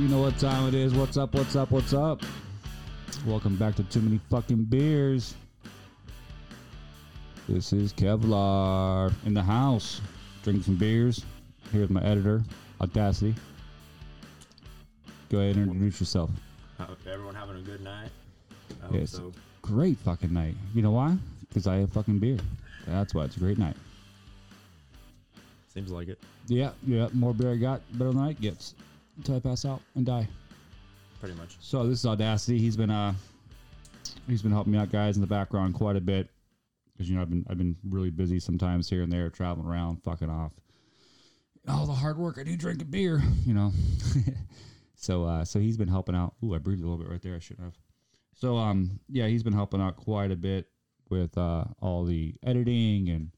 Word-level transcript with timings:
You 0.00 0.08
know 0.08 0.22
what 0.22 0.38
time 0.38 0.66
it 0.66 0.74
is. 0.74 0.94
What's 0.94 1.18
up? 1.18 1.34
What's 1.34 1.54
up? 1.54 1.70
What's 1.70 1.92
up? 1.92 2.22
Welcome 3.26 3.56
back 3.56 3.74
to 3.74 3.84
Too 3.84 4.00
Many 4.00 4.18
Fucking 4.30 4.64
Beers. 4.64 5.34
This 7.46 7.74
is 7.74 7.92
Kevlar 7.92 9.12
in 9.26 9.34
the 9.34 9.42
house, 9.42 10.00
drinking 10.42 10.62
some 10.62 10.76
beers. 10.76 11.22
Here's 11.70 11.90
my 11.90 12.02
editor, 12.02 12.42
Audacity. 12.80 13.34
Go 15.28 15.40
ahead 15.40 15.56
and 15.56 15.66
introduce 15.70 16.00
yourself. 16.00 16.30
Hope 16.78 16.96
everyone 17.06 17.34
having 17.34 17.58
a 17.58 17.60
good 17.62 17.82
night. 17.82 18.08
I 18.82 18.96
Yes. 18.96 19.10
so. 19.10 19.34
Great 19.60 19.98
fucking 19.98 20.32
night. 20.32 20.54
You 20.74 20.80
know 20.80 20.92
why? 20.92 21.14
Because 21.46 21.66
I 21.66 21.76
have 21.76 21.92
fucking 21.92 22.20
beer. 22.20 22.38
That's 22.86 23.14
why 23.14 23.24
it's 23.24 23.36
a 23.36 23.40
great 23.40 23.58
night. 23.58 23.76
Seems 25.74 25.90
like 25.90 26.08
it. 26.08 26.18
Yeah, 26.46 26.70
yeah. 26.86 27.10
More 27.12 27.34
beer 27.34 27.52
I 27.52 27.56
got, 27.56 27.82
better 27.98 28.12
the 28.12 28.18
night 28.18 28.40
gets. 28.40 28.74
Until 29.20 29.36
I 29.36 29.40
pass 29.40 29.66
out 29.66 29.82
and 29.96 30.06
die. 30.06 30.26
Pretty 31.20 31.34
much. 31.34 31.58
So 31.60 31.86
this 31.86 31.98
is 31.98 32.06
Audacity. 32.06 32.58
He's 32.58 32.74
been 32.74 32.88
uh 32.88 33.12
he's 34.26 34.40
been 34.40 34.50
helping 34.50 34.72
me 34.72 34.78
out 34.78 34.90
guys 34.90 35.18
in 35.18 35.20
the 35.20 35.26
background 35.26 35.74
quite 35.74 35.96
a 35.96 36.00
bit 36.00 36.30
because 36.92 37.10
you 37.10 37.16
know 37.16 37.20
I've 37.20 37.28
been 37.28 37.44
I've 37.50 37.58
been 37.58 37.76
really 37.86 38.08
busy 38.08 38.40
sometimes 38.40 38.88
here 38.88 39.02
and 39.02 39.12
there 39.12 39.28
traveling 39.28 39.68
around 39.68 40.02
fucking 40.02 40.30
off 40.30 40.52
all 41.68 41.84
the 41.84 41.92
hard 41.92 42.16
work 42.16 42.38
I 42.38 42.44
do 42.44 42.56
drinking 42.56 42.88
beer 42.90 43.22
you 43.44 43.52
know 43.52 43.72
so 44.94 45.24
uh 45.24 45.44
so 45.44 45.58
he's 45.58 45.76
been 45.76 45.88
helping 45.88 46.14
out 46.14 46.34
ooh 46.42 46.54
I 46.54 46.58
breathed 46.58 46.80
a 46.80 46.86
little 46.86 46.96
bit 46.96 47.10
right 47.10 47.20
there 47.20 47.36
I 47.36 47.40
shouldn't 47.40 47.66
have 47.66 47.76
so 48.34 48.56
um 48.56 49.00
yeah 49.10 49.26
he's 49.26 49.42
been 49.42 49.52
helping 49.52 49.82
out 49.82 49.96
quite 49.96 50.30
a 50.30 50.36
bit 50.36 50.68
with 51.10 51.36
uh 51.36 51.64
all 51.82 52.04
the 52.04 52.34
editing 52.42 53.10
and 53.10 53.30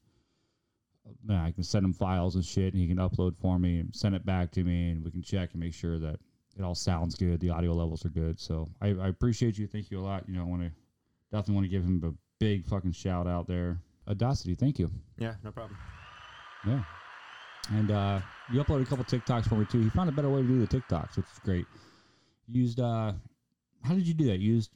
uh, 1.29 1.33
I 1.33 1.51
can 1.51 1.63
send 1.63 1.85
him 1.85 1.93
files 1.93 2.35
and 2.35 2.45
shit 2.45 2.73
and 2.73 2.81
he 2.81 2.87
can 2.87 2.97
upload 2.97 3.37
for 3.37 3.59
me 3.59 3.79
and 3.79 3.95
send 3.95 4.15
it 4.15 4.25
back 4.25 4.51
to 4.51 4.63
me 4.63 4.91
and 4.91 5.03
we 5.03 5.11
can 5.11 5.21
check 5.21 5.51
and 5.51 5.59
make 5.59 5.73
sure 5.73 5.99
that 5.99 6.19
it 6.57 6.63
all 6.63 6.75
sounds 6.75 7.15
good. 7.15 7.39
The 7.39 7.49
audio 7.49 7.73
levels 7.73 8.05
are 8.05 8.09
good. 8.09 8.39
So 8.39 8.69
I, 8.81 8.89
I 8.89 9.07
appreciate 9.07 9.57
you. 9.57 9.67
Thank 9.67 9.91
you 9.91 9.99
a 9.99 10.03
lot. 10.03 10.23
You 10.27 10.35
know, 10.35 10.41
I 10.41 10.45
want 10.45 10.61
to 10.61 10.71
definitely 11.31 11.55
want 11.55 11.65
to 11.65 11.69
give 11.69 11.83
him 11.83 12.01
a 12.05 12.13
big 12.39 12.65
fucking 12.65 12.91
shout 12.91 13.27
out 13.27 13.47
there. 13.47 13.79
Audacity, 14.07 14.53
thank 14.53 14.79
you. 14.79 14.91
Yeah, 15.17 15.35
no 15.43 15.51
problem. 15.51 15.77
Yeah. 16.67 16.83
And 17.71 17.91
uh, 17.91 18.19
you 18.51 18.61
uploaded 18.61 18.83
a 18.83 18.85
couple 18.85 19.05
TikToks 19.05 19.47
for 19.47 19.55
me 19.55 19.65
too. 19.65 19.81
He 19.81 19.89
found 19.89 20.09
a 20.09 20.11
better 20.11 20.29
way 20.29 20.41
to 20.41 20.47
do 20.47 20.59
the 20.59 20.67
TikToks, 20.67 21.17
which 21.17 21.25
is 21.25 21.39
great. 21.39 21.65
Used 22.47 22.79
uh, 22.79 23.13
how 23.83 23.93
did 23.93 24.05
you 24.05 24.13
do 24.13 24.25
that? 24.25 24.39
Used 24.39 24.71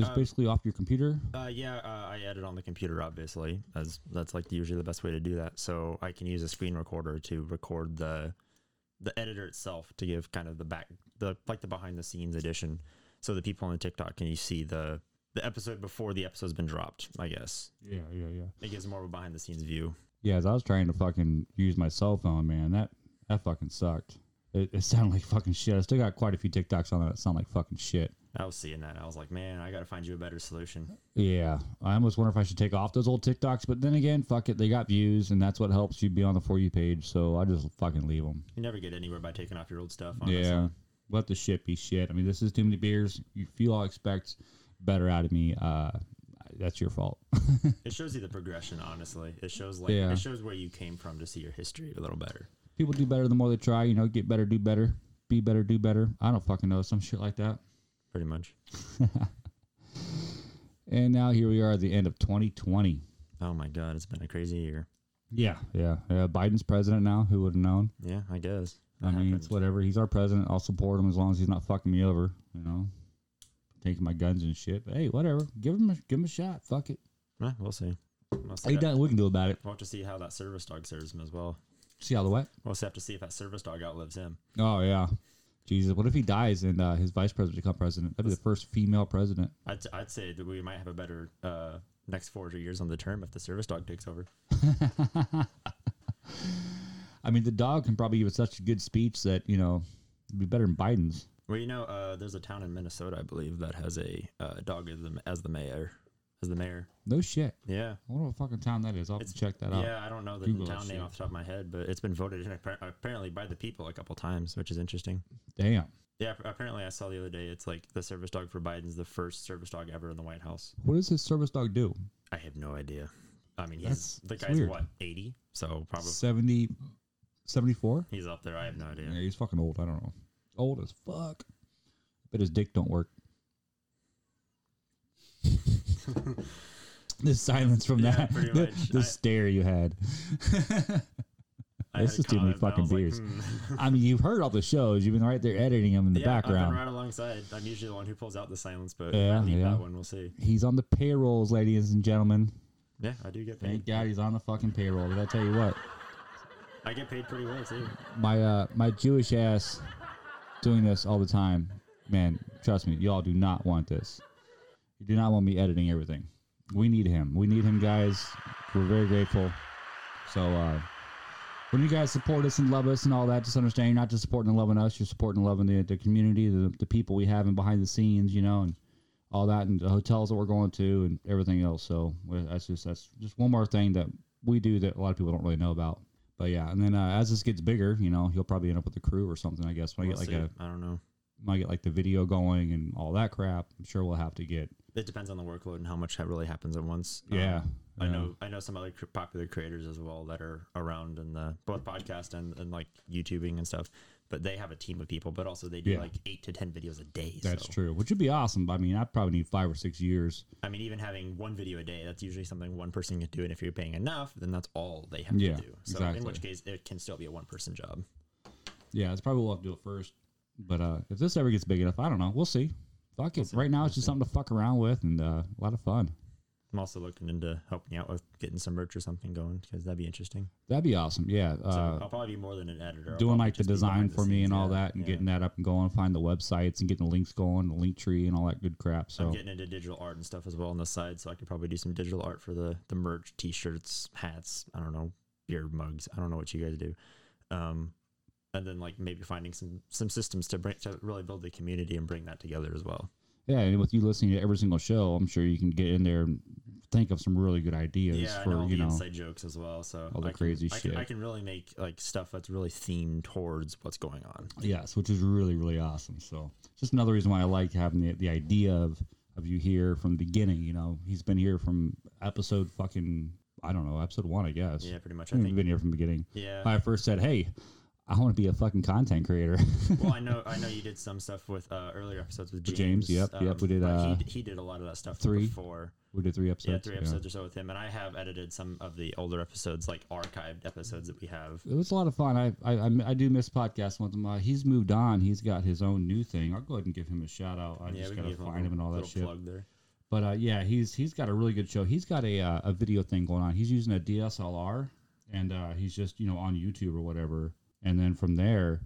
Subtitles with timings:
[0.00, 1.18] just Uh, basically off your computer.
[1.32, 5.04] Uh, yeah, uh, I edit on the computer, obviously, as that's like usually the best
[5.04, 5.58] way to do that.
[5.58, 8.34] So I can use a screen recorder to record the
[9.00, 10.86] the editor itself to give kind of the back
[11.18, 12.80] the like the behind the scenes edition,
[13.20, 15.00] so the people on the TikTok can you see the
[15.34, 17.08] the episode before the episode's been dropped.
[17.18, 18.44] I guess Yeah, yeah, yeah.
[18.60, 19.94] it gives more of a behind the scenes view.
[20.22, 22.90] Yeah, as I was trying to fucking use my cell phone, man, that
[23.28, 24.18] that fucking sucked.
[24.52, 25.76] It, it sounded like fucking shit.
[25.76, 28.12] I still got quite a few TikToks on that that sound like fucking shit.
[28.36, 28.96] I was seeing that.
[29.00, 30.88] I was like, man, I got to find you a better solution.
[31.14, 34.22] Yeah, I almost wonder if I should take off those old TikToks, but then again,
[34.22, 36.70] fuck it, they got views, and that's what helps you be on the for you
[36.70, 37.08] page.
[37.10, 38.42] So I just fucking leave them.
[38.56, 40.14] You never get anywhere by taking off your old stuff.
[40.20, 40.42] Honestly.
[40.42, 40.68] Yeah,
[41.10, 42.08] let the shit be shit.
[42.10, 43.20] I mean, this is too many beers.
[43.34, 44.36] You feel I'll expect
[44.80, 45.54] better out of me.
[45.60, 45.90] Uh,
[46.58, 47.18] that's your fault.
[47.84, 49.34] It shows you the progression, honestly.
[49.42, 50.12] It shows like Yeah.
[50.12, 52.48] it shows where you came from to see your history a little better.
[52.80, 53.84] People do better the more they try.
[53.84, 54.94] You know, get better, do better,
[55.28, 56.08] be better, do better.
[56.18, 57.58] I don't fucking know some shit like that.
[58.10, 58.54] Pretty much.
[60.92, 63.00] And now here we are at the end of 2020.
[63.42, 64.88] Oh my god, it's been a crazy year.
[65.30, 65.98] Yeah, yeah.
[66.08, 67.28] Uh, Biden's president now.
[67.30, 67.90] Who would have known?
[68.00, 68.78] Yeah, I guess.
[69.00, 69.82] I That mean, it's whatever.
[69.82, 70.48] He's our president.
[70.50, 72.32] I'll support him as long as he's not fucking me over.
[72.54, 72.88] You know,
[73.84, 74.84] taking my guns and shit.
[74.84, 75.46] But hey, whatever.
[75.60, 76.64] Give him a give him a shot.
[76.64, 76.98] Fuck it.
[77.40, 77.96] Eh, we'll see.
[78.32, 79.58] We'll see Hey, how- We can do about it.
[79.62, 81.56] We'll have to see how that service dog serves him as well.
[82.00, 82.48] See how the what?
[82.64, 84.38] We'll just have to see if that service dog outlives him.
[84.58, 85.06] Oh yeah.
[85.66, 88.16] Jesus, what if he dies and uh, his vice president become president?
[88.16, 89.52] That'd be the first female president.
[89.66, 91.78] I'd, I'd say that we might have a better uh,
[92.08, 94.26] next four years on the term if the service dog takes over.
[97.22, 99.82] I mean, the dog can probably give such a good speech that you know
[100.28, 101.28] it'd be better than Biden's.
[101.48, 104.54] Well, you know, uh, there's a town in Minnesota, I believe, that has a uh,
[104.64, 105.92] dog as the, as the mayor.
[106.42, 106.88] As the mayor.
[107.06, 107.54] No shit.
[107.66, 107.92] Yeah.
[108.08, 109.10] I wonder what fucking town that is.
[109.10, 109.84] I'll have to check that out.
[109.84, 111.00] Yeah, I don't know the Google town name shit.
[111.02, 113.88] off the top of my head, but it's been voted in apparently by the people
[113.88, 115.22] a couple times, which is interesting.
[115.58, 115.84] Damn.
[116.18, 119.04] Yeah, apparently I saw the other day it's like the service dog for Biden's the
[119.04, 120.74] first service dog ever in the White House.
[120.84, 121.94] What does his service dog do?
[122.32, 123.08] I have no idea.
[123.58, 124.70] I mean, That's- he's the guy's weird.
[124.70, 126.68] what eighty, so probably 70,
[127.44, 128.06] 74?
[128.10, 128.56] he's up there.
[128.56, 129.10] I have no idea.
[129.10, 129.78] Yeah, he's fucking old.
[129.78, 130.12] I don't know.
[130.56, 131.42] Old as fuck.
[132.30, 133.08] But his dick don't work.
[137.22, 138.32] the silence from Yeah, that.
[138.32, 139.94] The, the I- stare you had.
[141.92, 143.18] This is a too many comment, but I fucking was like, beers.
[143.18, 143.74] hmm.
[143.80, 145.04] I mean, you've heard all the shows.
[145.04, 146.72] You've been right there editing them in the yeah, background.
[146.72, 147.42] right alongside.
[147.52, 149.70] I'm usually the one who pulls out the silence, but Yeah, yeah.
[149.70, 149.92] that one.
[149.92, 150.30] We'll see.
[150.40, 152.52] He's on the payrolls, ladies and gentlemen.
[153.00, 153.66] Yeah, I do get paid.
[153.68, 153.86] Thank.
[153.86, 155.08] God he's on the fucking payroll.
[155.08, 155.74] But I tell you what,
[156.84, 157.88] I get paid pretty well too.
[158.18, 159.80] my uh, my Jewish ass
[160.62, 161.68] doing this all the time.
[162.08, 164.20] Man, trust me, y'all do not want this.
[165.00, 166.28] You do not want me editing everything.
[166.74, 167.34] We need him.
[167.34, 168.24] We need him, guys.
[168.74, 169.50] We're very grateful.
[170.32, 170.80] So uh,
[171.70, 174.10] when you guys support us and love us and all that, just understand you're not
[174.10, 175.00] just supporting and loving us.
[175.00, 177.86] You're supporting and loving the, the community, the, the people we have in behind the
[177.86, 178.74] scenes, you know, and
[179.32, 181.82] all that, and the hotels that we're going to, and everything else.
[181.82, 184.06] So that's just that's just one more thing that
[184.44, 186.00] we do that a lot of people don't really know about.
[186.38, 188.84] But yeah, and then uh, as this gets bigger, you know, he'll probably end up
[188.84, 189.66] with a crew or something.
[189.66, 190.34] I guess when I We'll get like see.
[190.34, 190.98] a I don't know.
[191.44, 193.66] when I get like the video going and all that crap.
[193.78, 196.26] I'm sure we'll have to get It depends on the workload and how much that
[196.26, 197.22] really happens at once.
[197.30, 197.62] Um, yeah.
[198.00, 198.10] I yeah.
[198.12, 201.84] know I know some other popular creators as well that are around in the both
[201.84, 203.88] podcast and, and like YouTubing and stuff.
[204.30, 205.98] But they have a team of people, but also they do Yeah.
[205.98, 207.40] like eight to ten videos a day.
[207.42, 207.72] That's so.
[207.72, 208.70] true, which would be awesome.
[208.70, 210.44] I mean, I'd probably need five or six years.
[210.62, 213.42] I mean, even having one video a day, that's usually something one person can do.
[213.42, 215.76] And if you're paying enough, then that's all they have Yeah, to do.
[215.82, 216.18] So exactly.
[216.20, 218.04] in which case, it can still be a one person job.
[218.92, 220.14] Yeah, it's probably we'll have to do it first.
[220.60, 222.30] But uh, if this ever gets big enough, I don't know.
[222.34, 222.70] We'll see.
[223.22, 223.50] Fuck it.
[223.52, 226.10] Right now, it's just something to fuck around with and uh, a lot of fun.
[226.72, 229.98] I'm also looking into helping out with getting some merch or something going because that'd
[229.98, 230.48] be interesting.
[230.68, 231.26] That'd be awesome.
[231.28, 231.56] Yeah.
[231.56, 233.10] So Uh, I'll probably be more than an editor.
[233.12, 235.10] I'll doing like the design the for me and all yeah, that and yeah.
[235.10, 237.96] getting that up and going, find the websites and getting the links going, the link
[237.96, 239.10] tree and all that good crap.
[239.10, 241.34] So I'm getting into digital art and stuff as well on the side, so I
[241.34, 244.64] could probably do some digital art for the the merch, t-shirts, hats.
[244.72, 245.10] I don't know,
[245.48, 246.08] beer mugs.
[246.16, 246.94] I don't know what you guys do.
[247.50, 247.94] Um,
[248.54, 251.96] and then like maybe finding some some systems to bring to really build the community
[251.96, 253.10] and bring that together as well.
[253.46, 256.02] yeah, and with you listening to every single show, I'm sure you can get in
[256.02, 256.40] there and
[256.92, 258.84] think of some really good ideas yeah, for know you know.
[258.86, 259.82] inside jokes as well.
[259.84, 262.50] So all the I can- crazy I can, I can really make like stuff that's
[262.50, 264.48] really themed towards what's going on.
[264.60, 266.18] Yes, which is really really awesome.
[266.18, 269.00] So just another reason why I like having the the idea of
[269.36, 270.62] of you here from the beginning.
[270.64, 273.32] You know, he's been here from episode fucking
[273.62, 274.84] I don't know episode one, I guess.
[274.84, 275.32] Yeah, pretty much.
[275.32, 275.56] I I think think.
[275.56, 276.26] been here from the beginning.
[276.32, 276.62] Yeah.
[276.66, 277.46] I first said, "Hey,
[278.10, 279.56] I want to be a fucking content creator."
[280.00, 283.06] well, I know I know you did some stuff with uh, earlier episodes with James.
[283.06, 285.46] James, yep, yep, we did, uh, he, he did a lot of that stuff three
[285.46, 285.92] four.
[286.12, 286.86] we did three episodes.
[286.86, 289.40] Yeah, three episodes or so with him, and I have edited some of the older
[289.40, 291.62] episodes, like archived episodes that we have.
[291.64, 292.36] It was a lot of fun.
[292.36, 294.26] I I, I, I do miss podcasting with him.
[294.26, 295.20] Uh, he's moved on.
[295.20, 296.52] He's got his own new thing.
[296.52, 297.80] I'll go ahead and give him a shout out.
[297.80, 299.26] I yeah, just gotta find him and all that shit.
[300.10, 301.84] But uh, yeah, he's he's got a really good show.
[301.84, 303.54] He's got a uh, a video thing going on.
[303.54, 304.90] He's using a DSLR,
[305.32, 307.52] and uh, he's just you know on YouTube or whatever.
[307.82, 308.80] And then from there,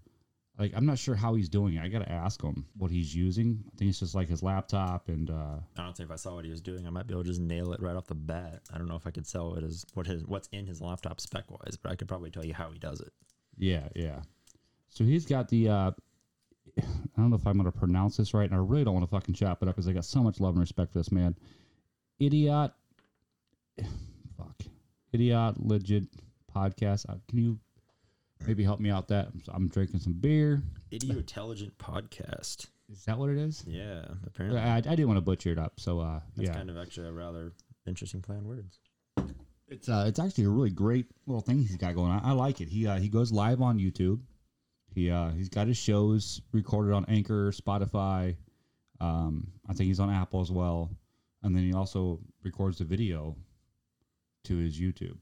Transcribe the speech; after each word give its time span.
like 0.58 0.73
I'm 0.76 0.87
not 0.87 0.99
sure 0.99 1.14
how 1.14 1.35
he's 1.35 1.49
doing 1.49 1.75
it. 1.75 1.82
I 1.82 1.88
gotta 1.88 2.11
ask 2.11 2.41
him 2.43 2.67
what 2.76 2.91
he's 2.91 3.14
using. 3.14 3.64
I 3.67 3.76
think 3.76 3.88
it's 3.88 4.00
just 4.00 4.14
like 4.14 4.29
his 4.29 4.43
laptop 4.43 5.08
and 5.08 5.29
uh, 5.31 5.56
I 5.76 5.82
don't 5.82 5.96
think 5.96 6.08
if 6.08 6.12
I 6.12 6.17
saw 6.17 6.37
what 6.37 6.44
he 6.44 6.50
was 6.50 6.61
doing, 6.61 6.87
I 6.87 6.91
might 6.91 7.06
be 7.06 7.14
able 7.14 7.25
to 7.25 7.29
just 7.29 7.41
nail 7.41 7.73
it 7.73 7.82
right 7.82 7.96
off 7.96 8.06
the 8.06 8.14
bat. 8.14 8.61
I 8.73 8.79
don't 8.79 8.87
know 8.87 8.96
if 8.96 9.06
I 9.06 9.11
could 9.11 9.26
sell 9.26 9.55
it 9.55 9.64
as 9.64 9.85
what 9.94 10.06
his 10.06 10.25
what's 10.25 10.49
in 10.52 10.67
his 10.67 10.81
laptop 10.81 11.20
spec 11.20 11.50
wise, 11.50 11.76
but 11.76 11.91
I 11.91 11.96
could 11.96 12.08
probably 12.08 12.31
tell 12.31 12.44
you 12.44 12.55
how 12.55 12.70
he 12.70 12.79
does 12.79 13.00
it. 13.00 13.12
yeah, 13.58 13.88
yeah. 13.96 14.20
So 14.91 15.02
he's 15.05 15.26
got 15.26 15.49
the. 15.49 15.69
Uh, 15.69 15.91
I 16.79 16.82
don't 17.17 17.31
know 17.31 17.37
if 17.37 17.46
I'm 17.46 17.56
gonna 17.56 17.73
pronounce 17.73 18.17
this 18.17 18.32
right, 18.32 18.49
and 18.49 18.55
I 18.55 18.62
really 18.62 18.85
don't 18.85 18.94
want 18.94 19.05
to 19.05 19.11
fucking 19.11 19.35
chop 19.35 19.62
it 19.62 19.69
up 19.69 19.75
because 19.75 19.88
I 19.88 19.93
got 19.93 20.05
so 20.05 20.23
much 20.23 20.38
love 20.41 20.55
and 20.55 20.61
respect 20.61 20.93
for 20.93 20.99
this 20.99 21.11
man. 21.11 21.37
Idiot. 22.20 22.70
Fuck. 24.38 24.62
Idiot 25.12 25.55
legit 25.58 26.05
podcast. 26.55 27.08
Uh, 27.08 27.17
Can 27.29 27.38
you 27.38 27.58
maybe 28.46 28.64
help 28.64 28.81
me 28.81 28.90
out? 28.90 29.08
That 29.08 29.28
I'm 29.52 29.69
drinking 29.69 30.00
some 30.00 30.14
beer. 30.14 30.62
Idiot 30.90 31.16
Intelligent 31.16 31.76
Podcast. 31.78 32.66
Is 32.90 33.04
that 33.06 33.19
what 33.19 33.31
it 33.31 33.38
is? 33.38 33.64
Yeah, 33.66 34.04
apparently 34.26 34.60
I, 34.60 34.76
I 34.76 34.81
didn't 34.81 35.06
want 35.06 35.16
to 35.16 35.22
butcher 35.22 35.50
it 35.50 35.58
up, 35.58 35.81
so 35.81 36.00
uh, 36.00 36.20
that's 36.36 36.48
yeah, 36.48 36.54
kind 36.54 36.69
of 36.70 36.76
actually 36.76 37.08
a 37.08 37.12
rather 37.12 37.52
interesting 37.86 38.20
play 38.20 38.36
on 38.36 38.46
words. 38.46 38.78
it's 39.69 39.88
uh, 39.88 40.04
it's 40.06 40.19
actually 40.19 40.44
a 40.44 40.50
really 40.50 40.70
great 40.70 41.06
little 41.26 41.40
thing 41.40 41.58
he's 41.58 41.76
got 41.76 41.94
going 41.94 42.10
on. 42.10 42.20
I 42.25 42.32
like 42.32 42.60
it. 42.60 42.69
He 42.69 42.86
uh, 42.86 42.98
he 42.98 43.08
goes 43.08 43.32
live 43.32 43.62
on 43.62 43.78
YouTube. 43.78 44.20
He 44.94 45.10
uh, 45.10 45.31
he's 45.31 45.48
got 45.48 45.66
his 45.66 45.76
shows 45.78 46.40
recorded 46.52 46.94
on 46.94 47.04
Anchor, 47.08 47.50
Spotify. 47.50 48.36
Um, 49.00 49.48
I 49.69 49.72
think 49.72 49.88
he's 49.88 50.00
on 50.00 50.10
Apple 50.10 50.40
as 50.40 50.50
well, 50.50 50.90
and 51.42 51.54
then 51.56 51.64
he 51.64 51.72
also 51.72 52.20
records 52.42 52.78
the 52.78 52.84
video 52.84 53.34
to 54.44 54.56
his 54.56 54.78
YouTube. 54.78 55.16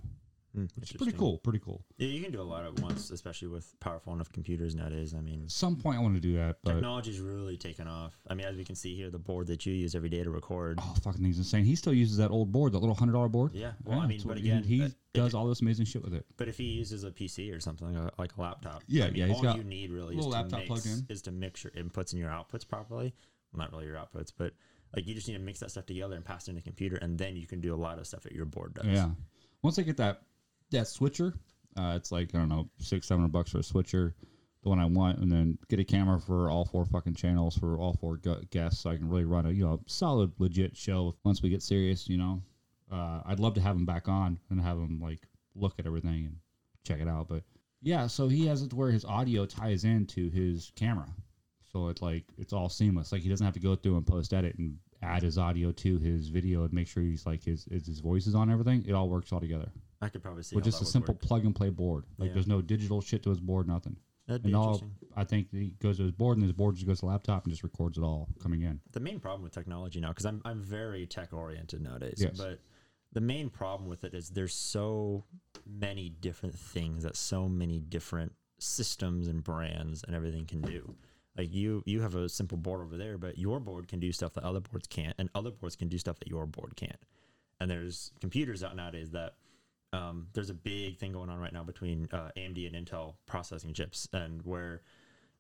Hmm, 0.54 0.66
It's 0.82 0.93
pretty 0.93 1.12
cool. 1.12 1.38
Pretty 1.38 1.60
cool. 1.60 1.82
Yeah, 1.96 2.08
you 2.08 2.22
can 2.22 2.31
do 2.31 2.40
a 2.40 2.43
lot 2.44 2.64
at 2.66 2.78
once, 2.81 3.10
especially 3.10 3.49
with 3.49 3.72
powerful 3.81 4.12
enough 4.12 4.31
computers 4.32 4.75
nowadays. 4.75 5.14
I 5.14 5.20
mean, 5.22 5.44
At 5.44 5.50
some 5.50 5.76
point, 5.76 5.96
I 5.99 6.00
want 6.02 6.14
to 6.14 6.20
do 6.20 6.34
that, 6.37 6.58
but 6.62 6.75
technology's 6.75 7.20
really 7.20 7.56
taken 7.56 7.88
off. 7.88 8.12
I 8.28 8.34
mean, 8.34 8.46
as 8.46 8.56
we 8.56 8.64
can 8.64 8.75
see 8.75 8.94
here, 8.94 9.08
the 9.08 9.19
board 9.19 9.46
that 9.46 9.64
you 9.64 9.72
use 9.72 9.94
every 9.94 10.10
day 10.10 10.22
to 10.22 10.31
record. 10.31 10.78
oh, 10.82 10.94
fucking 11.02 11.22
thing's 11.22 11.38
insane. 11.38 11.64
He 11.64 11.75
still 11.75 11.94
uses 11.94 12.19
that 12.19 12.31
old 12.31 12.52
board, 12.52 12.72
that 12.72 12.81
little 12.81 12.94
hundred 12.94 13.12
dollar 13.12 13.28
board. 13.31 13.52
Yeah, 13.54 13.72
well, 13.84 14.00
I 14.00 14.06
mean, 14.06 14.20
but 14.26 14.37
again, 14.37 14.62
he, 14.62 14.82
he 14.82 14.93
does 15.14 15.28
it- 15.32 15.37
all 15.37 15.46
this 15.49 15.62
amazing 15.62 15.87
shit 15.87 16.02
with 16.04 16.12
it. 16.12 16.26
But 16.37 16.49
if 16.49 16.58
he 16.58 16.64
uses 16.64 17.05
a 17.05 17.10
PC 17.10 17.55
or 17.56 17.60
something 17.60 17.94
like 17.94 18.12
a, 18.12 18.20
like 18.20 18.37
a 18.37 18.40
laptop, 18.43 18.82
Yeah, 18.88 19.05
I 19.05 19.06
mean, 19.08 19.16
yeah, 19.16 19.26
he's 19.28 19.37
all 19.37 19.43
got 19.43 19.56
you 19.56 19.64
need 19.64 19.90
really 19.90 20.16
is 20.19 20.26
to 20.26 20.44
mix, 20.69 20.87
is 21.08 21.22
to 21.22 21.31
mix 21.32 21.64
your 21.64 21.70
inputs 21.72 22.12
and 22.12 22.20
your 22.20 22.28
outputs 22.31 22.69
properly. 22.69 23.14
Well, 23.55 23.58
not 23.60 23.72
really 23.72 23.87
your 23.87 23.96
outputs, 23.96 24.32
but 24.37 24.52
like 24.94 25.06
you 25.06 25.14
just 25.14 25.28
need 25.28 25.34
to 25.34 25.40
mix 25.40 25.60
that 25.60 25.70
stuff 25.70 25.87
together 25.87 26.14
and 26.14 26.25
pass 26.25 26.46
it 26.46 26.50
in 26.50 26.56
the 26.56 26.62
computer, 26.62 26.96
and 26.96 27.16
then 27.19 27.37
you 27.37 27.46
can 27.46 27.62
do 27.62 27.75
a 27.75 27.76
lot 27.76 27.98
of 27.98 28.06
stuff 28.06 28.22
that 28.25 28.32
your 28.32 28.44
board 28.44 28.75
does. 28.75 28.84
Yeah. 28.84 29.08
Once 29.62 29.78
I 29.78 29.82
get 29.82 29.96
that 29.98 30.22
that 30.72 30.88
switcher, 30.88 31.34
uh, 31.76 31.94
it's 31.96 32.12
like 32.12 32.34
I 32.34 32.38
don't 32.38 32.48
know 32.48 32.69
six 32.78 33.06
seven 33.06 33.22
hundred 33.22 33.32
bucks 33.32 33.52
for 33.52 33.58
a 33.58 33.62
switcher, 33.62 34.14
the 34.62 34.69
one 34.69 34.78
I 34.78 34.84
want, 34.84 35.19
and 35.19 35.30
then 35.30 35.58
get 35.69 35.80
a 35.80 35.84
camera 35.84 36.20
for 36.20 36.50
all 36.50 36.64
four 36.64 36.84
fucking 36.84 37.14
channels 37.14 37.56
for 37.56 37.78
all 37.78 37.94
four 37.94 38.16
gu- 38.19 38.42
guests, 38.50 38.80
so 38.80 38.90
I 38.90 38.96
can 38.96 39.08
really 39.08 39.24
run 39.24 39.46
a 39.46 39.50
you 39.50 39.64
know 39.64 39.80
solid 39.86 40.32
legit 40.38 40.76
show. 40.76 41.16
Once 41.24 41.42
we 41.42 41.48
get 41.48 41.62
serious, 41.62 42.08
you 42.08 42.19
know, 42.19 42.42
uh, 42.90 43.22
I'd 43.24 43.40
love 43.40 43.54
to 43.54 43.60
have 43.60 43.76
him 43.76 43.86
back 43.86 44.08
on 44.08 44.38
and 44.50 44.60
have 44.60 44.76
him 44.76 45.00
like 45.00 45.20
look 45.54 45.74
at 45.78 45.86
everything 45.86 46.26
and 46.26 46.36
check 46.84 47.00
it 47.00 47.08
out. 47.08 47.28
But 47.28 47.44
yeah, 47.80 48.06
so 48.06 48.28
he 48.28 48.46
has 48.46 48.62
it 48.62 48.74
where 48.74 48.90
his 48.90 49.04
audio 49.04 49.46
ties 49.46 49.84
into 49.84 50.30
his 50.30 50.72
camera, 50.76 51.08
so 51.72 51.88
it's 51.88 52.02
like 52.02 52.24
it's 52.36 52.52
all 52.52 52.69
seamless. 52.69 53.12
Like 53.12 53.22
he 53.22 53.28
doesn't 53.30 53.44
have 53.44 53.54
to 53.54 53.60
go 53.60 53.76
through 53.76 53.96
and 53.96 54.06
post 54.06 54.34
edit 54.34 54.56
and 54.58 54.76
add 55.02 55.22
his 55.22 55.38
audio 55.38 55.72
to 55.72 55.98
his 55.98 56.28
video 56.28 56.62
and 56.62 56.72
make 56.72 56.86
sure 56.86 57.02
he's 57.02 57.26
like 57.26 57.42
his, 57.42 57.64
his 57.64 57.98
voice 57.98 58.28
is 58.28 58.36
on 58.36 58.48
everything. 58.50 58.84
It 58.86 58.92
all 58.92 59.08
works 59.08 59.32
all 59.32 59.40
together 59.40 59.69
I 60.02 60.08
could 60.08 60.22
probably 60.22 60.43
see 60.43 60.56
with 60.56 60.64
just 60.64 60.82
a 60.82 60.84
simple 60.84 61.14
work. 61.14 61.22
plug 61.22 61.44
and 61.46 61.54
play 61.54 61.70
board. 61.70 62.04
Like 62.19 62.29
Yeah. 62.29 62.34
there's 62.34 62.46
no 62.46 62.60
digital 62.60 63.00
shit 63.00 63.22
to 63.22 63.31
his 63.31 63.41
board, 63.41 63.67
nothing. 63.69 63.96
That'd 64.26 64.43
be 64.43 64.50
And 64.50 64.56
all. 64.56 64.82
I 65.17 65.24
think 65.24 65.50
he 65.50 65.70
goes 65.81 65.96
to 65.96 66.03
his 66.03 66.12
board 66.12 66.36
and 66.36 66.43
his 66.44 66.53
board 66.53 66.74
just 66.76 66.86
goes 66.86 66.98
to 67.00 67.06
the 67.06 67.12
laptop 67.12 67.44
and 67.44 67.53
just 67.53 67.62
records 67.62 67.98
it 67.98 68.03
all 68.03 68.29
coming 68.41 68.62
in. 68.62 68.81
the 68.93 69.00
main 69.00 69.19
problem 69.20 69.43
with 69.43 69.53
technology 69.53 70.00
now 70.00 70.08
because 70.08 70.26
I'm 70.26 70.43
I'm 70.44 70.62
very 70.62 71.06
tech 71.06 71.32
oriented 71.32 71.81
nowadays. 71.82 72.19
Yes. 72.19 72.36
But 72.36 72.60
the 73.12 73.20
main 73.20 73.48
problem 73.50 73.88
with 73.88 74.05
it 74.05 74.15
is 74.15 74.31
there's 74.31 74.55
so 74.55 75.24
many 75.67 76.08
different 76.08 76.55
things 76.58 77.03
that 77.05 77.17
so 77.17 77.48
many 77.48 77.79
different 77.81 78.32
systems 78.58 79.26
and 79.29 79.43
brands 79.43 80.05
and 80.05 80.15
everything 80.17 80.46
can 80.46 80.60
do. 80.62 80.94
Like 81.36 81.53
you 81.53 81.82
you 81.86 82.00
have 82.03 82.15
a 82.15 82.29
simple 82.29 82.58
board 82.58 82.81
over 82.81 82.96
there, 82.96 83.19
but 83.19 83.38
your 83.38 83.58
board 83.60 83.88
can 83.88 84.00
do 84.00 84.12
stuff 84.12 84.34
that 84.34 84.44
other 84.44 84.60
boards 84.60 84.86
can't, 84.86 85.15
and 85.19 85.31
other 85.34 85.50
boards 85.50 85.76
can 85.76 85.88
do 85.88 85.98
stuff 85.98 86.19
that 86.20 86.29
your 86.29 86.46
board 86.46 86.74
can't. 86.76 87.00
And 87.60 87.70
there's 87.70 88.12
computers 88.20 88.62
out 88.62 88.76
nowadays 88.76 89.10
that 89.10 89.34
um, 89.93 90.29
there's 90.32 90.51
a 90.51 90.55
big 90.55 90.99
thing 90.99 91.13
going 91.13 91.29
on 91.29 91.39
right 91.39 91.53
now 91.53 91.63
between 91.63 92.08
uh, 92.13 92.31
AMD 92.37 92.75
and 92.75 92.87
Intel 92.87 93.15
processing 93.27 93.75
chips, 93.75 94.08
and 94.13 94.43
where 94.43 94.82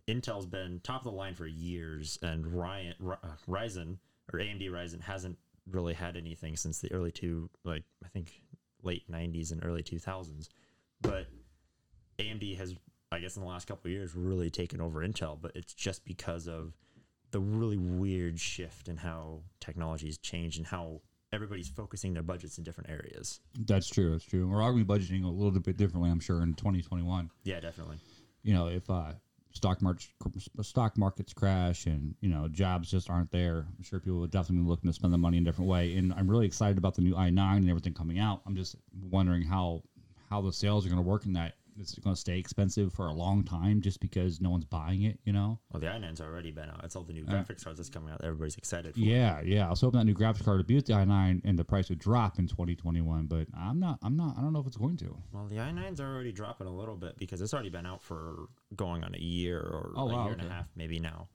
Intel's 0.08 0.46
been 0.46 0.80
top 0.82 1.06
of 1.06 1.12
the 1.12 1.16
line 1.16 1.34
for 1.34 1.46
years, 1.46 2.18
and 2.22 2.46
Ryan, 2.46 2.94
Ry- 2.98 3.16
uh, 3.22 3.36
Ryzen 3.48 3.98
or 4.32 4.40
AMD 4.40 4.70
Ryzen 4.70 5.00
hasn't 5.00 5.38
really 5.70 5.94
had 5.94 6.16
anything 6.16 6.56
since 6.56 6.80
the 6.80 6.92
early 6.92 7.12
two, 7.12 7.48
like 7.64 7.84
I 8.04 8.08
think 8.08 8.42
late 8.82 9.10
'90s 9.10 9.52
and 9.52 9.64
early 9.64 9.82
2000s. 9.82 10.48
But 11.00 11.28
AMD 12.18 12.56
has, 12.58 12.74
I 13.10 13.20
guess, 13.20 13.36
in 13.36 13.42
the 13.42 13.48
last 13.48 13.66
couple 13.66 13.90
years, 13.90 14.14
really 14.14 14.50
taken 14.50 14.80
over 14.80 15.00
Intel. 15.00 15.38
But 15.40 15.52
it's 15.54 15.72
just 15.72 16.04
because 16.04 16.46
of 16.46 16.74
the 17.30 17.40
really 17.40 17.78
weird 17.78 18.38
shift 18.38 18.88
in 18.88 18.98
how 18.98 19.40
technology 19.60 20.06
has 20.06 20.18
changed 20.18 20.58
and 20.58 20.66
how 20.66 21.00
everybody's 21.32 21.68
focusing 21.68 22.12
their 22.12 22.22
budgets 22.22 22.58
in 22.58 22.64
different 22.64 22.90
areas. 22.90 23.40
That's 23.58 23.88
true. 23.88 24.12
That's 24.12 24.24
true. 24.24 24.48
We're 24.48 24.62
all 24.62 24.72
going 24.72 24.86
to 24.86 24.92
be 24.92 24.98
budgeting 24.98 25.24
a 25.24 25.28
little 25.28 25.58
bit 25.58 25.76
differently, 25.76 26.10
I'm 26.10 26.20
sure, 26.20 26.42
in 26.42 26.54
2021. 26.54 27.30
Yeah, 27.44 27.60
definitely. 27.60 27.98
You 28.42 28.54
know, 28.54 28.68
if 28.68 28.88
uh, 28.90 29.12
stock 29.52 29.80
markets 29.82 30.08
stock 30.62 30.98
markets 30.98 31.32
crash 31.32 31.86
and 31.86 32.14
you 32.20 32.28
know 32.28 32.48
jobs 32.48 32.90
just 32.90 33.08
aren't 33.08 33.30
there, 33.30 33.66
I'm 33.76 33.84
sure 33.84 34.00
people 34.00 34.20
would 34.20 34.30
definitely 34.30 34.64
be 34.64 34.70
looking 34.70 34.90
to 34.90 34.94
spend 34.94 35.12
the 35.12 35.18
money 35.18 35.38
in 35.38 35.44
a 35.44 35.46
different 35.46 35.70
way. 35.70 35.96
And 35.96 36.12
I'm 36.14 36.30
really 36.30 36.46
excited 36.46 36.78
about 36.78 36.94
the 36.94 37.02
new 37.02 37.14
i9 37.14 37.56
and 37.56 37.68
everything 37.68 37.94
coming 37.94 38.18
out. 38.18 38.42
I'm 38.46 38.56
just 38.56 38.76
wondering 39.10 39.42
how 39.42 39.82
how 40.28 40.40
the 40.40 40.52
sales 40.52 40.86
are 40.86 40.88
going 40.88 41.02
to 41.02 41.08
work 41.08 41.26
in 41.26 41.34
that 41.34 41.54
it's 41.78 41.98
going 41.98 42.14
to 42.14 42.20
stay 42.20 42.38
expensive 42.38 42.92
for 42.92 43.06
a 43.06 43.12
long 43.12 43.42
time 43.44 43.80
just 43.80 44.00
because 44.00 44.40
no 44.40 44.50
one's 44.50 44.64
buying 44.64 45.02
it. 45.02 45.18
You 45.24 45.32
know. 45.32 45.58
Well, 45.72 45.80
the 45.80 45.86
i9's 45.86 46.20
already 46.20 46.50
been 46.50 46.68
out. 46.68 46.84
It's 46.84 46.96
all 46.96 47.04
the 47.04 47.12
new 47.12 47.24
uh, 47.26 47.32
graphics 47.32 47.64
cards 47.64 47.78
that's 47.78 47.88
coming 47.88 48.12
out. 48.12 48.18
that 48.20 48.26
Everybody's 48.26 48.56
excited 48.56 48.94
for. 48.94 49.00
Yeah, 49.00 49.40
yeah. 49.42 49.66
I 49.66 49.70
was 49.70 49.80
hoping 49.80 49.98
that 49.98 50.04
new 50.04 50.14
graphics 50.14 50.44
card 50.44 50.58
would 50.58 50.66
beat 50.66 50.86
the 50.86 50.92
i9 50.94 51.40
and 51.44 51.58
the 51.58 51.64
price 51.64 51.88
would 51.88 51.98
drop 51.98 52.38
in 52.38 52.46
2021, 52.46 53.26
but 53.26 53.46
I'm 53.56 53.80
not. 53.80 53.98
I'm 54.02 54.16
not. 54.16 54.36
I 54.38 54.40
don't 54.40 54.52
know 54.52 54.60
if 54.60 54.66
it's 54.66 54.76
going 54.76 54.96
to. 54.98 55.16
Well, 55.32 55.46
the 55.48 55.56
i9's 55.56 56.00
are 56.00 56.12
already 56.14 56.32
dropping 56.32 56.66
a 56.66 56.74
little 56.74 56.96
bit 56.96 57.18
because 57.18 57.40
it's 57.40 57.54
already 57.54 57.70
been 57.70 57.86
out 57.86 58.02
for 58.02 58.46
going 58.76 59.04
on 59.04 59.14
a 59.14 59.18
year 59.18 59.58
or 59.58 59.92
Oh, 59.96 60.08
a 60.08 60.12
wow, 60.12 60.24
year 60.24 60.32
and 60.34 60.42
a 60.42 60.50
half, 60.50 60.66
maybe 60.76 60.98
now. 61.00 61.28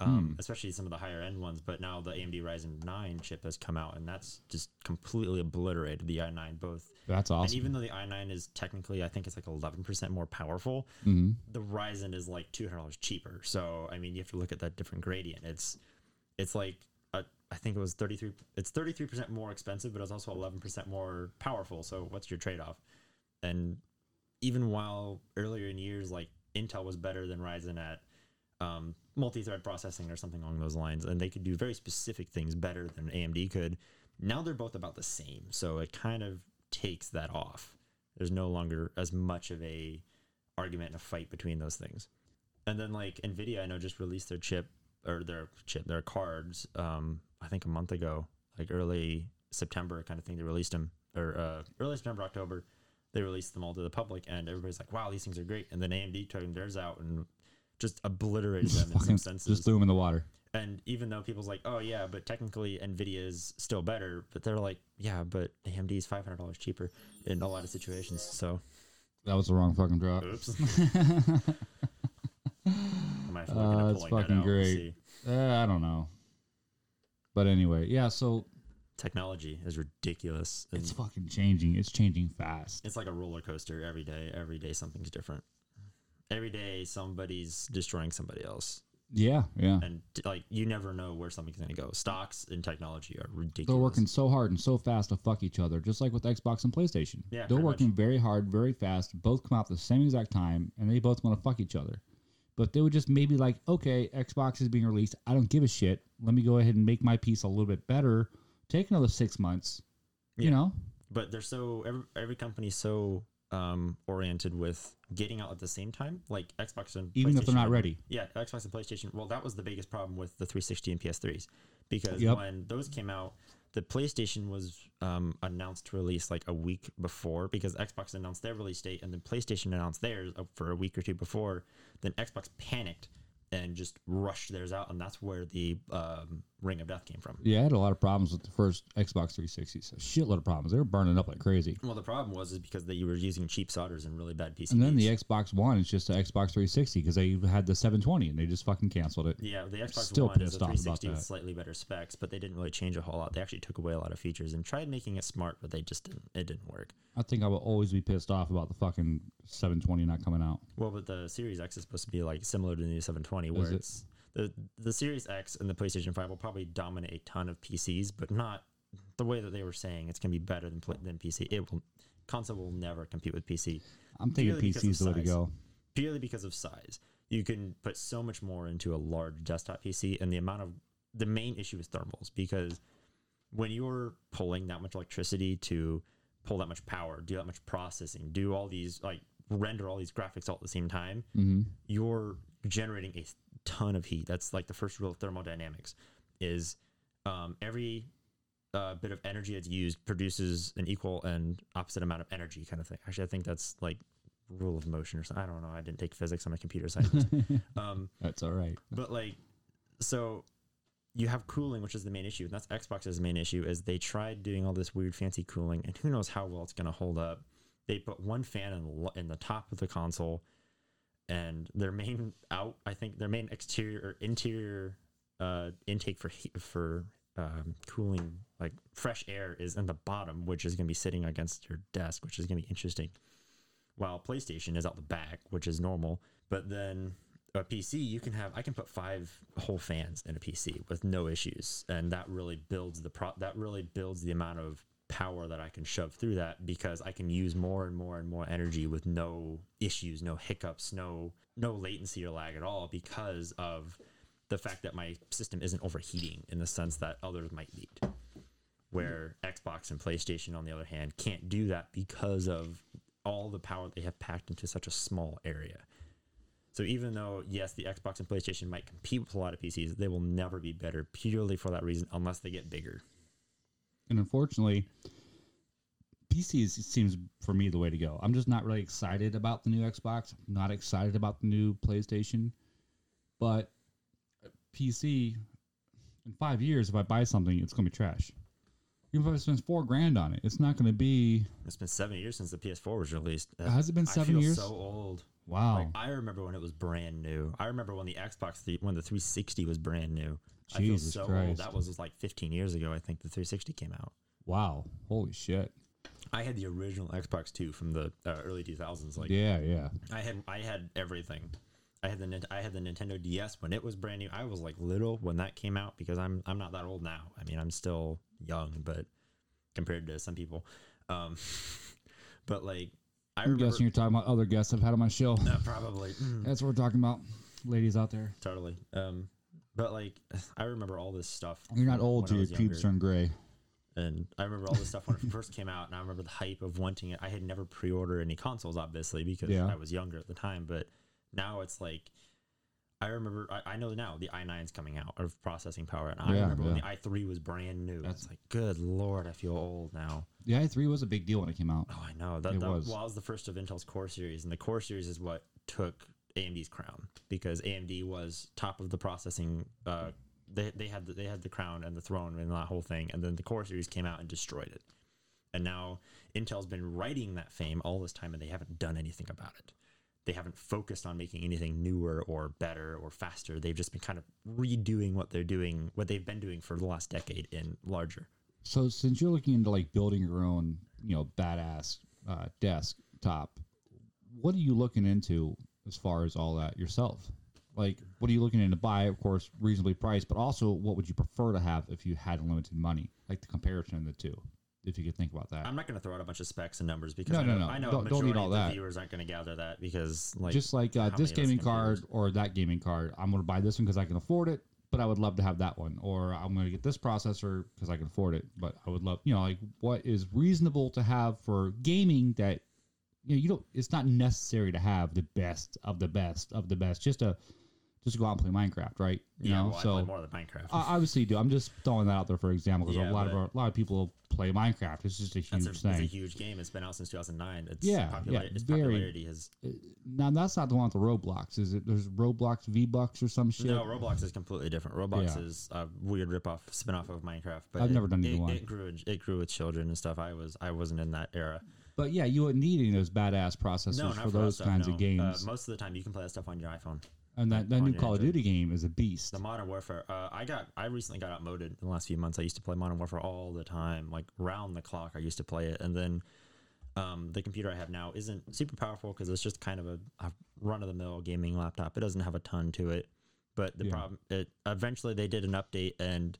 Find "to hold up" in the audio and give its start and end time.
216.86-217.42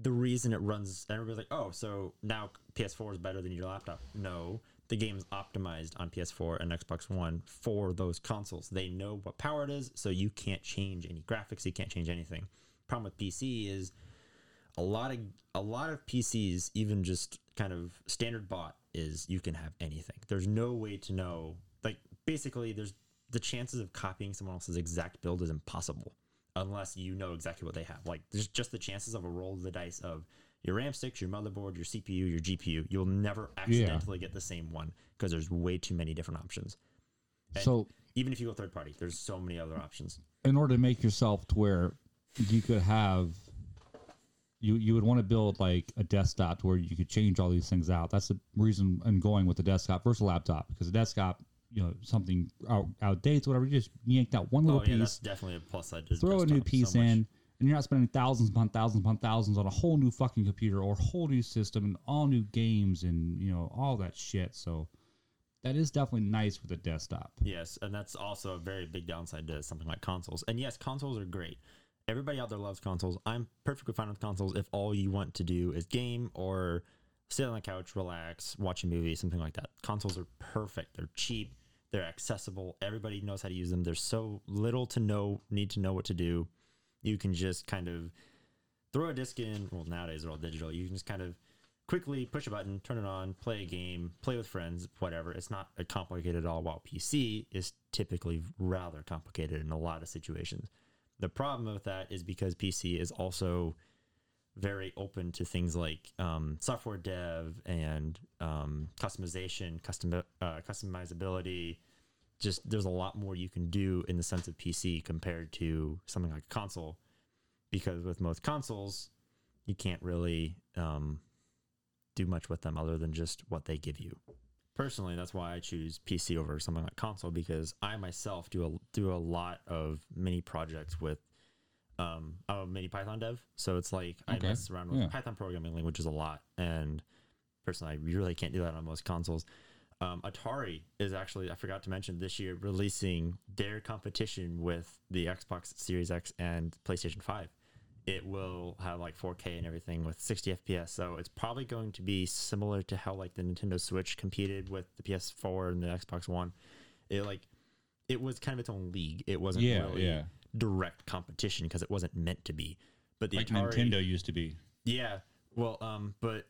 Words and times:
the 0.00 0.12
reason 0.12 0.52
it 0.52 0.58
runs, 0.58 1.06
everybody's 1.10 1.38
like, 1.38 1.48
"Oh, 1.50 1.70
so 1.72 2.14
now 2.22 2.50
PS4 2.74 3.12
is 3.12 3.18
better 3.18 3.42
than 3.42 3.50
your 3.52 3.66
laptop?" 3.66 4.00
No, 4.14 4.60
the 4.88 4.96
game's 4.96 5.24
optimized 5.24 5.92
on 5.96 6.10
PS4 6.10 6.60
and 6.60 6.72
Xbox 6.72 7.10
One 7.10 7.42
for 7.44 7.92
those 7.92 8.18
consoles. 8.18 8.68
They 8.70 8.88
know 8.88 9.20
what 9.22 9.38
power 9.38 9.64
it 9.64 9.70
is, 9.70 9.90
so 9.94 10.08
you 10.08 10.30
can't 10.30 10.62
change 10.62 11.06
any 11.08 11.22
graphics. 11.26 11.64
You 11.66 11.72
can't 11.72 11.90
change 11.90 12.08
anything. 12.08 12.46
Problem 12.88 13.04
with 13.04 13.18
PC 13.18 13.70
is 13.70 13.92
a 14.76 14.82
lot 14.82 15.12
of 15.12 15.18
a 15.54 15.60
lot 15.60 15.90
of 15.90 16.04
PCs, 16.06 16.70
even 16.74 17.02
just 17.02 17.40
kind 17.56 17.72
of 17.72 18.00
standard 18.06 18.48
bought, 18.48 18.76
is 18.94 19.26
you 19.28 19.40
can 19.40 19.54
have 19.54 19.72
anything. 19.80 20.16
There's 20.28 20.46
no 20.46 20.72
way 20.72 20.96
to 20.98 21.12
know. 21.12 21.56
Like 21.84 21.96
basically, 22.26 22.72
there's 22.72 22.94
the 23.30 23.40
chances 23.40 23.80
of 23.80 23.92
copying 23.92 24.32
someone 24.32 24.54
else's 24.54 24.76
exact 24.76 25.20
build 25.20 25.42
is 25.42 25.50
impossible 25.50 26.12
unless 26.56 26.96
you 26.96 27.14
know 27.14 27.34
exactly 27.34 27.66
what 27.66 27.74
they 27.74 27.82
have. 27.82 28.00
Like 28.06 28.22
there's 28.30 28.48
just 28.48 28.72
the 28.72 28.78
chances 28.78 29.14
of 29.14 29.24
a 29.24 29.28
roll 29.28 29.52
of 29.52 29.62
the 29.62 29.70
dice 29.70 30.00
of 30.00 30.24
your 30.62 30.76
RAM 30.76 30.92
sticks, 30.92 31.20
your 31.20 31.30
motherboard, 31.30 31.76
your 31.76 31.84
CPU, 31.84 32.28
your 32.30 32.40
GPU. 32.40 32.86
You'll 32.88 33.06
never 33.06 33.50
accidentally 33.56 34.18
get 34.18 34.32
the 34.34 34.40
same 34.40 34.70
one 34.72 34.92
because 35.16 35.30
there's 35.30 35.50
way 35.50 35.78
too 35.78 35.94
many 35.94 36.14
different 36.14 36.40
options. 36.40 36.76
And 37.54 37.64
So 37.64 37.88
even 38.14 38.32
if 38.32 38.40
you 38.40 38.48
go 38.48 38.54
third 38.54 38.72
party, 38.72 38.94
there's 38.98 39.18
so 39.18 39.38
many 39.38 39.58
other 39.58 39.76
options. 39.76 40.20
in 40.44 40.56
order 40.56 40.74
to 40.74 40.80
make 40.80 41.02
yourself 41.02 41.46
to 41.48 41.54
where 41.54 41.92
you 42.48 42.62
could 42.62 42.82
have 42.82 43.34
you 44.60 44.74
you 44.74 44.94
would 44.94 45.04
want 45.04 45.18
to 45.18 45.22
build 45.22 45.60
like 45.60 45.92
a 45.96 46.02
desktop 46.04 46.60
to 46.60 46.66
where 46.66 46.76
you 46.76 46.96
could 46.96 47.08
change 47.08 47.38
all 47.38 47.48
these 47.48 47.68
things 47.70 47.90
out. 47.90 48.10
That's 48.10 48.28
the 48.28 48.38
reason 48.56 49.00
I'm 49.04 49.20
going 49.20 49.46
with 49.46 49.56
the 49.56 49.62
desktop 49.62 50.02
versus 50.04 50.20
a 50.20 50.24
laptop 50.24 50.66
because 50.68 50.88
a 50.88 50.92
desktop, 50.92 51.40
you 51.72 51.82
know, 51.82 51.94
something 52.02 52.50
out, 52.68 52.86
outdates, 53.00 53.46
whatever. 53.46 53.66
You 53.66 53.70
just 53.78 53.90
yank 54.04 54.34
out 54.34 54.50
one 54.50 54.64
little 54.64 54.80
Oh 54.80 54.84
yeah, 54.84 54.96
that's 54.96 55.18
piece, 55.18 55.28
definitely 55.30 55.56
a 55.56 55.60
plus 55.60 55.86
side. 55.88 56.06
to 56.08 56.16
throw 56.16 56.40
a 56.42 56.46
new 56.46 56.60
desktop, 56.60 56.66
so 56.66 56.70
piece 56.70 56.94
in, 56.96 57.26
and 57.58 57.68
you're 57.68 57.76
not 57.76 57.84
spending 57.84 58.08
thousands 58.08 58.50
upon 58.50 58.68
thousands 58.68 59.00
upon 59.00 59.18
thousands 59.18 59.58
on 59.58 59.66
a 59.66 59.70
whole 59.70 59.96
new 59.96 60.10
fucking 60.10 60.44
computer 60.44 60.82
or 60.82 60.94
whole 60.94 61.28
new 61.28 61.42
system 61.42 61.84
and 61.84 61.96
all 62.06 62.26
new 62.26 62.42
games 62.52 63.02
and 63.02 63.40
you 63.40 63.52
know 63.52 63.72
all 63.76 63.96
that 63.96 64.16
shit. 64.16 64.54
So 64.54 64.88
that 65.64 65.74
is 65.74 65.90
definitely 65.90 66.28
nice 66.28 66.62
with 66.62 66.70
a 66.70 66.76
desktop. 66.76 67.32
Yes, 67.42 67.78
and 67.82 67.92
that's 67.92 68.14
also 68.14 68.54
a 68.54 68.58
very 68.58 68.86
big 68.86 69.06
downside 69.06 69.48
to 69.48 69.62
something 69.62 69.88
like 69.88 70.00
consoles. 70.00 70.44
And 70.46 70.60
yes, 70.60 70.76
consoles 70.76 71.18
are 71.18 71.24
great. 71.24 71.58
Everybody 72.06 72.40
out 72.40 72.48
there 72.48 72.58
loves 72.58 72.80
consoles. 72.80 73.18
I'm 73.26 73.48
perfectly 73.64 73.92
fine 73.92 74.08
with 74.08 74.20
consoles 74.20 74.56
if 74.56 74.66
all 74.72 74.94
you 74.94 75.10
want 75.10 75.34
to 75.34 75.44
do 75.44 75.72
is 75.72 75.84
game 75.84 76.30
or 76.34 76.84
sit 77.28 77.46
on 77.46 77.54
the 77.54 77.60
couch, 77.60 77.94
relax, 77.96 78.56
watch 78.58 78.84
a 78.84 78.86
movie, 78.86 79.14
something 79.14 79.40
like 79.40 79.54
that. 79.54 79.68
Consoles 79.82 80.16
are 80.16 80.26
perfect. 80.38 80.96
They're 80.96 81.10
cheap, 81.16 81.52
they're 81.90 82.04
accessible. 82.04 82.76
Everybody 82.80 83.20
knows 83.20 83.42
how 83.42 83.48
to 83.48 83.54
use 83.54 83.70
them. 83.70 83.82
There's 83.82 84.00
so 84.00 84.40
little 84.46 84.86
to 84.86 85.00
know, 85.00 85.42
need 85.50 85.70
to 85.70 85.80
know 85.80 85.92
what 85.92 86.06
to 86.06 86.14
do. 86.14 86.48
You 87.02 87.18
can 87.18 87.34
just 87.34 87.66
kind 87.66 87.88
of 87.88 88.10
throw 88.92 89.08
a 89.08 89.14
disc 89.14 89.38
in. 89.38 89.68
Well, 89.70 89.84
nowadays 89.84 90.22
they're 90.22 90.30
all 90.30 90.36
digital. 90.36 90.72
You 90.72 90.86
can 90.86 90.94
just 90.94 91.06
kind 91.06 91.22
of 91.22 91.34
quickly 91.86 92.26
push 92.26 92.46
a 92.46 92.50
button, 92.50 92.80
turn 92.84 92.98
it 92.98 93.04
on, 93.04 93.34
play 93.34 93.62
a 93.62 93.66
game, 93.66 94.12
play 94.22 94.36
with 94.36 94.46
friends, 94.46 94.88
whatever. 94.98 95.32
It's 95.32 95.50
not 95.50 95.70
complicated 95.88 96.44
at 96.44 96.46
all. 96.46 96.62
While 96.62 96.82
PC 96.86 97.46
is 97.50 97.72
typically 97.92 98.42
rather 98.58 99.02
complicated 99.06 99.60
in 99.60 99.72
a 99.72 99.78
lot 99.78 100.02
of 100.02 100.08
situations. 100.08 100.70
The 101.20 101.28
problem 101.28 101.72
with 101.72 101.84
that 101.84 102.12
is 102.12 102.22
because 102.22 102.54
PC 102.54 103.00
is 103.00 103.10
also 103.10 103.74
very 104.56 104.92
open 104.96 105.32
to 105.32 105.44
things 105.44 105.76
like 105.76 106.12
um, 106.18 106.58
software 106.60 106.96
dev 106.96 107.60
and 107.64 108.18
um, 108.40 108.88
customization, 109.00 109.82
custom 109.82 110.12
uh, 110.14 110.60
customizability. 110.68 111.78
Just 112.40 112.68
there's 112.68 112.84
a 112.84 112.90
lot 112.90 113.16
more 113.16 113.34
you 113.34 113.48
can 113.48 113.68
do 113.70 114.04
in 114.08 114.16
the 114.16 114.22
sense 114.22 114.46
of 114.48 114.56
PC 114.56 115.04
compared 115.04 115.52
to 115.54 115.98
something 116.06 116.30
like 116.32 116.44
a 116.50 116.54
console, 116.54 116.96
because 117.70 118.04
with 118.04 118.20
most 118.20 118.42
consoles, 118.42 119.10
you 119.66 119.74
can't 119.74 120.00
really 120.02 120.56
um, 120.76 121.20
do 122.14 122.26
much 122.26 122.48
with 122.48 122.60
them 122.62 122.78
other 122.78 122.96
than 122.96 123.12
just 123.12 123.42
what 123.48 123.64
they 123.64 123.76
give 123.76 123.98
you. 123.98 124.16
Personally, 124.76 125.16
that's 125.16 125.34
why 125.34 125.54
I 125.54 125.58
choose 125.58 125.98
PC 126.06 126.36
over 126.36 126.60
something 126.60 126.84
like 126.84 126.94
console 126.94 127.32
because 127.32 127.74
I 127.82 127.96
myself 127.96 128.48
do 128.50 128.64
a 128.64 128.70
do 128.92 129.12
a 129.12 129.18
lot 129.18 129.58
of 129.66 130.06
mini 130.14 130.40
projects 130.40 131.00
with 131.00 131.18
um, 131.98 132.34
I'm 132.48 132.58
a 132.58 132.66
mini 132.66 132.86
Python 132.86 133.18
dev, 133.18 133.42
so 133.56 133.76
it's 133.76 133.92
like 133.92 134.18
I 134.28 134.38
mess 134.38 134.70
around 134.70 134.90
with 134.92 135.00
Yeah. 135.00 135.08
Python 135.08 135.34
programming 135.34 135.74
languages 135.74 136.06
a 136.06 136.10
lot, 136.10 136.42
and 136.56 137.02
personally, 137.66 137.94
I 137.94 137.96
really 137.96 138.36
can't 138.36 138.52
do 138.52 138.60
that 138.60 138.74
on 138.74 138.84
most 138.84 139.04
consoles. 139.04 139.44
Um, 140.00 140.20
Atari 140.22 140.82
is 141.00 141.12
actually 141.12 141.50
I 141.50 141.54
forgot 141.56 141.82
to 141.84 141.90
mention 141.90 142.18
this 142.20 142.38
year 142.38 142.56
releasing 142.60 143.36
their 143.56 143.80
competition 143.80 144.62
with 144.62 144.98
the 145.10 145.26
Xbox 145.26 145.76
Series 145.78 146.10
X 146.10 146.32
and 146.38 146.76
PlayStation 146.84 147.22
Five. 147.22 147.48
It 148.06 148.24
will 148.24 148.76
have 148.82 149.00
like 149.00 149.18
4K 149.18 149.58
and 149.58 149.66
everything 149.66 150.02
with 150.04 150.18
60 150.18 150.56
FPS, 150.66 150.88
so 150.88 151.16
it's 151.16 151.28
probably 151.28 151.66
going 151.66 151.92
to 151.92 152.00
be 152.02 152.24
similar 152.24 152.80
to 152.82 152.96
how 152.96 153.12
like 153.12 153.34
the 153.34 153.42
Nintendo 153.42 153.78
Switch 153.78 154.16
competed 154.16 154.70
with 154.70 154.86
the 154.96 155.02
PS4 155.02 155.72
and 155.72 155.82
the 155.82 155.88
Xbox 155.88 156.26
One. 156.28 156.52
It 157.10 157.26
like 157.26 157.40
it 158.08 158.20
was 158.20 158.38
kind 158.38 158.54
of 158.54 158.60
its 158.60 158.70
own 158.70 158.92
league. 158.92 159.24
It 159.26 159.40
wasn't 159.40 159.64
Yeah, 159.64 159.80
really 159.88 160.06
yeah. 160.06 160.22
direct 160.56 161.04
competition 161.06 161.66
because 161.66 161.82
it 161.82 161.90
wasn't 161.90 162.16
meant 162.16 162.42
to 162.46 162.52
be. 162.54 162.78
But 163.18 163.30
the 163.30 163.38
Like 163.38 163.48
Atari, 163.48 163.74
Nintendo 163.74 164.02
used 164.02 164.26
to 164.26 164.32
be. 164.32 164.56
yeah. 164.84 165.18
Well, 165.56 165.76
um, 165.80 166.14
but 166.20 166.46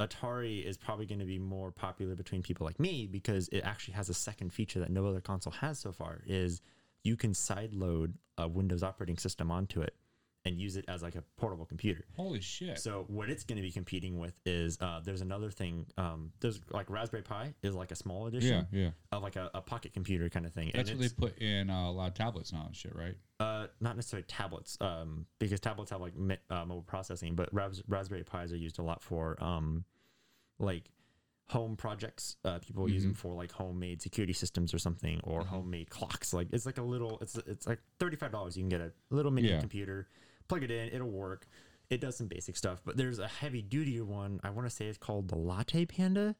Atari 0.00 0.64
is 0.64 0.76
probably 0.76 1.06
going 1.06 1.18
to 1.18 1.24
be 1.24 1.38
more 1.38 1.70
popular 1.70 2.14
between 2.14 2.42
people 2.42 2.64
like 2.64 2.80
me 2.80 3.06
because 3.06 3.48
it 3.48 3.60
actually 3.60 3.94
has 3.94 4.08
a 4.08 4.14
second 4.14 4.52
feature 4.52 4.80
that 4.80 4.90
no 4.90 5.06
other 5.06 5.20
console 5.20 5.52
has 5.52 5.78
so 5.78 5.92
far. 5.92 6.22
Is 6.26 6.60
you 7.04 7.16
can 7.16 7.32
sideload 7.32 8.14
a 8.38 8.48
Windows 8.48 8.82
operating 8.82 9.18
system 9.18 9.50
onto 9.50 9.80
it 9.80 9.94
and 10.44 10.58
use 10.58 10.76
it 10.76 10.84
as 10.88 11.02
like 11.02 11.16
a 11.16 11.22
portable 11.36 11.66
computer. 11.66 12.04
Holy 12.16 12.40
shit. 12.40 12.78
So 12.78 13.04
what 13.08 13.28
it's 13.28 13.44
going 13.44 13.56
to 13.56 13.62
be 13.62 13.70
competing 13.70 14.18
with 14.18 14.34
is 14.46 14.78
uh, 14.80 15.00
there's 15.04 15.20
another 15.20 15.50
thing. 15.50 15.86
Um, 15.98 16.32
there's 16.40 16.60
like 16.70 16.88
Raspberry 16.88 17.22
Pi 17.22 17.54
is 17.62 17.74
like 17.74 17.90
a 17.90 17.96
small 17.96 18.26
edition 18.26 18.66
yeah. 18.72 18.90
of 19.12 19.22
like 19.22 19.36
a, 19.36 19.50
a 19.52 19.60
pocket 19.60 19.92
computer 19.92 20.28
kind 20.30 20.46
of 20.46 20.52
thing. 20.52 20.70
That's 20.72 20.90
and 20.90 20.98
what 20.98 21.08
they 21.08 21.14
put 21.14 21.38
in 21.38 21.68
uh, 21.68 21.88
a 21.88 21.92
lot 21.92 22.08
of 22.08 22.14
tablets 22.14 22.52
now 22.52 22.64
and 22.66 22.74
shit, 22.74 22.94
right? 22.96 23.16
uh, 23.40 23.66
not 23.80 23.96
necessarily 23.96 24.24
tablets, 24.28 24.76
um, 24.80 25.26
because 25.38 25.58
tablets 25.60 25.90
have 25.90 26.00
like 26.00 26.16
mi- 26.16 26.36
uh, 26.50 26.64
mobile 26.64 26.82
processing, 26.82 27.34
but 27.34 27.52
Ras- 27.52 27.82
Raspberry 27.88 28.22
Pis 28.22 28.52
are 28.52 28.56
used 28.56 28.78
a 28.78 28.82
lot 28.82 29.02
for 29.02 29.42
um, 29.42 29.84
like 30.58 30.90
home 31.48 31.74
projects. 31.74 32.36
Uh, 32.44 32.58
people 32.58 32.88
use 32.88 33.02
them 33.02 33.14
for 33.14 33.34
like 33.34 33.50
homemade 33.50 34.02
security 34.02 34.34
systems 34.34 34.74
or 34.74 34.78
something, 34.78 35.20
or 35.24 35.42
homemade 35.44 35.88
clocks. 35.90 36.32
Like 36.34 36.48
it's 36.52 36.66
like 36.66 36.78
a 36.78 36.82
little, 36.82 37.18
it's 37.22 37.36
it's 37.46 37.66
like 37.66 37.78
thirty 37.98 38.16
five 38.16 38.30
dollars. 38.30 38.56
You 38.56 38.62
can 38.62 38.68
get 38.68 38.80
a 38.82 38.92
little 39.10 39.32
mini 39.32 39.48
Yeah. 39.48 39.60
computer, 39.60 40.06
plug 40.50 40.64
it 40.64 40.70
in, 40.70 40.88
it'll 40.88 41.08
work. 41.10 41.46
It 41.88 42.00
does 42.00 42.16
some 42.16 42.26
basic 42.26 42.56
stuff, 42.56 42.82
but 42.84 42.96
there's 42.96 43.18
a 43.18 43.26
heavy 43.26 43.62
duty 43.62 44.00
one. 44.00 44.40
I 44.44 44.50
want 44.50 44.68
to 44.68 44.74
say 44.74 44.86
it's 44.86 44.98
called 44.98 45.28
the 45.28 45.36
Latte 45.36 45.86
Panda, 45.86 46.36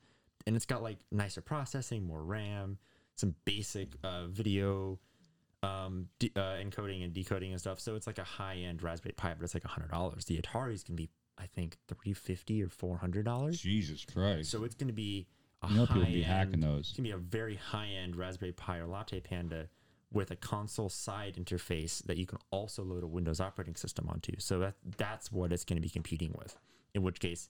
and 0.46 0.55
it's 0.55 0.66
got 0.66 0.83
like 0.83 0.99
nicer 1.11 1.40
processing, 1.40 2.07
more 2.07 2.23
RAM, 2.23 2.79
some 3.16 3.35
basic 3.44 3.88
uh, 4.05 4.27
video 4.27 4.99
um, 5.62 6.09
de- 6.18 6.33
uh, 6.37 6.57
encoding 6.62 7.05
and 7.05 7.12
decoding 7.12 7.53
and 7.53 7.61
stuff. 7.61 7.81
So 7.81 7.94
it's 7.94 8.07
like 8.07 8.18
a 8.18 8.25
high 8.25 8.57
end 8.57 8.83
Raspberry 8.83 9.12
Pi, 9.12 9.35
but 9.35 9.44
it's 9.44 9.55
like 9.55 9.64
hundred 9.64 9.90
dollars. 9.90 10.25
The 10.25 10.38
Ataris 10.38 10.85
can 10.85 10.96
be, 10.96 11.09
I 11.38 11.46
think, 11.46 11.77
three 11.88 12.12
fifty 12.12 12.62
or 12.62 12.68
four 12.68 12.96
hundred 12.96 13.25
dollars. 13.25 13.61
Jesus 13.61 14.05
Christ. 14.05 14.51
So 14.51 14.64
it's 14.64 14.75
going 14.75 14.88
to 14.88 14.92
be 14.94 15.27
a 15.62 15.68
you 15.68 15.77
know 15.77 15.87
people 15.87 16.03
high 16.03 16.12
be 16.12 16.23
hacking 16.23 16.61
those. 16.61 16.88
It's 16.88 16.96
going 16.96 17.09
to 17.09 17.11
be 17.11 17.11
a 17.11 17.18
very 17.18 17.57
high 17.57 17.88
end 17.88 18.16
Raspberry 18.16 18.53
Pi 18.53 18.79
or 18.79 18.87
Latte 18.87 19.20
Panda 19.20 19.68
with 20.12 20.31
a 20.31 20.37
console 20.37 20.88
side 20.88 21.37
interface 21.37 22.03
that 22.05 22.16
you 22.16 22.27
can 22.27 22.38
also 22.51 22.83
load 22.83 23.05
a 23.05 23.07
Windows 23.07 23.40
operating 23.40 23.77
system 23.77 24.09
onto. 24.09 24.33
So 24.38 24.59
that 24.61 24.75
that's 24.99 25.31
what 25.31 25.53
it's 25.53 25.64
going 25.64 25.77
to 25.77 25.83
be 25.83 25.88
competing 25.90 26.35
with. 26.37 26.57
In 26.94 27.03
which 27.03 27.20
case, 27.20 27.49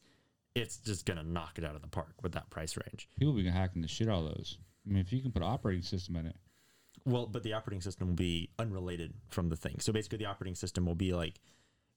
it's 0.55 0.77
just 0.77 1.07
going 1.07 1.17
to 1.19 1.23
knock 1.27 1.59
it 1.59 1.65
out 1.65 1.75
of 1.75 1.81
the 1.83 1.89
park 1.89 2.15
with 2.23 2.33
that 2.33 2.51
price 2.51 2.77
range. 2.77 3.09
People 3.19 3.33
be 3.33 3.49
hacking 3.49 3.83
the 3.83 3.89
shit 3.89 4.09
out 4.09 4.25
of 4.25 4.35
those. 4.37 4.59
I 4.87 4.91
mean, 4.91 5.01
if 5.01 5.13
you 5.13 5.21
can 5.23 5.33
put 5.33 5.43
an 5.43 5.49
operating 5.49 5.83
system 5.83 6.17
in 6.17 6.27
it, 6.27 6.37
Well, 7.07 7.27
but 7.27 7.43
the 7.43 7.55
operating 7.55 7.81
system 7.81 8.09
will 8.09 8.15
be 8.15 8.51
unrelated 8.59 9.15
from 9.29 9.49
the 9.49 9.57
thing. 9.57 9.77
So 9.81 9.93
basically, 9.93 10.19
the 10.19 10.27
operating 10.27 10.55
system 10.55 10.85
will 10.85 10.95
be 10.95 11.13
like 11.15 11.41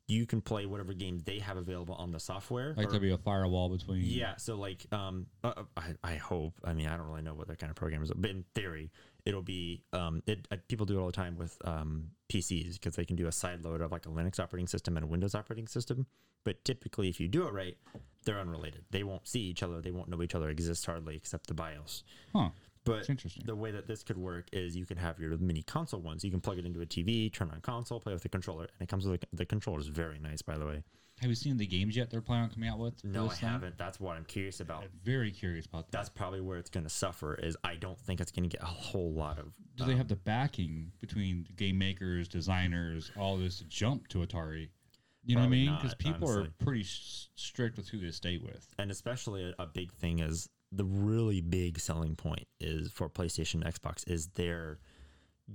you 0.07 0.25
can 0.25 0.41
play 0.41 0.65
whatever 0.65 0.93
games 0.93 1.23
they 1.23 1.39
have 1.39 1.55
available 1.57 1.95
on 1.95 2.11
the 2.11 2.19
software. 2.19 2.73
like 2.75 2.87
or- 2.87 2.91
there'll 2.91 3.01
be 3.01 3.11
a 3.11 3.17
firewall 3.17 3.69
between. 3.69 4.01
yeah, 4.03 4.35
so 4.35 4.55
like, 4.55 4.85
um, 4.91 5.27
uh, 5.43 5.53
uh, 5.57 5.63
I, 5.77 5.93
I 6.03 6.15
hope. 6.15 6.53
I 6.63 6.73
mean, 6.73 6.87
I 6.87 6.97
don't 6.97 7.07
really 7.07 7.21
know 7.21 7.33
what 7.33 7.47
that 7.47 7.59
kind 7.59 7.69
of 7.69 7.75
program 7.75 8.03
is, 8.03 8.11
but 8.15 8.29
in 8.29 8.43
theory, 8.53 8.91
it'll 9.25 9.41
be. 9.41 9.83
Um, 9.93 10.21
it 10.25 10.47
uh, 10.51 10.57
people 10.67 10.85
do 10.85 10.97
it 10.97 11.01
all 11.01 11.07
the 11.07 11.11
time 11.11 11.37
with 11.37 11.57
um, 11.65 12.09
PCs 12.29 12.73
because 12.73 12.95
they 12.95 13.05
can 13.05 13.15
do 13.15 13.27
a 13.27 13.31
side 13.31 13.63
load 13.63 13.81
of 13.81 13.91
like 13.91 14.05
a 14.05 14.09
Linux 14.09 14.39
operating 14.39 14.67
system 14.67 14.97
and 14.97 15.03
a 15.03 15.07
Windows 15.07 15.35
operating 15.35 15.67
system. 15.67 16.05
But 16.43 16.63
typically, 16.65 17.09
if 17.09 17.19
you 17.19 17.27
do 17.27 17.47
it 17.47 17.53
right, 17.53 17.77
they're 18.25 18.39
unrelated. 18.39 18.83
They 18.91 19.03
won't 19.03 19.27
see 19.27 19.41
each 19.41 19.63
other. 19.63 19.81
They 19.81 19.91
won't 19.91 20.09
know 20.09 20.21
each 20.21 20.35
other 20.35 20.49
exists 20.49 20.85
hardly 20.85 21.15
except 21.15 21.47
the 21.47 21.53
BIOS. 21.53 22.03
Huh. 22.33 22.49
But 22.85 23.09
the 23.45 23.55
way 23.55 23.71
that 23.71 23.87
this 23.87 24.03
could 24.03 24.17
work 24.17 24.47
is 24.51 24.75
you 24.75 24.85
can 24.85 24.97
have 24.97 25.17
your 25.17 25.37
mini 25.37 25.61
console 25.61 26.01
ones. 26.01 26.23
You 26.25 26.31
can 26.31 26.41
plug 26.41 26.57
it 26.57 26.65
into 26.65 26.81
a 26.81 26.85
TV, 26.85 27.31
turn 27.31 27.49
on 27.49 27.61
console, 27.61 28.01
play 28.01 28.11
with 28.11 28.23
the 28.23 28.29
controller, 28.29 28.63
and 28.63 28.81
it 28.81 28.89
comes 28.89 29.07
with 29.07 29.23
a, 29.23 29.35
the 29.35 29.45
controller 29.45 29.79
is 29.79 29.87
very 29.87 30.19
nice, 30.19 30.41
by 30.41 30.57
the 30.57 30.65
way. 30.65 30.83
Have 31.23 31.31
you 31.31 31.35
seen 31.35 31.57
the 31.57 31.65
games 31.65 31.95
yet 31.95 32.09
they're 32.09 32.21
planning 32.21 32.45
on 32.45 32.49
coming 32.51 32.69
out 32.69 32.79
with? 32.79 33.03
No, 33.03 33.25
I 33.25 33.29
thing? 33.29 33.49
haven't. 33.49 33.77
That's 33.77 33.99
what 33.99 34.17
I'm 34.17 34.25
curious 34.25 34.59
about. 34.59 34.83
I'm 34.83 34.89
very 35.03 35.31
curious 35.31 35.65
about 35.65 35.89
that. 35.89 35.97
That's 35.97 36.09
probably 36.09 36.41
where 36.41 36.57
it's 36.57 36.69
going 36.69 36.83
to 36.83 36.89
suffer. 36.89 37.35
Is 37.35 37.55
I 37.63 37.75
don't 37.75 37.97
think 37.97 38.19
it's 38.19 38.31
going 38.31 38.43
to 38.43 38.49
get 38.49 38.61
a 38.61 38.67
whole 38.67 39.13
lot 39.13 39.39
of. 39.39 39.53
Do 39.77 39.85
they 39.85 39.93
have 39.93 40.01
um, 40.01 40.07
the 40.09 40.15
backing 40.17 40.91
between 40.99 41.47
game 41.55 41.77
makers, 41.77 42.27
designers, 42.27 43.11
all 43.17 43.37
this 43.37 43.59
to 43.59 43.63
jump 43.63 44.09
to 44.09 44.19
Atari? 44.19 44.67
You 45.25 45.35
know 45.35 45.41
what 45.41 45.47
I 45.47 45.49
mean? 45.49 45.75
Because 45.75 45.95
people 45.95 46.27
honestly. 46.27 46.47
are 46.47 46.65
pretty 46.65 46.83
strict 46.83 47.77
with 47.77 47.87
who 47.87 47.99
they 47.99 48.11
stay 48.11 48.37
with. 48.37 48.67
and 48.77 48.91
especially 48.91 49.53
a, 49.57 49.63
a 49.63 49.65
big 49.65 49.93
thing 49.93 50.19
is 50.19 50.49
the 50.73 50.83
really 50.83 51.39
big 51.39 51.79
selling 51.79 52.15
point 52.15 52.47
is 52.59 52.91
for 52.91 53.09
PlayStation, 53.09 53.63
Xbox 53.63 54.03
is 54.07 54.27
their 54.35 54.79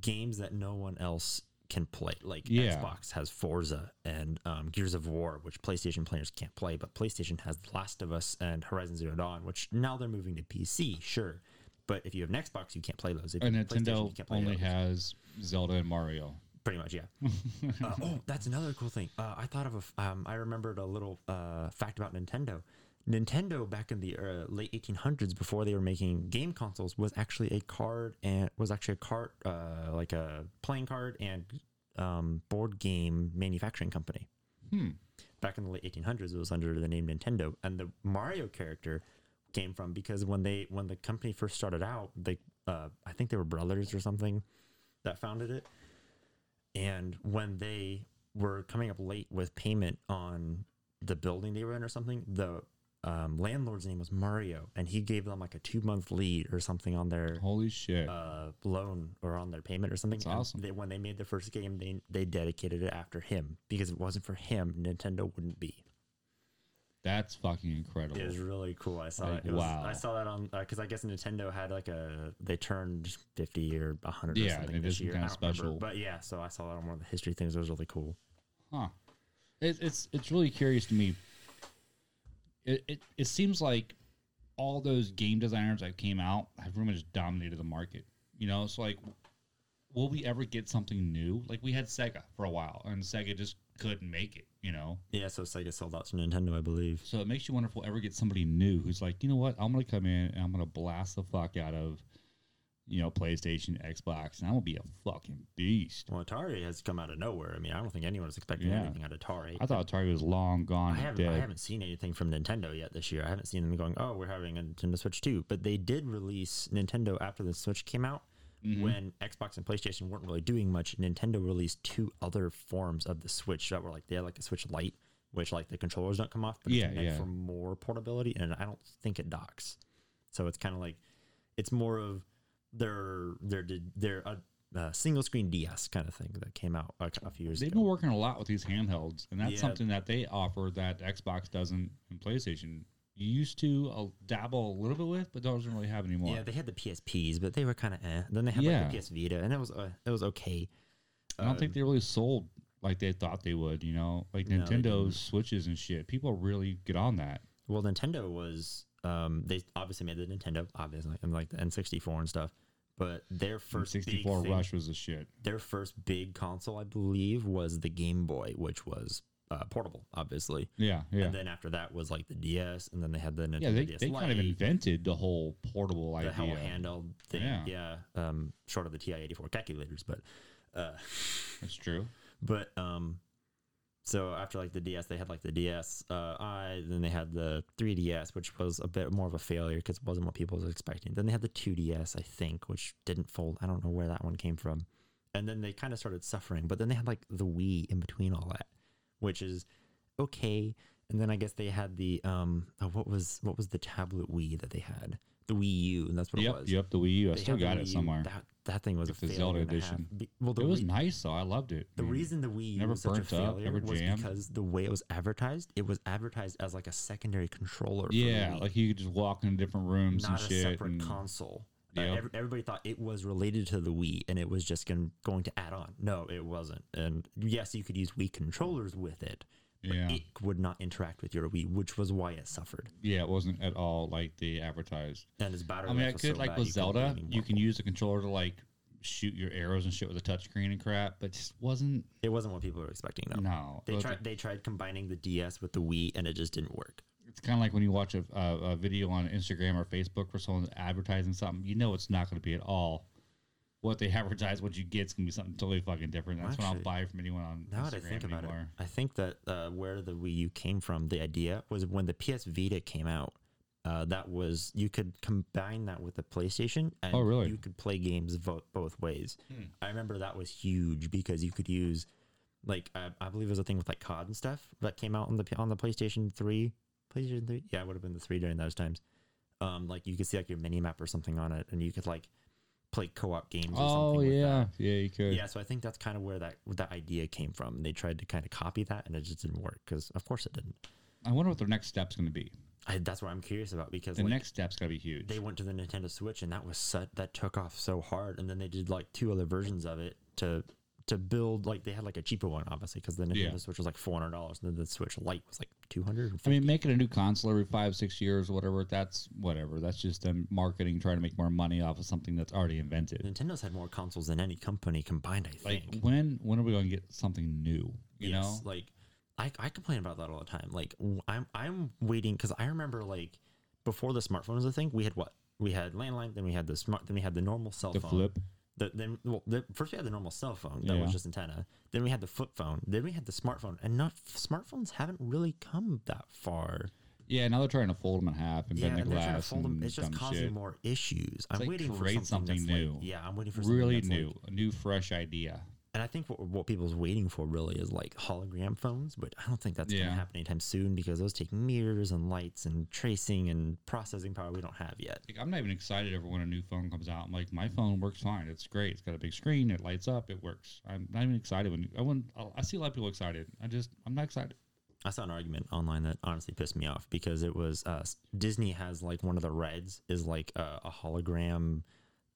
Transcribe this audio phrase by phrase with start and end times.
[0.00, 2.14] games that no one else can play.
[2.22, 2.76] Like Yeah.
[2.76, 7.40] Xbox has Forza and um, Gears of War, which PlayStation players can't play, but PlayStation
[7.40, 11.00] has The Last of Us and Horizon Zero Dawn, which now they're moving to PC,
[11.02, 11.40] sure.
[11.87, 13.35] But if you have an Xbox, you can't play those.
[13.35, 14.62] If And Nintendo you can't play only those.
[14.62, 16.35] has Zelda and Mario.
[16.64, 17.02] Pretty much, yeah.
[17.83, 19.09] uh, oh, that's another cool thing.
[19.18, 20.02] Uh, I thought of a.
[20.02, 22.61] Um, I remembered a little uh, fact about Nintendo.
[23.09, 27.49] Nintendo back in the uh, late 1800s, before they were making game consoles, was actually
[27.53, 31.44] a card and was actually a card, uh, like a playing card and
[31.97, 34.29] um, board game manufacturing company.
[34.71, 34.90] Hmm.
[35.40, 39.03] Back in the late 1800s, it was under the name Nintendo, and the Mario character
[39.53, 43.31] came from because when they when the company first started out, they uh, I think
[43.31, 44.42] they were brothers or something
[45.05, 45.64] that founded it
[46.79, 50.64] and when they were coming up late with payment on
[51.03, 52.62] the building they were in or something, the
[53.04, 56.58] um, landlord's name was Mario, and he gave them like a two month lead or
[56.61, 58.08] something on their Holy shit.
[58.08, 60.18] uh, loan or on their payment or something.
[60.18, 60.61] That's awesome.
[60.61, 63.94] They, when they made their first game, they they dedicated it after him because if
[63.96, 65.84] it wasn't for him, Nintendo wouldn't be.
[67.04, 68.20] That's fucking incredible.
[68.20, 68.98] It was really cool.
[69.00, 69.46] I saw Like, it.
[69.46, 69.84] it was, wow.
[69.87, 73.96] I saw that on because I guess Nintendo had like a they turned fifty or
[74.04, 75.12] hundred or Yeah, something they did this year.
[75.12, 75.56] kinda I don't remember.
[75.56, 75.78] special.
[75.78, 77.54] But yeah, so I saw that on one of the history things.
[77.54, 78.16] It was really cool.
[78.72, 78.88] Huh.
[79.61, 81.14] It, it's it's really curious to me.
[82.68, 83.94] It, it it seems like
[84.57, 88.04] all those game designers that came out have pretty much dominated the market.
[88.37, 88.98] You know, it's like,
[89.94, 91.42] will we ever get something new?
[91.48, 94.44] Like we had Sega for a while, and Sega just couldn't make it.
[94.61, 97.00] You know, Yeah, so Sega sold out to Nintendo, I believe.
[97.04, 99.37] so it makes you wonder if we'll ever get somebody new who's like, you know
[99.37, 102.00] what, I'm gonna come in and I'm gonna blast the fuck out of,
[102.88, 106.09] you know, PlayStation, Xbox, and I'm gonna be a fucking beast.
[106.11, 107.55] Well, Atari has come out of nowhere.
[107.55, 108.81] I mean, I don't think anyone was expecting Yeah.
[108.83, 109.57] anything out of Atari.
[109.61, 111.35] I thought Atari was long gone, I haven't, dead.
[111.35, 113.24] I haven't seen anything from Nintendo yet this year.
[113.24, 115.44] I haven't seen them going, oh, we're having a Nintendo Switch 2.
[115.48, 118.22] But they did release Nintendo after the Switch came out.
[118.64, 118.83] Mm-hmm.
[118.83, 123.29] When Xbox and PlayStation weren't really doing much, Nintendo released two other forms of the
[123.29, 124.94] Switch that were like, they had like a Switch Lite,
[125.33, 127.16] which like the controllers don't come off, but Yeah, it's yeah.
[127.16, 128.35] for more portability.
[128.35, 129.79] And I don't think it docks.
[130.31, 130.96] So it's kind of like,
[131.57, 132.22] it's more of
[132.78, 133.64] their, their,
[133.96, 134.36] their, uh,
[134.76, 137.66] uh, single screen DS kind of thing that came out a, a few years ago.
[137.66, 137.80] They've ago.
[137.80, 139.58] been working a lot with these handhelds, and that's Yeah.
[139.60, 142.84] something that they offer that Xbox doesn't and PlayStation
[143.20, 146.36] you used to uh, dabble a little bit with, but doesn't really have anymore.
[146.36, 148.22] Yeah, they had the PSPs, but they were kind of eh.
[148.30, 148.82] Then they had Yeah.
[148.82, 150.68] like the PS Vita, and it was uh, it was okay.
[151.38, 152.46] I don't think they really sold
[152.80, 153.82] like they thought they would.
[153.82, 156.06] You know, like No, Switches and shit.
[156.06, 157.40] People really get on that.
[157.66, 162.28] Well, Nintendo was um they obviously made the Nintendo, obviously, and like the N64 and
[162.28, 162.52] stuff.
[162.98, 165.28] But their first big 64 thing- Rush was a shit.
[165.42, 170.68] their first big console, I believe, was the Game Boy, which was uh, portable, obviously.
[170.76, 171.26] Yeah, yeah.
[171.26, 173.70] And then after that was like the DS, and then they had the Nintendo yeah,
[173.70, 176.32] they, DS they kind of invented the whole portable the idea.
[176.32, 177.42] whole handheld thing.
[177.42, 177.62] Yeah.
[177.64, 180.20] Yeah, um, short of the TI-84 calculators, but.
[180.74, 180.92] Uh,
[181.61, 182.06] That's true.
[182.40, 183.18] But um,
[184.09, 187.35] so after like the DS, they had like the DS uh, I, then they had
[187.35, 190.57] the 3DS, which was a bit more of a failure because it wasn't what people
[190.57, 191.12] was expecting.
[191.12, 193.59] Then they had the 2DS, I think, which didn't fold.
[193.61, 194.87] I don't know where that one came from.
[195.35, 196.66] And then they kind of started suffering.
[196.66, 198.66] But then they had like the Wii in between all that,
[199.18, 199.66] which is
[200.18, 200.75] okay.
[201.11, 204.33] And then I guess they had the um, oh, what was what was the tablet
[204.33, 205.18] Wii that they had?
[205.48, 206.70] The Wii U, and that's what Yep, it was.
[206.72, 206.90] yep.
[206.90, 207.30] The Wii U.
[207.32, 208.22] I They still got it somewhere.
[208.22, 209.92] That that thing was Like a the Zelda and a half.
[209.92, 210.08] edition.
[210.14, 211.32] Be- Well, the it was Wii- nice though.
[211.32, 211.88] I loved it.
[211.96, 214.48] the reason the Wii U never was such a burnt up, failure never was because
[214.50, 218.08] the way it was advertised, it was advertised as like a secondary controller.
[218.12, 220.62] yeah, like you could just walk into different rooms not a and shit.
[220.62, 221.66] separate and- console.
[221.96, 222.18] Uh, Yep.
[222.18, 225.42] ev- everybody thought it was related to the Wii, and it was just going, going
[225.44, 225.94] to add on.
[225.98, 226.84] No, it wasn't.
[226.92, 229.46] And yes, you could use Wii controllers with it,
[229.82, 230.10] Yeah.
[230.10, 232.88] it would not interact with your Wii, which was why it suffered.
[233.02, 235.26] yeah, it wasn't at all like they advertised.
[235.38, 235.90] And its battery.
[235.90, 238.20] I mean, I could so like bad with you Zelda, you can use the controller
[238.22, 238.56] to like
[239.00, 242.04] shoot your arrows and shit with a touchscreen and crap, but just wasn't.
[242.22, 243.26] It wasn't what people were expecting.
[243.28, 243.40] though.
[243.40, 244.18] No, They tried.
[244.22, 247.02] They tried combining the DS with the Wii, and it just didn't work.
[247.28, 250.30] It's kind of like when you watch a, a, a video on Instagram or Facebook
[250.30, 253.06] for someone advertising something, you know it's not going to be at all
[253.80, 254.60] what they advertise.
[254.62, 256.42] What you get is going to be something totally fucking different.
[256.42, 258.68] That's what I'll buy from anyone on Now Instagram that I think about anymore.
[258.78, 262.06] it, I think that uh, where the Wii U came from, the idea was when
[262.06, 263.34] the PS Vita came out.
[263.84, 267.48] Uh, that was you could combine that with the PlayStation, and Oh, really?
[267.48, 269.38] you could play games vo- both ways.
[269.54, 269.62] Hmm.
[269.80, 272.04] I remember that was huge because you could use,
[272.66, 275.14] like, I, I believe it was a thing with like COD and stuff that came
[275.14, 276.72] out on the on the PlayStation Three,
[277.14, 279.00] PlayStation Three, yeah, it would have been the three during those times.
[279.62, 281.90] Um, like you could see like your mini map or something on it, and you
[281.92, 282.28] could like
[282.90, 283.79] play co-op games.
[283.79, 284.68] Or Oh something yeah, that.
[284.79, 285.35] yeah, you could.
[285.35, 287.83] Yeah, so I think that's kind of where that that idea came from.
[287.83, 290.46] They tried to kind of copy that, and it just didn't work because, of course,
[290.46, 290.74] it didn't.
[291.27, 292.51] I wonder what their next step's going to be.
[292.87, 295.27] I, that's what I'm curious about because The like, next step's got to be huge.
[295.27, 298.38] they went to the Nintendo Switch, and that was set that took off so hard,
[298.38, 300.64] and then they did like two other versions of it to
[301.09, 303.57] to build like they had like a cheaper one, obviously, because the Nintendo Yeah.
[303.57, 306.33] Switch was like four hundred dollars, and then the Switch Lite was like two hundred.
[306.47, 309.81] I mean, making a new console every five, six years or whatever, that's whatever.
[309.81, 313.23] That's just them marketing, trying to make more money off of something that's already invented.
[313.25, 315.49] Nintendo's had more consoles than any company combined.
[315.49, 316.03] I Like, think.
[316.05, 317.92] when when are we going to get something new?
[318.18, 318.61] You Yes, know?
[318.64, 318.87] like
[319.38, 320.68] I, I complain about that all the time.
[320.71, 320.94] Like
[321.29, 323.38] I'm I'm waiting because I remember like
[323.85, 326.66] before the smartphone was a thing, we had what we had landline, then we had
[326.66, 328.11] the smart, then we had the normal cell The phone.
[328.11, 328.38] flip.
[328.78, 331.02] The, then well, the, first we had the normal cell phone that Yeah.
[331.02, 331.66] was just antenna.
[331.92, 332.80] Then we had the flip phone.
[332.86, 336.86] Then we had the smartphone, and not smartphones haven't really come that far.
[337.26, 339.18] Yeah, now they're trying to fold them in half and Yeah, bend the and they're
[339.20, 340.52] to glass and It's just causing shit.
[340.52, 341.46] more issues.
[341.50, 342.92] I'm like waiting for something, something new.
[342.94, 345.60] Like, yeah, I'm waiting for something Really that's like- new, a new, fresh idea.
[345.94, 349.48] And I think what, what people's waiting for really is like hologram phones, but I
[349.48, 352.90] don't think that's going to happen anytime soon because those take mirrors and lights and
[352.90, 355.20] tracing and processing power we don't have yet.
[355.29, 357.24] Like, I'm not even excited ever when a new phone comes out.
[357.27, 358.48] I'm like, my phone works fine.
[358.48, 358.92] It's great.
[358.92, 359.70] It's got a big screen.
[359.70, 360.31] It lights up.
[360.31, 360.81] It works.
[360.87, 362.24] I'm not even excited when I when
[362.57, 363.46] I see a lot of people excited.
[363.62, 364.55] I just I'm not excited.
[365.05, 368.03] I saw an argument online that honestly pissed me off because it was uh,
[368.37, 371.83] Disney has like one of the reds is like a, a hologram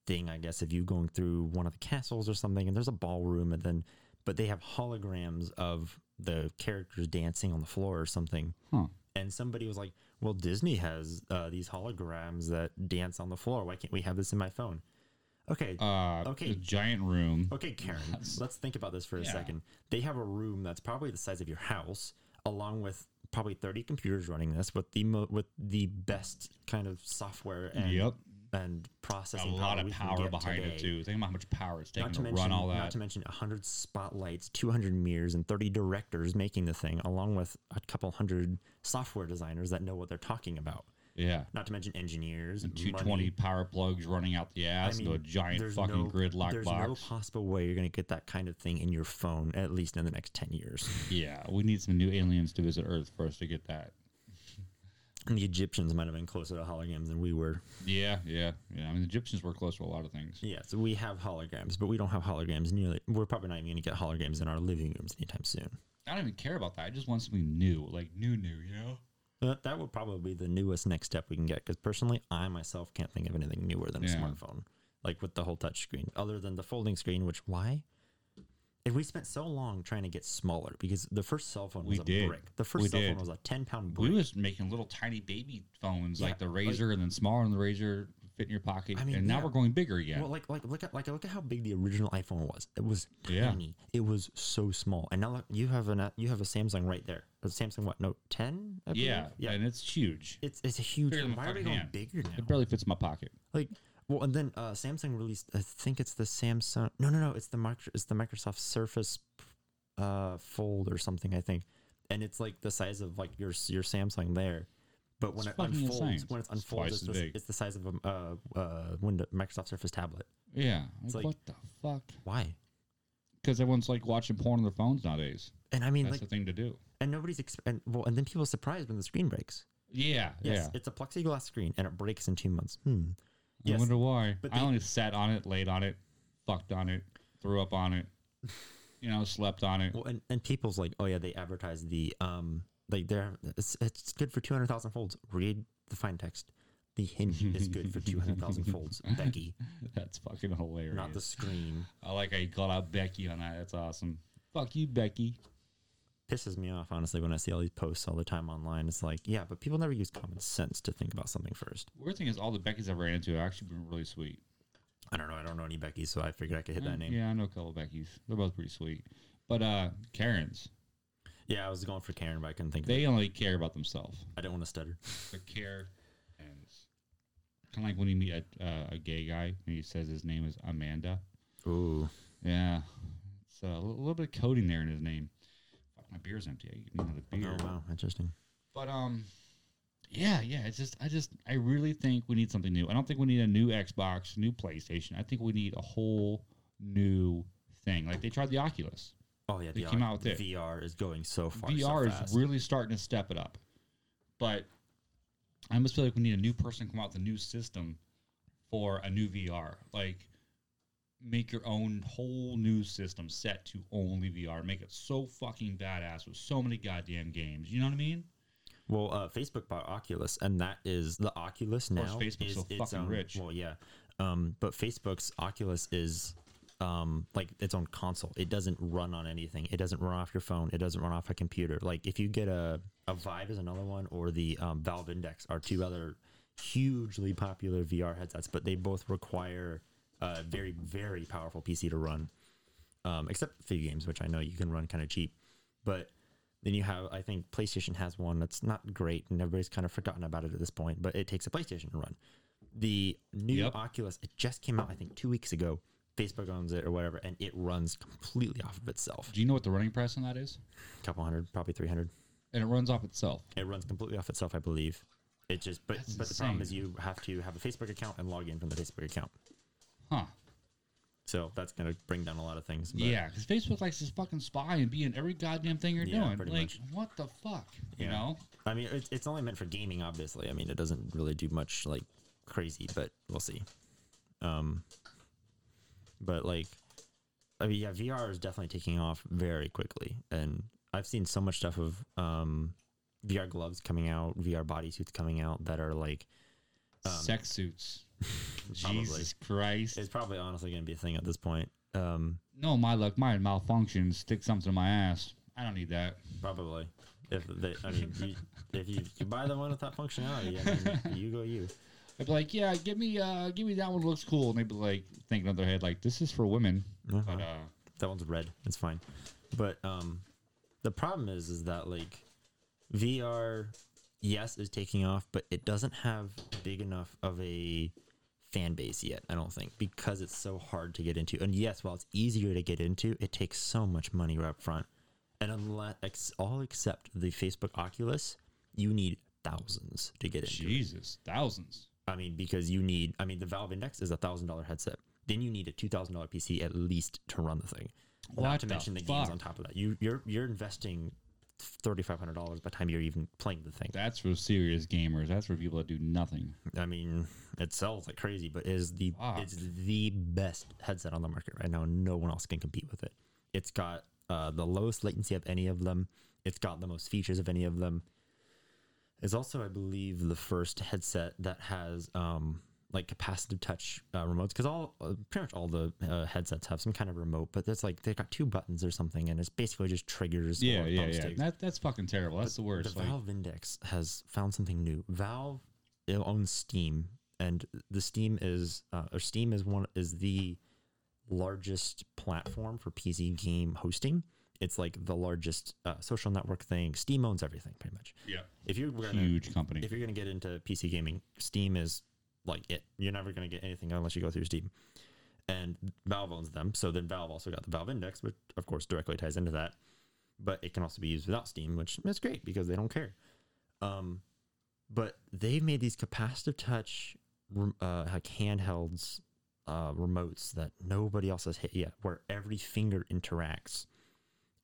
[0.07, 0.29] thing.
[0.31, 2.93] I guess of you going through one of the castles or something, and there's a
[2.93, 3.85] ballroom, and then
[4.25, 8.55] but they have holograms of the characters dancing on the floor or something.
[8.73, 8.87] Huh.
[9.17, 13.65] And somebody was like, "Well, Disney has uh, these holograms that dance on the floor.
[13.65, 14.81] Why can't we have this in my phone?"
[15.51, 15.77] Okay.
[15.81, 16.55] Uh, Okay.
[16.55, 17.49] giant room.
[17.53, 18.01] Okay, Karen,
[18.38, 19.33] let's think about this for a Yeah.
[19.33, 19.62] second.
[19.91, 22.15] They have a room that's probably the size of your house,
[22.47, 27.01] along with probably 30 computers running this with the mo- with the best kind of
[27.03, 28.15] software and Yep.
[28.53, 30.75] And A processing lot power of power behind today.
[30.75, 31.03] it too.
[31.05, 32.75] Think about how much power it's taking Not to, to, mention, run all that.
[32.79, 37.57] not to mention 100 spotlights, 200 mirrors, and 30 directors making the thing, along with
[37.75, 40.85] a couple hundred software designers that know what they're talking about.
[41.15, 41.45] yeah.
[41.55, 42.85] Not to mention engineers, And money.
[42.91, 46.67] 220 power plugs running out the ass into a giant fucking no- grid lock There's
[46.67, 49.71] no possible way you're going to get that kind of thing in your phone, at
[49.73, 50.88] least in the next 10 years.
[51.11, 53.93] yeah, we need some new aliens to visit Earth for us to get that.
[55.27, 57.61] The Egyptians might have been closer to holograms than we were.
[57.87, 58.89] Yeah, yeah, yeah.
[58.89, 60.39] I mean, the Egyptians were close to a lot of things.
[60.41, 63.01] Yeah, so we have holograms, but we don't have holograms nearly.
[63.07, 65.69] We're probably not even going to get holograms in our living rooms anytime soon.
[66.07, 66.87] I don't even care about that.
[66.87, 68.49] I just want something new, like new, new.
[68.49, 68.99] You know?
[69.41, 71.65] That, that would probably be the newest next step we can get.
[71.65, 74.17] Because personally, I myself can't think of anything newer than a Yeah.
[74.17, 74.65] smartphone,
[75.05, 77.25] like with the whole touch screen, other than the folding screen.
[77.27, 77.85] Which why?
[78.85, 81.99] If we spent so long trying to get smaller, because the first cell phone was
[81.99, 82.29] We a did.
[82.29, 82.57] brick.
[82.57, 83.11] The first We cell did.
[83.11, 84.11] phone was a ten pound brick.
[84.11, 87.45] We was making little tiny baby phones, Yeah, like the like- Razr, and then smaller
[87.45, 88.99] than the Razr, fit in your pocket.
[88.99, 89.45] I mean, and now yeah.
[89.45, 90.21] we're going bigger again.
[90.21, 92.66] Well, like like look at like look at how big the original iPhone was.
[92.77, 93.51] It was Yeah.
[93.51, 93.77] tiny.
[93.92, 95.07] It was so small.
[95.12, 97.25] And now look, you have an you have a Samsung right there.
[97.45, 98.81] A Samsung what Note 10?
[98.95, 99.53] Yeah, yeah.
[99.53, 100.38] and it's huge.
[100.42, 101.12] It's it's a huge.
[101.37, 102.31] Why are we going bigger now?
[102.38, 103.31] It barely fits in my pocket.
[103.53, 103.68] Like
[104.12, 105.46] well, and then uh, Samsung released.
[105.55, 106.90] I think it's the Samsung.
[106.98, 107.33] No, no, no.
[107.33, 109.18] It's the micro, It's the Microsoft Surface
[109.98, 111.35] uh, Fold or something.
[111.35, 111.64] I think,
[112.11, 114.66] and it's like the size of like your your Samsung there.
[115.20, 116.25] But when It's it unfolds, insane.
[116.29, 119.29] when it It's unfolds, twice it's the, it's the size of a uh, uh, Windows
[119.33, 120.27] Microsoft Surface tablet.
[120.53, 122.03] Yeah, It's like, like- what the fuck?
[122.25, 122.55] Why?
[123.40, 125.53] Because everyone's like watching porn on their phones nowadays.
[125.72, 126.77] And I mean, That's like, the thing to do.
[127.01, 129.64] and nobody's exp- and well, and then people are surprised when the screen breaks.
[129.92, 130.70] Yeah, Yes, yeah.
[130.75, 132.79] it's a plexiglass screen and it breaks in two months.
[132.85, 133.11] Hmm.
[133.66, 134.37] I wonder why.
[134.40, 135.96] but I they- only sat on it, laid on it,
[136.46, 137.03] fucked on it,
[137.40, 138.07] threw up on it,
[139.01, 139.94] you know, slept on it.
[139.94, 144.12] well, and, and people's like, oh yeah, they advertise the um, like they're it's, it's
[144.12, 145.16] good for two hundred thousand folds.
[145.31, 146.51] Read the fine text.
[146.96, 149.01] The hinge is good for two hundred thousand folds.
[149.16, 149.55] Becky,
[149.94, 150.94] That's fucking hilarious.
[150.94, 151.87] not the screen.
[152.03, 153.57] I like how you called out Becky on that.
[153.59, 154.18] That's awesome.
[154.53, 155.35] Fuck you, Becky.
[156.33, 158.88] Pisses me off honestly when I see all these posts all the time online.
[158.88, 161.90] It's like, yeah, but people never use common sense to think about something first.
[161.99, 164.38] Weird thing is, all the Beckys I've ran into have actually been really sweet.
[165.12, 165.35] I don't know.
[165.35, 167.12] I don't know any Becky, so I figured I could hit that name.
[167.12, 168.07] Yeah, I know a couple of Beckys.
[168.27, 169.05] They're both pretty sweet.
[169.49, 170.68] But uh Karens,
[171.49, 172.87] Yeah, I was going for Karen, but I couldn't think.
[172.87, 173.07] they it.
[173.07, 174.25] only care about themselves.
[174.37, 174.97] I didn't want to stutter.
[175.33, 175.88] The care.
[177.75, 180.25] Kind of like when you meet a, uh, a gay guy and he says his
[180.25, 181.21] name is Amanda.
[181.66, 182.07] Ooh.
[182.45, 182.83] Yeah,
[183.47, 185.31] it's a little bit of coding there in his name.
[186.12, 186.68] My beer's empty.
[186.72, 187.57] I need another beer.
[187.61, 188.31] Oh wow, interesting.
[188.75, 189.25] But um,
[190.11, 190.61] yeah, yeah.
[190.66, 192.88] It's just I just I really think we need something new.
[192.88, 195.18] I don't think we need a new Xbox, new PlayStation.
[195.18, 196.44] I think we need a whole
[196.79, 197.44] new
[197.85, 198.07] thing.
[198.07, 199.12] Like they tried the Oculus.
[199.48, 200.38] Oh yeah, They the came R- out with it.
[200.38, 201.70] VR is going so far.
[201.70, 202.31] VR so fast.
[202.31, 203.59] is really starting to step it up.
[204.38, 204.64] But
[205.70, 207.37] I almost feel like we need a new person to come out with a new
[207.37, 207.96] system
[208.70, 209.75] for a new VR.
[209.92, 210.27] Like
[211.29, 214.65] make your own whole new system set to only VR.
[214.65, 217.71] Make it so fucking badass with so many goddamn games.
[217.71, 218.25] You know what I mean?
[218.89, 222.19] Well, uh, Facebook bought Oculus, and that is the Oculus course, now.
[222.19, 223.37] Facebook's is so its fucking own- rich.
[223.37, 223.75] Well, yeah,
[224.19, 226.35] um, but Facebook's Oculus is
[226.81, 228.33] um, like its own console.
[228.37, 229.69] It doesn't run on anything.
[229.71, 230.71] It doesn't run off your phone.
[230.73, 231.79] It doesn't run off a computer.
[231.81, 235.47] Like if you get a a Vive is another one, or the um, Valve Index
[235.49, 236.17] are two other
[236.61, 239.81] hugely popular VR headsets, but they both require
[240.23, 242.29] a very very powerful PC to run.
[243.05, 245.35] Um, except video games, which I know you can run kind of cheap,
[245.85, 246.09] but
[246.63, 249.91] then you have, I think PlayStation has one that's not great, and everybody's kind of
[249.91, 251.03] forgotten about it at this point.
[251.03, 252.15] But it takes a PlayStation to run.
[252.77, 253.75] The new Yep.
[253.75, 255.81] Oculus, it just came out, I think, two weeks ago.
[256.17, 259.33] Facebook owns it or whatever, and it runs completely off of itself.
[259.33, 260.59] Do you know what the running price on that is?
[261.03, 262.11] A couple hundred, probably three hundred.
[262.53, 263.43] And it runs off itself.
[263.57, 265.03] It runs completely off itself, I believe.
[265.49, 268.17] It just, but That's but the problem is you have to have a Facebook account
[268.19, 269.31] and log in from the Facebook account.
[270.11, 270.25] Huh.
[271.27, 272.93] So that's gonna bring down a lot of things.
[272.93, 276.05] but- Yeah, because Facebook likes to fucking spy and be in every goddamn thing you're
[276.05, 276.49] Yeah, doing.
[276.51, 276.81] Like, much.
[276.93, 277.69] what the fuck?
[277.97, 278.37] You know?
[278.67, 280.51] I mean, it's, it's only meant for gaming, obviously.
[280.51, 282.05] I mean, it doesn't really do much like
[282.47, 283.62] crazy, but we'll see.
[284.43, 284.83] Um,
[286.21, 286.67] but like,
[287.61, 291.57] I mean, yeah, VR is definitely taking off very quickly, and I've seen so much
[291.59, 292.75] stuff of um,
[293.26, 296.26] VR gloves coming out, VR bodysuits coming out that are like,
[297.05, 298.05] Um, Sex suits.
[298.83, 299.01] Probably.
[299.01, 299.99] Jesus Christ.
[299.99, 301.70] it's probably honestly going to be a thing at this point.
[301.95, 304.14] Um, no, my luck, mine malfunctions.
[304.14, 305.35] Stick something in my ass.
[305.57, 306.16] I don't need that.
[306.41, 306.87] probably.
[307.31, 308.35] If they, I mean, you,
[308.73, 311.66] if you, you buy the one with that functionality, I mean, you go you.
[312.20, 314.03] I'd be like, yeah, give me, uh, give me that one.
[314.03, 314.51] Looks cool.
[314.51, 316.85] And they'd be like, thinking in their head, like, this is for women.
[317.11, 317.23] Uh-huh.
[317.27, 317.57] But uh,
[317.99, 318.51] that one's red.
[318.66, 319.01] It's fine.
[319.57, 320.20] But um,
[320.83, 322.25] the problem is, is that like
[322.95, 323.66] VR,
[324.20, 326.31] yes, is taking off, but it doesn't have
[326.62, 327.91] big enough of a
[328.53, 329.22] fan base yet.
[329.28, 331.42] I don't think because it's so hard to get into.
[331.42, 334.61] And yes, while it's easier to get into, it takes so much money right up
[334.61, 334.86] front.
[335.40, 338.36] And unless ex- all except the Facebook Oculus,
[338.74, 340.64] you need thousands to get into.
[340.64, 340.68] it.
[340.68, 341.88] Jesus, thousands.
[342.07, 344.96] I mean, because you need, I mean, the Valve Index is a thousand dollar headset.
[345.26, 347.88] Then you need a two thousand dollar PC at least to run the thing.
[348.34, 349.76] What Not to mention the games on top of that.
[349.76, 351.12] You you're you're investing
[351.63, 353.91] thirty five hundred dollars by the time you're even playing the thing.
[353.93, 355.29] That's for serious gamers.
[355.29, 356.55] That's for people that do nothing.
[356.77, 357.27] I mean,
[357.59, 359.39] it sells like crazy, but it is the Fuck.
[359.39, 361.85] it's the best headset on the market right now.
[361.87, 363.13] No one else can compete with it.
[363.53, 366.09] It's got uh, the lowest latency of any of them.
[366.45, 368.03] It's got the most features of any of them.
[369.23, 372.61] It's also, I believe, the first headset that has um,
[372.93, 376.80] like capacitive touch uh, remotes because all uh, pretty much all the uh, headsets have
[376.80, 379.49] some kind of remote, but it's like they've got two buttons or something, and it's
[379.49, 380.62] basically just triggers.
[380.62, 381.28] Yeah, yeah, yeah.
[381.36, 382.38] That, that's fucking terrible.
[382.38, 382.93] That's the worst.
[382.93, 385.05] The Like, Valve Index has found something new.
[385.09, 385.61] Valve
[386.07, 387.09] it owns Steam,
[387.40, 390.57] and the Steam is uh, or Steam is one is the
[391.30, 394.22] largest platform for PC game hosting.
[394.61, 396.95] It's like the largest uh, social network thing.
[396.95, 398.14] Steam owns everything pretty much.
[398.28, 399.80] yeah, If you're gonna, huge company.
[399.82, 402.03] if you're gonna get into PC gaming, Steam is
[402.47, 402.82] like it.
[402.99, 404.70] You're never gonna get anything unless you go through Steam.
[405.49, 405.76] And
[406.07, 409.16] Valve owns them, so then Valve also got the Valve Index, which of course directly
[409.16, 409.74] ties into that.
[410.38, 413.14] But it can also be used without Steam, which is great because they don't care.
[413.80, 414.20] Um,
[414.93, 417.16] but they've made these capacitive touch
[417.57, 419.20] uh, like handhelds
[419.66, 423.86] uh, remotes that nobody else has hit yet, where every finger interacts.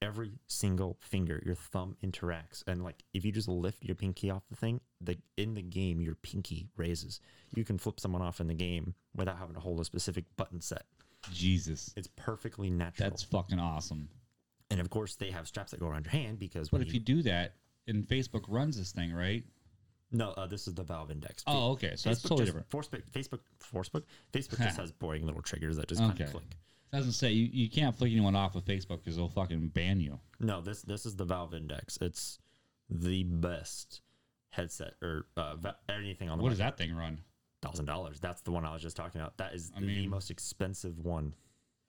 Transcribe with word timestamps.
Every 0.01 0.31
single 0.47 0.97
finger, 1.01 1.43
your 1.45 1.57
thumb 1.57 1.97
interacts, 2.05 2.63
and 2.69 2.85
like 2.85 3.03
if 3.15 3.25
you 3.25 3.33
just 3.33 3.49
lift 3.49 3.83
your 3.85 3.97
pinky 3.97 4.31
off 4.31 4.45
the 4.49 4.55
thing, 4.55 4.81
the 5.01 5.19
in 5.37 5.55
the 5.55 5.63
game 5.63 6.01
your 6.01 6.15
pinky 6.15 6.69
raises. 6.77 7.21
You 7.57 7.65
can 7.65 7.79
flip 7.79 7.99
someone 7.99 8.23
off 8.23 8.41
in 8.41 8.47
the 8.47 8.55
game 8.55 8.95
without 9.17 9.39
having 9.39 9.55
to 9.55 9.61
hold 9.61 9.81
a 9.81 9.85
specific 9.85 10.25
button 10.37 10.61
set. 10.61 10.85
Jesus, 11.33 11.93
It's 11.97 12.09
perfectly 12.15 12.71
natural. 12.71 13.11
that's 13.11 13.25
fucking 13.25 13.59
awesome. 13.59 14.09
and 14.71 14.79
of 14.81 14.89
course 14.89 15.17
they 15.17 15.31
have 15.33 15.49
straps 15.49 15.73
that 15.73 15.81
go 15.81 15.89
around 15.89 16.05
your 16.07 16.13
hand 16.13 16.39
because. 16.39 16.69
But 16.69 16.81
if 16.83 16.95
you 16.95 17.01
do 17.01 17.23
that, 17.23 17.55
and 17.89 18.07
Facebook 18.07 18.45
runs 18.49 18.77
this 18.79 18.93
thing, 18.93 19.13
right? 19.13 19.43
no, 20.13 20.31
uh, 20.31 20.47
this 20.47 20.69
is 20.69 20.75
the 20.75 20.85
Valve 20.85 21.11
Index. 21.11 21.43
Oh, 21.47 21.73
okay. 21.73 21.95
So 21.97 22.09
that's 22.09 22.21
Facebook 22.23 22.29
totally 22.29 22.47
just- 22.47 22.57
different. 22.71 22.71
Facebook, 22.71 23.03
Facebook, 23.11 23.41
Facebook, 23.75 24.03
Facebook 24.33 24.59
just 24.65 24.77
has 24.81 24.93
boring 24.93 25.27
little 25.27 25.43
triggers 25.43 25.77
that 25.77 25.89
just 25.89 26.01
kind 26.01 26.13
Okay. 26.13 26.25
of 26.25 26.31
click. 26.31 26.57
Doesn't 26.93 27.13
say 27.13 27.31
you, 27.33 27.49
you 27.53 27.69
can't 27.71 27.95
flick 27.97 28.11
anyone 28.13 28.35
off 28.37 28.55
of 28.55 28.65
Facebook 28.65 29.01
because 29.05 29.17
they'll 29.17 29.29
fucking 29.29 29.69
ban 29.69 30.01
you. 30.01 30.19
No, 30.41 30.61
this 30.61 30.83
this 30.83 31.05
is 31.07 31.17
the 31.17 31.25
Valve 31.25 31.55
Index. 31.55 31.99
It's 32.01 32.39
the 32.89 33.25
best 33.25 34.01
headset 34.51 34.95
or 35.03 35.27
uh, 35.37 35.57
va- 35.57 35.77
anything 35.89 36.31
on 36.31 36.39
the 36.39 36.43
What 36.45 36.51
does 36.51 36.59
that 36.59 36.79
thing 36.79 36.95
run? 36.97 37.21
thousand 37.61 37.87
dollars. 37.87 38.21
That's 38.21 38.41
the 38.43 38.53
one 38.53 38.65
I 38.65 38.73
was 38.73 38.81
just 38.83 38.97
talking 38.97 39.21
about. 39.21 39.37
That 39.39 39.53
is 39.55 39.73
I 39.77 39.81
the 39.81 39.87
mean- 39.87 40.09
most 40.11 40.31
expensive 40.31 40.99
one. 40.99 41.35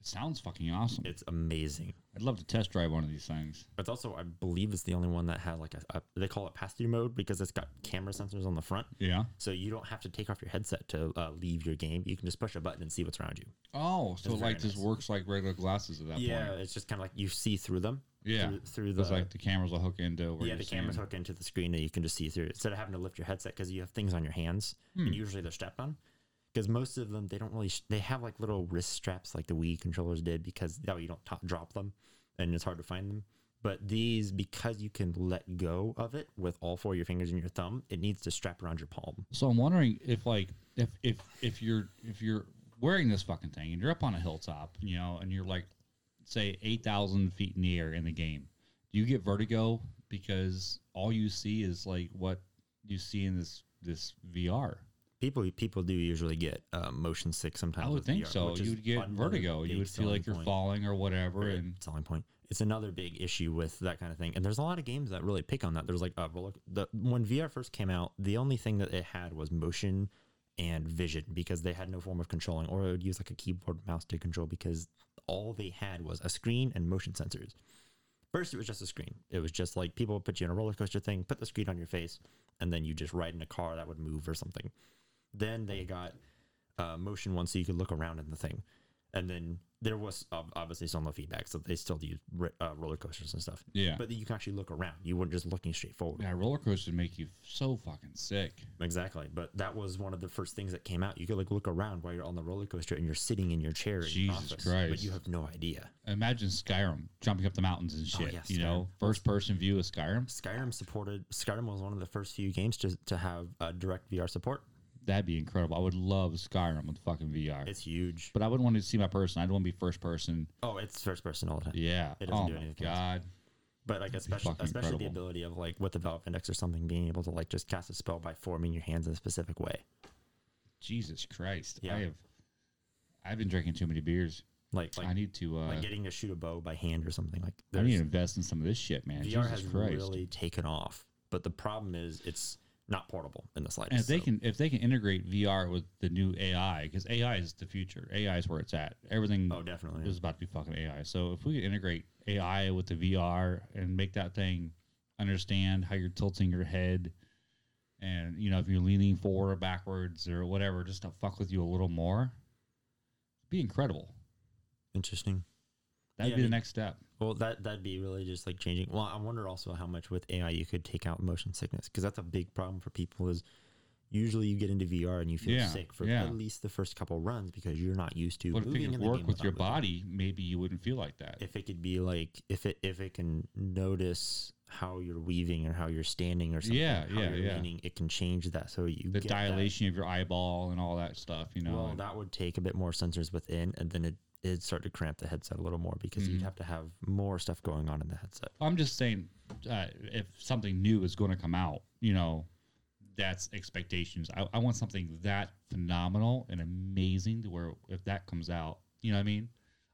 It 0.01 0.07
sounds 0.07 0.39
fucking 0.39 0.71
awesome. 0.71 1.03
It's 1.05 1.23
amazing. 1.27 1.93
I'd 2.15 2.21
love 2.21 2.37
to 2.37 2.45
test 2.45 2.71
drive 2.71 2.89
one 2.91 3.03
of 3.03 3.09
these 3.09 3.25
things. 3.25 3.65
It's 3.77 3.89
also, 3.89 4.15
I 4.17 4.23
believe, 4.23 4.71
it's 4.73 4.83
the 4.83 4.93
only 4.93 5.09
one 5.09 5.25
that 5.27 5.39
has 5.39 5.59
like 5.59 5.73
a, 5.73 5.97
a 5.97 6.01
they 6.15 6.27
call 6.29 6.47
it 6.47 6.53
pass 6.53 6.73
through 6.73 6.87
mode 6.87 7.15
because 7.15 7.41
it's 7.41 7.51
got 7.51 7.67
camera 7.83 8.13
sensors 8.13 8.45
on 8.45 8.55
the 8.55 8.61
front, 8.61 8.87
Yeah. 8.99 9.25
so 9.37 9.51
you 9.51 9.69
don't 9.69 9.85
have 9.87 9.99
to 10.01 10.09
take 10.09 10.29
off 10.29 10.41
your 10.41 10.49
headset 10.51 10.87
to 10.89 11.11
uh, 11.17 11.31
leave 11.31 11.65
your 11.65 11.75
game. 11.75 12.03
You 12.05 12.15
can 12.15 12.25
just 12.25 12.39
push 12.39 12.55
a 12.55 12.61
button 12.61 12.81
and 12.81 12.89
see 12.91 13.03
what's 13.03 13.19
around 13.19 13.39
you. 13.39 13.45
Oh, 13.73 14.15
so 14.17 14.31
It's 14.31 14.41
like 14.41 14.59
very 14.59 14.69
this 14.69 14.77
nice. 14.77 14.85
works 14.85 15.09
like 15.09 15.23
regular 15.27 15.53
glasses 15.53 15.99
at 15.99 16.07
that 16.07 16.19
yeah, 16.19 16.45
point. 16.45 16.57
Yeah, 16.57 16.63
it's 16.63 16.73
just 16.73 16.87
kind 16.87 16.99
of 17.01 17.03
like 17.03 17.11
you 17.15 17.27
see 17.27 17.57
through 17.57 17.81
them. 17.81 18.01
Yeah. 18.25 18.47
through, 18.49 18.59
through 18.65 18.93
the 18.93 19.03
like 19.03 19.29
the 19.29 19.37
cameras 19.37 19.71
will 19.71 19.79
hook 19.79 19.95
into 19.99 20.33
where 20.33 20.47
yeah, 20.49 20.55
the 20.55 20.65
cameras 20.65 20.95
seeing. 20.95 21.03
hook 21.05 21.13
into 21.13 21.31
the 21.33 21.43
screen 21.43 21.71
that 21.71 21.81
you 21.81 21.89
can 21.89 22.03
just 22.03 22.15
see 22.15 22.27
through. 22.29 22.47
Instead 22.47 22.71
of 22.73 22.77
having 22.77 22.91
to 22.93 22.97
lift 22.99 23.17
your 23.17 23.25
headset 23.25 23.53
because 23.55 23.71
you 23.71 23.79
have 23.81 23.89
things 23.91 24.13
on 24.13 24.23
your 24.23 24.33
hands, 24.33 24.75
Hmm. 24.95 25.07
and 25.07 25.15
usually 25.15 25.41
they're 25.41 25.51
strapped 25.51 25.79
on. 25.79 25.95
Because 26.53 26.67
most 26.67 26.97
of 26.97 27.09
them, 27.09 27.27
they 27.27 27.37
don't 27.37 27.53
really. 27.53 27.69
Sh- 27.69 27.83
they 27.89 27.99
have 27.99 28.23
like 28.23 28.39
little 28.39 28.65
wrist 28.65 28.89
straps, 28.89 29.35
like 29.35 29.47
the 29.47 29.55
Wii 29.55 29.79
controllers 29.79 30.21
did, 30.21 30.43
because 30.43 30.77
that 30.79 30.95
way 30.95 31.03
you 31.03 31.07
don't 31.07 31.23
top 31.25 31.45
drop 31.45 31.73
them, 31.73 31.93
and 32.37 32.55
it's 32.55 32.63
hard 32.63 32.77
to 32.77 32.83
find 32.83 33.09
them. 33.09 33.23
But 33.61 33.87
these, 33.87 34.31
because 34.31 34.81
you 34.81 34.89
can 34.89 35.13
let 35.17 35.57
go 35.57 35.93
of 35.97 36.15
it 36.15 36.29
with 36.37 36.57
all 36.61 36.77
four 36.77 36.93
of 36.93 36.95
your 36.95 37.05
fingers 37.05 37.29
and 37.29 37.39
your 37.39 37.49
thumb, 37.49 37.83
it 37.89 37.99
needs 37.99 38.21
to 38.21 38.31
strap 38.31 38.63
around 38.63 38.79
your 38.79 38.87
palm. 38.87 39.25
So 39.31 39.49
I'm 39.49 39.57
wondering 39.57 39.99
if 40.05 40.25
like 40.25 40.49
if 40.77 40.89
if 41.03 41.17
if 41.41 41.61
you're 41.61 41.89
if 42.03 42.21
you're 42.21 42.45
wearing 42.79 43.09
this 43.09 43.21
fucking 43.21 43.49
thing 43.49 43.73
and 43.73 43.81
you're 43.81 43.91
up 43.91 44.03
on 44.03 44.15
a 44.15 44.19
hilltop, 44.19 44.75
you 44.81 44.97
know, 44.97 45.19
and 45.21 45.31
you're 45.31 45.45
like 45.45 45.65
say 46.23 46.57
eight 46.61 46.83
thousand 46.83 47.33
feet 47.33 47.55
in 47.55 47.61
the 47.61 47.77
air 47.77 47.93
in 47.93 48.05
the 48.05 48.11
game, 48.11 48.47
do 48.93 48.99
you 48.99 49.05
get 49.05 49.23
vertigo 49.23 49.81
because 50.07 50.79
all 50.93 51.11
you 51.11 51.27
see 51.27 51.63
is 51.63 51.85
like 51.85 52.09
what 52.13 52.39
you 52.85 52.97
see 52.97 53.25
in 53.25 53.37
this 53.37 53.63
this 53.81 54.13
VR? 54.33 54.77
People, 55.19 55.49
people 55.55 55.83
do 55.83 55.93
usually 55.93 56.35
get 56.35 56.63
uh, 56.71 56.91
motion 56.91 57.33
sick 57.33 57.57
sometimes. 57.57 57.87
I 57.87 57.89
would 57.89 58.05
think 58.05 58.23
VR, 58.23 58.27
so. 58.27 58.55
You 58.55 58.69
would 58.71 58.83
get 58.83 59.09
vertigo. 59.09 59.63
You 59.63 59.79
would 59.79 59.89
feel 59.89 60.07
like 60.07 60.25
you're 60.25 60.35
point. 60.35 60.45
falling 60.45 60.85
or 60.85 60.95
whatever. 60.95 61.39
Right, 61.39 61.55
And 61.55 61.75
selling 61.79 62.03
point. 62.03 62.23
It's 62.49 62.61
another 62.61 62.91
big 62.91 63.21
issue 63.21 63.51
with 63.51 63.77
that 63.79 63.99
kind 63.99 64.11
of 64.11 64.17
thing, 64.17 64.33
and 64.35 64.43
there's 64.43 64.57
a 64.57 64.63
lot 64.63 64.79
of 64.79 64.85
games 64.85 65.11
that 65.11 65.23
really 65.23 65.43
pick 65.43 65.63
on 65.63 65.75
that. 65.75 65.85
There's 65.85 66.01
like 66.01 66.13
roller. 66.33 66.51
The 66.67 66.87
when 66.93 67.23
VR 67.23 67.51
first 67.51 67.71
came 67.71 67.91
out, 67.91 68.13
the 68.17 68.37
only 68.37 68.57
thing 68.57 68.79
that 68.79 68.91
it 68.91 69.03
had 69.03 69.33
was 69.33 69.51
motion 69.51 70.09
and 70.57 70.87
vision 70.87 71.25
because 71.33 71.61
they 71.61 71.73
had 71.73 71.89
no 71.89 71.99
form 71.99 72.19
of 72.19 72.27
controlling, 72.27 72.67
or 72.67 72.87
it 72.87 72.91
would 72.91 73.03
use 73.03 73.19
like 73.19 73.29
a 73.29 73.35
keyboard 73.35 73.77
mouse 73.85 74.03
to 74.05 74.17
control 74.17 74.47
because 74.47 74.87
all 75.27 75.53
they 75.53 75.69
had 75.69 76.01
was 76.01 76.21
a 76.21 76.29
screen 76.29 76.71
and 76.75 76.89
motion 76.89 77.13
sensors. 77.13 77.53
First, 78.31 78.53
it 78.53 78.57
was 78.57 78.67
just 78.67 78.81
a 78.81 78.87
screen. 78.87 79.15
It 79.31 79.39
was 79.39 79.51
just 79.51 79.77
like 79.77 79.95
people 79.95 80.15
would 80.15 80.25
put 80.25 80.39
you 80.39 80.45
in 80.45 80.51
a 80.51 80.53
roller 80.53 80.73
coaster 80.73 80.99
thing, 80.99 81.23
put 81.23 81.39
the 81.39 81.45
screen 81.45 81.69
on 81.69 81.77
your 81.77 81.87
face, 81.87 82.19
and 82.59 82.73
then 82.73 82.83
you 82.83 82.93
just 82.93 83.13
ride 83.13 83.33
in 83.33 83.41
a 83.41 83.47
car 83.47 83.75
that 83.75 83.87
would 83.87 83.99
move 83.99 84.27
or 84.27 84.33
something. 84.33 84.71
Then 85.33 85.65
they 85.65 85.83
got 85.85 86.13
uh, 86.77 86.97
motion 86.97 87.33
one 87.35 87.47
so 87.47 87.59
you 87.59 87.65
could 87.65 87.77
look 87.77 87.91
around 87.91 88.19
in 88.19 88.29
the 88.29 88.35
thing. 88.37 88.63
And 89.13 89.29
then 89.29 89.57
there 89.81 89.97
was 89.97 90.25
obviously 90.31 90.85
some 90.87 91.07
of 91.07 91.15
feedback, 91.15 91.47
so 91.47 91.57
they 91.65 91.75
still 91.75 91.97
use 92.01 92.19
uh, 92.61 92.69
roller 92.75 92.97
coasters 92.97 93.33
and 93.33 93.41
stuff. 93.41 93.63
yeah, 93.73 93.95
But 93.97 94.11
you 94.11 94.23
can 94.25 94.35
actually 94.35 94.53
look 94.53 94.69
around. 94.71 94.95
You 95.03 95.15
weren't 95.17 95.31
just 95.31 95.45
looking 95.47 95.73
straight 95.73 95.97
forward. 95.97 96.21
yeah, 96.21 96.31
roller 96.33 96.57
coasters 96.57 96.93
make 96.93 97.17
you 97.17 97.27
so 97.41 97.77
fucking 97.77 98.11
sick. 98.13 98.51
Exactly. 98.81 99.29
But 99.33 99.55
that 99.57 99.73
was 99.75 99.97
one 99.97 100.13
of 100.13 100.19
the 100.21 100.27
first 100.27 100.53
things 100.55 100.73
that 100.73 100.83
came 100.83 101.01
out. 101.01 101.17
You 101.17 101.25
could 101.25 101.37
like 101.37 101.49
look 101.49 101.67
around 101.67 102.03
while 102.03 102.13
you're 102.13 102.25
on 102.25 102.35
the 102.35 102.43
roller 102.43 102.65
coaster 102.65 102.93
and 102.95 103.05
you're 103.05 103.15
sitting 103.15 103.51
in 103.51 103.61
your 103.61 103.71
chair. 103.71 103.95
in 103.95 104.01
your 104.01 104.09
Jesus 104.09 104.51
office, 104.51 104.65
But 104.65 104.87
Christ. 104.89 105.03
you 105.03 105.11
have 105.11 105.27
no 105.29 105.47
idea. 105.47 105.89
Imagine 106.05 106.49
Skyrim 106.49 107.03
jumping 107.21 107.45
up 107.47 107.53
the 107.53 107.61
mountains 107.61 107.95
and 107.95 108.05
shit. 108.05 108.33
yeah, 108.33 108.41
you 108.47 108.59
know, 108.59 108.89
first 108.99 109.23
person 109.23 109.55
view 109.55 109.79
of 109.79 109.85
Skyrim. 109.85 110.27
Skyrim 110.27 110.73
supported. 110.73 111.23
Skyrim 111.29 111.65
was 111.65 111.81
one 111.81 111.93
of 111.93 111.99
the 111.99 112.05
first 112.05 112.35
few 112.35 112.51
games 112.51 112.75
to 112.77 112.95
to 113.05 113.15
have 113.17 113.47
uh, 113.61 113.71
direct 113.71 114.11
VR 114.11 114.29
support. 114.29 114.61
That'd 115.09 115.25
be 115.25 115.39
incredible. 115.39 115.75
I 115.75 115.79
would 115.79 115.95
love 115.95 116.33
Skyrim 116.33 116.85
with 116.85 116.99
fucking 116.99 117.29
VR. 117.29 117.67
It's 117.67 117.79
huge. 117.81 118.29
but 118.31 118.43
I 118.43 118.47
wouldn't 118.47 118.63
want 118.63 118.75
to 118.75 118.81
see 118.83 118.99
my 118.99 119.07
person. 119.07 119.41
I'd 119.41 119.49
want 119.49 119.63
to 119.63 119.71
be 119.71 119.75
first 119.75 119.99
person. 119.99 120.45
Oh, 120.61 120.77
it's 120.77 121.03
first 121.03 121.23
person 121.23 121.49
all 121.49 121.57
the 121.57 121.65
time. 121.65 121.73
Yeah. 121.75 122.13
It 122.19 122.29
doesn't 122.29 122.45
oh 122.45 122.47
do 122.47 122.55
anything 122.55 122.85
else. 122.85 122.99
god. 122.99 123.21
But 123.87 124.01
like 124.01 124.13
especially 124.13 124.53
especially 124.59 124.97
the 124.99 125.07
ability 125.07 125.41
of 125.41 125.57
like 125.57 125.79
with 125.79 125.93
the 125.93 125.99
Valve 125.99 126.21
Index 126.27 126.47
or 126.47 126.53
something 126.53 126.85
being 126.85 127.07
able 127.07 127.23
to 127.23 127.31
like 127.31 127.49
just 127.49 127.67
cast 127.67 127.89
a 127.89 127.95
spell 127.95 128.19
by 128.19 128.35
forming 128.35 128.71
your 128.71 128.83
hands 128.83 129.07
in 129.07 129.13
a 129.13 129.15
specific 129.15 129.59
way. 129.59 129.77
Jesus 130.79 131.25
Christ. 131.25 131.79
Yeah. 131.81 131.95
I 131.95 131.99
have. 132.01 132.13
I've 133.25 133.37
been 133.39 133.47
drinking 133.47 133.73
too 133.73 133.87
many 133.87 134.01
beers. 134.01 134.43
Like 134.71 134.95
like 134.95 135.07
I 135.07 135.13
need 135.13 135.33
to. 135.35 135.57
Uh, 135.57 135.67
like 135.69 135.81
getting 135.81 136.03
to 136.03 136.11
shoot 136.11 136.29
a 136.29 136.35
bow 136.35 136.61
by 136.61 136.75
hand 136.75 137.07
or 137.07 137.09
something 137.09 137.41
like 137.41 137.55
I 137.73 137.81
need 137.81 137.95
to 137.95 138.03
invest 138.03 138.37
in 138.37 138.43
some 138.43 138.59
of 138.59 138.65
this 138.65 138.77
shit, 138.77 139.07
man. 139.07 139.23
VR 139.23 139.23
Jesus 139.23 139.49
has 139.49 139.61
Christ. 139.63 139.93
really 139.95 140.27
taken 140.27 140.67
off. 140.67 141.03
But 141.31 141.41
the 141.41 141.49
problem 141.49 141.95
is 141.95 142.21
it's 142.25 142.59
not 142.89 143.07
portable 143.07 143.45
in 143.55 143.63
the 143.63 143.71
slightest. 143.71 143.91
And 143.91 143.99
if 144.01 144.07
they 144.07 144.19
so- 144.19 144.23
can 144.25 144.39
if 144.43 144.57
they 144.57 144.69
can 144.69 144.79
integrate 144.79 145.29
VR 145.29 145.69
with 145.69 145.83
the 145.99 146.09
new 146.09 146.33
AI, 146.37 146.83
because 146.83 147.05
AI 147.09 147.35
is 147.35 147.53
the 147.53 147.65
future. 147.65 148.09
AI 148.13 148.37
is 148.37 148.47
where 148.47 148.59
it's 148.59 148.73
at. 148.73 148.95
Everything 149.11 149.49
oh, 149.53 149.61
definitely. 149.61 150.09
is 150.09 150.17
about 150.17 150.39
to 150.39 150.39
be 150.39 150.51
fucking 150.51 150.75
AI. 150.75 151.03
So 151.03 151.33
if 151.33 151.45
we 151.45 151.55
could 151.55 151.63
integrate 151.63 152.05
AI 152.27 152.71
with 152.71 152.87
the 152.87 152.95
VR 152.95 153.61
and 153.75 153.95
make 153.95 154.13
that 154.13 154.33
thing 154.33 154.71
understand 155.19 155.85
how 155.85 155.95
you're 155.95 156.09
tilting 156.09 156.51
your 156.51 156.63
head, 156.63 157.11
and 158.01 158.41
you 158.41 158.49
know 158.49 158.59
if 158.59 158.67
you're 158.67 158.81
leaning 158.81 159.15
forward 159.15 159.51
or 159.51 159.55
backwards 159.55 160.27
or 160.27 160.45
whatever, 160.45 160.83
just 160.83 161.03
to 161.03 161.11
fuck 161.21 161.39
with 161.39 161.51
you 161.51 161.63
a 161.63 161.65
little 161.65 161.89
more, 161.89 162.31
it'd 163.43 163.49
be 163.49 163.61
incredible. 163.61 164.13
Interesting. 164.95 165.43
That'd 166.19 166.31
Yeah, 166.31 166.35
be 166.35 166.41
I 166.43 166.45
the 166.45 166.49
next 166.51 166.69
step. 166.69 166.97
Well, 167.19 167.33
that 167.35 167.63
that'd 167.63 167.81
be 167.81 167.99
really 167.99 168.23
just 168.25 168.45
like 168.45 168.59
changing. 168.59 168.87
Well, 168.91 169.09
I 169.11 169.17
wonder 169.17 169.47
also 169.47 169.73
how 169.73 169.87
much 169.87 170.11
with 170.11 170.25
AI 170.29 170.49
you 170.51 170.65
could 170.65 170.85
take 170.85 171.07
out 171.07 171.19
motion 171.21 171.53
sickness 171.53 171.89
because 171.89 172.03
that's 172.03 172.17
a 172.19 172.23
big 172.23 172.53
problem 172.53 172.79
for 172.79 172.91
people. 172.91 173.27
Is 173.29 173.41
usually 174.11 174.47
you 174.47 174.57
get 174.57 174.69
into 174.69 174.85
VR 174.85 175.21
and 175.21 175.29
you 175.31 175.37
feel 175.37 175.55
Yeah, 175.55 175.67
sick 175.67 175.93
for 175.93 176.05
yeah. 176.05 176.23
at 176.23 176.33
least 176.35 176.61
the 176.61 176.69
first 176.69 176.95
couple 176.95 177.19
runs 177.19 177.51
because 177.51 177.79
you're 177.81 177.93
not 177.95 178.15
used 178.17 178.41
to 178.41 178.53
But 178.53 178.65
if 178.67 178.75
it 178.75 178.91
could 178.91 178.99
work 179.01 179.27
with 179.27 179.43
your 179.43 179.51
moving. 179.51 179.57
body, 179.67 180.03
maybe 180.07 180.43
you 180.43 180.59
wouldn't 180.59 180.81
feel 180.81 180.95
like 180.97 181.17
that. 181.19 181.37
If 181.41 181.55
it 181.55 181.65
could 181.65 181.81
be 181.81 181.99
like 181.99 182.41
if 182.49 182.65
it 182.65 182.77
if 182.83 182.99
it 183.01 183.13
can 183.15 183.47
notice 183.55 184.51
how 184.67 184.99
you're 184.99 185.19
weaving 185.19 185.65
or 185.67 185.73
how 185.73 185.87
you're 185.87 186.03
standing 186.03 186.53
or 186.55 186.61
something, 186.61 186.77
Yeah, 186.79 187.05
how 187.09 187.21
yeah, 187.21 187.29
you're 187.29 187.37
yeah. 187.39 187.55
leaning, 187.55 187.79
it 187.83 187.95
can 187.95 188.07
change 188.07 188.51
that 188.51 188.69
so 188.69 188.85
you 188.85 189.09
the 189.11 189.19
get 189.19 189.29
that- 189.29 189.49
dilation 189.49 189.87
of 189.87 189.95
your 189.95 190.05
eyeball 190.05 190.69
and 190.71 190.79
all 190.79 190.95
that 190.97 191.17
stuff, 191.17 191.49
you 191.55 191.61
know. 191.63 191.75
Well, 191.75 191.95
that 191.97 192.15
would 192.15 192.31
take 192.31 192.57
a 192.57 192.61
bit 192.61 192.75
more 192.75 192.91
sensors 192.91 193.31
within, 193.33 193.73
and 193.77 193.89
then 193.89 194.05
it 194.05 194.15
it'd 194.43 194.63
start 194.63 194.83
to 194.83 194.89
cramp 194.89 195.17
the 195.17 195.27
headset 195.27 195.57
a 195.59 195.61
little 195.61 195.79
more 195.79 195.97
because 196.01 196.27
you'd 196.29 196.39
Mhm. 196.39 196.43
have 196.43 196.55
to 196.55 196.63
have 196.63 196.89
more 197.05 197.39
stuff 197.39 197.61
going 197.61 197.89
on 197.89 198.01
in 198.01 198.07
the 198.07 198.15
headset. 198.15 198.49
I'm 198.61 198.77
just 198.77 198.95
saying, 198.95 199.29
uh, 199.69 199.87
if 200.13 200.27
something 200.41 200.81
new 200.81 201.03
is 201.03 201.15
going 201.15 201.31
to 201.31 201.37
come 201.37 201.53
out, 201.55 201.83
you 201.99 202.13
know, 202.13 202.47
that's 203.15 203.49
expectations. 203.51 204.29
I, 204.35 204.47
I 204.53 204.59
want 204.59 204.77
something 204.77 205.17
that 205.23 205.51
phenomenal 205.69 206.45
and 206.49 206.61
amazing 206.61 207.43
to 207.43 207.49
where 207.49 207.73
if 207.89 208.01
that 208.05 208.25
comes 208.27 208.49
out, 208.49 208.79
you 209.01 209.11
know 209.11 209.17
what 209.17 209.21
I 209.21 209.23
mean? 209.23 209.49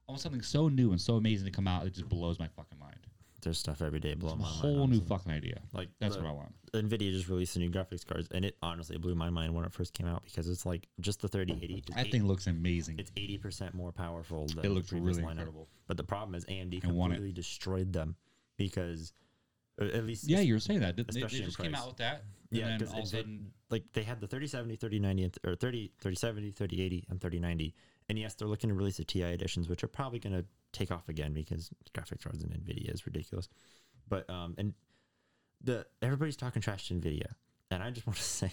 I 0.08 0.12
want 0.12 0.20
something 0.20 0.42
so 0.42 0.68
new 0.68 0.92
and 0.92 1.00
so 1.00 1.16
amazing 1.16 1.46
to 1.46 1.50
come 1.50 1.66
out, 1.66 1.84
it 1.86 1.90
just 1.94 2.08
blows 2.08 2.38
my 2.38 2.46
fucking 2.46 2.78
mind. 2.78 3.05
There's 3.42 3.58
stuff 3.58 3.82
every 3.82 4.00
day 4.00 4.14
blowing 4.14 4.38
my 4.38 4.44
mind. 4.44 4.56
whole 4.60 4.86
new 4.86 5.00
fucking 5.00 5.30
idea. 5.30 5.60
Like 5.72 5.88
That's 6.00 6.16
the- 6.16 6.22
what 6.22 6.30
I 6.30 6.32
want. 6.32 6.54
Nvidia 6.72 7.10
just 7.12 7.28
released 7.28 7.54
the 7.54 7.60
new 7.60 7.70
graphics 7.70 8.04
cards, 8.04 8.28
and 8.32 8.44
it 8.44 8.56
honestly 8.60 8.98
blew 8.98 9.14
my 9.14 9.30
mind 9.30 9.54
when 9.54 9.64
it 9.64 9.72
first 9.72 9.94
came 9.94 10.06
out 10.06 10.24
because 10.24 10.48
it's 10.48 10.66
like 10.66 10.88
just 11.00 11.20
the 11.22 11.28
3080. 11.28 11.84
That 11.94 12.10
thing 12.10 12.26
looks 12.26 12.46
amazing. 12.46 12.98
it's 12.98 13.10
80 13.16 13.38
percent 13.38 13.74
more 13.74 13.92
powerful 13.92 14.46
than 14.46 14.64
It 14.64 14.70
looks 14.70 14.88
the 14.90 14.96
previous 14.96 15.16
really 15.16 15.28
lineup. 15.28 15.30
incredible. 15.32 15.68
But 15.86 15.96
the 15.96 16.04
problem 16.04 16.34
is 16.34 16.44
AMD 16.46 16.84
I 16.84 16.88
want 16.90 17.12
it. 17.12 17.16
completely 17.16 17.32
destroyed 17.32 17.92
them 17.92 18.16
because 18.58 19.12
uh, 19.80 19.84
at 19.86 20.04
least 20.04 20.24
Yeah, 20.28 20.40
you 20.40 20.54
were 20.54 20.60
saying 20.60 20.80
that. 20.80 20.96
They, 20.96 21.04
they 21.04 21.20
just 21.26 21.58
came 21.58 21.74
out 21.74 21.86
with 21.86 21.96
that. 21.98 22.24
Yeah, 22.50 22.62
and 22.68 22.72
then 22.72 22.80
'cause 22.80 22.94
all 22.94 23.00
of 23.00 23.06
a 23.06 23.08
sudden, 23.08 23.52
like 23.70 23.84
they 23.92 24.02
had 24.02 24.20
the 24.20 24.26
3070, 24.26 24.76
3090, 24.76 25.22
and 25.24 25.32
th- 25.32 25.52
or 25.52 25.56
30, 25.56 25.92
3070, 26.00 26.50
3080, 26.52 27.06
and 27.10 27.20
3090. 27.20 27.74
And 28.08 28.18
yes, 28.18 28.34
they're 28.34 28.48
looking 28.48 28.68
to 28.68 28.74
release 28.74 28.98
the 28.98 29.04
TI 29.04 29.24
editions, 29.24 29.68
which 29.68 29.82
are 29.82 29.88
probably 29.88 30.18
going 30.18 30.34
to 30.34 30.44
take 30.72 30.90
off 30.90 31.08
again 31.08 31.32
because 31.32 31.70
graphics 31.94 32.22
cards 32.22 32.42
in 32.42 32.50
Nvidia 32.50 32.92
is 32.92 33.06
ridiculous. 33.06 33.48
But 34.08 34.28
um, 34.30 34.54
and 34.58 34.74
the 35.62 35.86
everybody's 36.02 36.36
talking 36.36 36.62
trash 36.62 36.88
to 36.88 36.94
Nvidia, 36.94 37.34
and 37.70 37.82
I 37.82 37.90
just 37.90 38.06
want 38.06 38.16
to 38.16 38.22
say, 38.22 38.52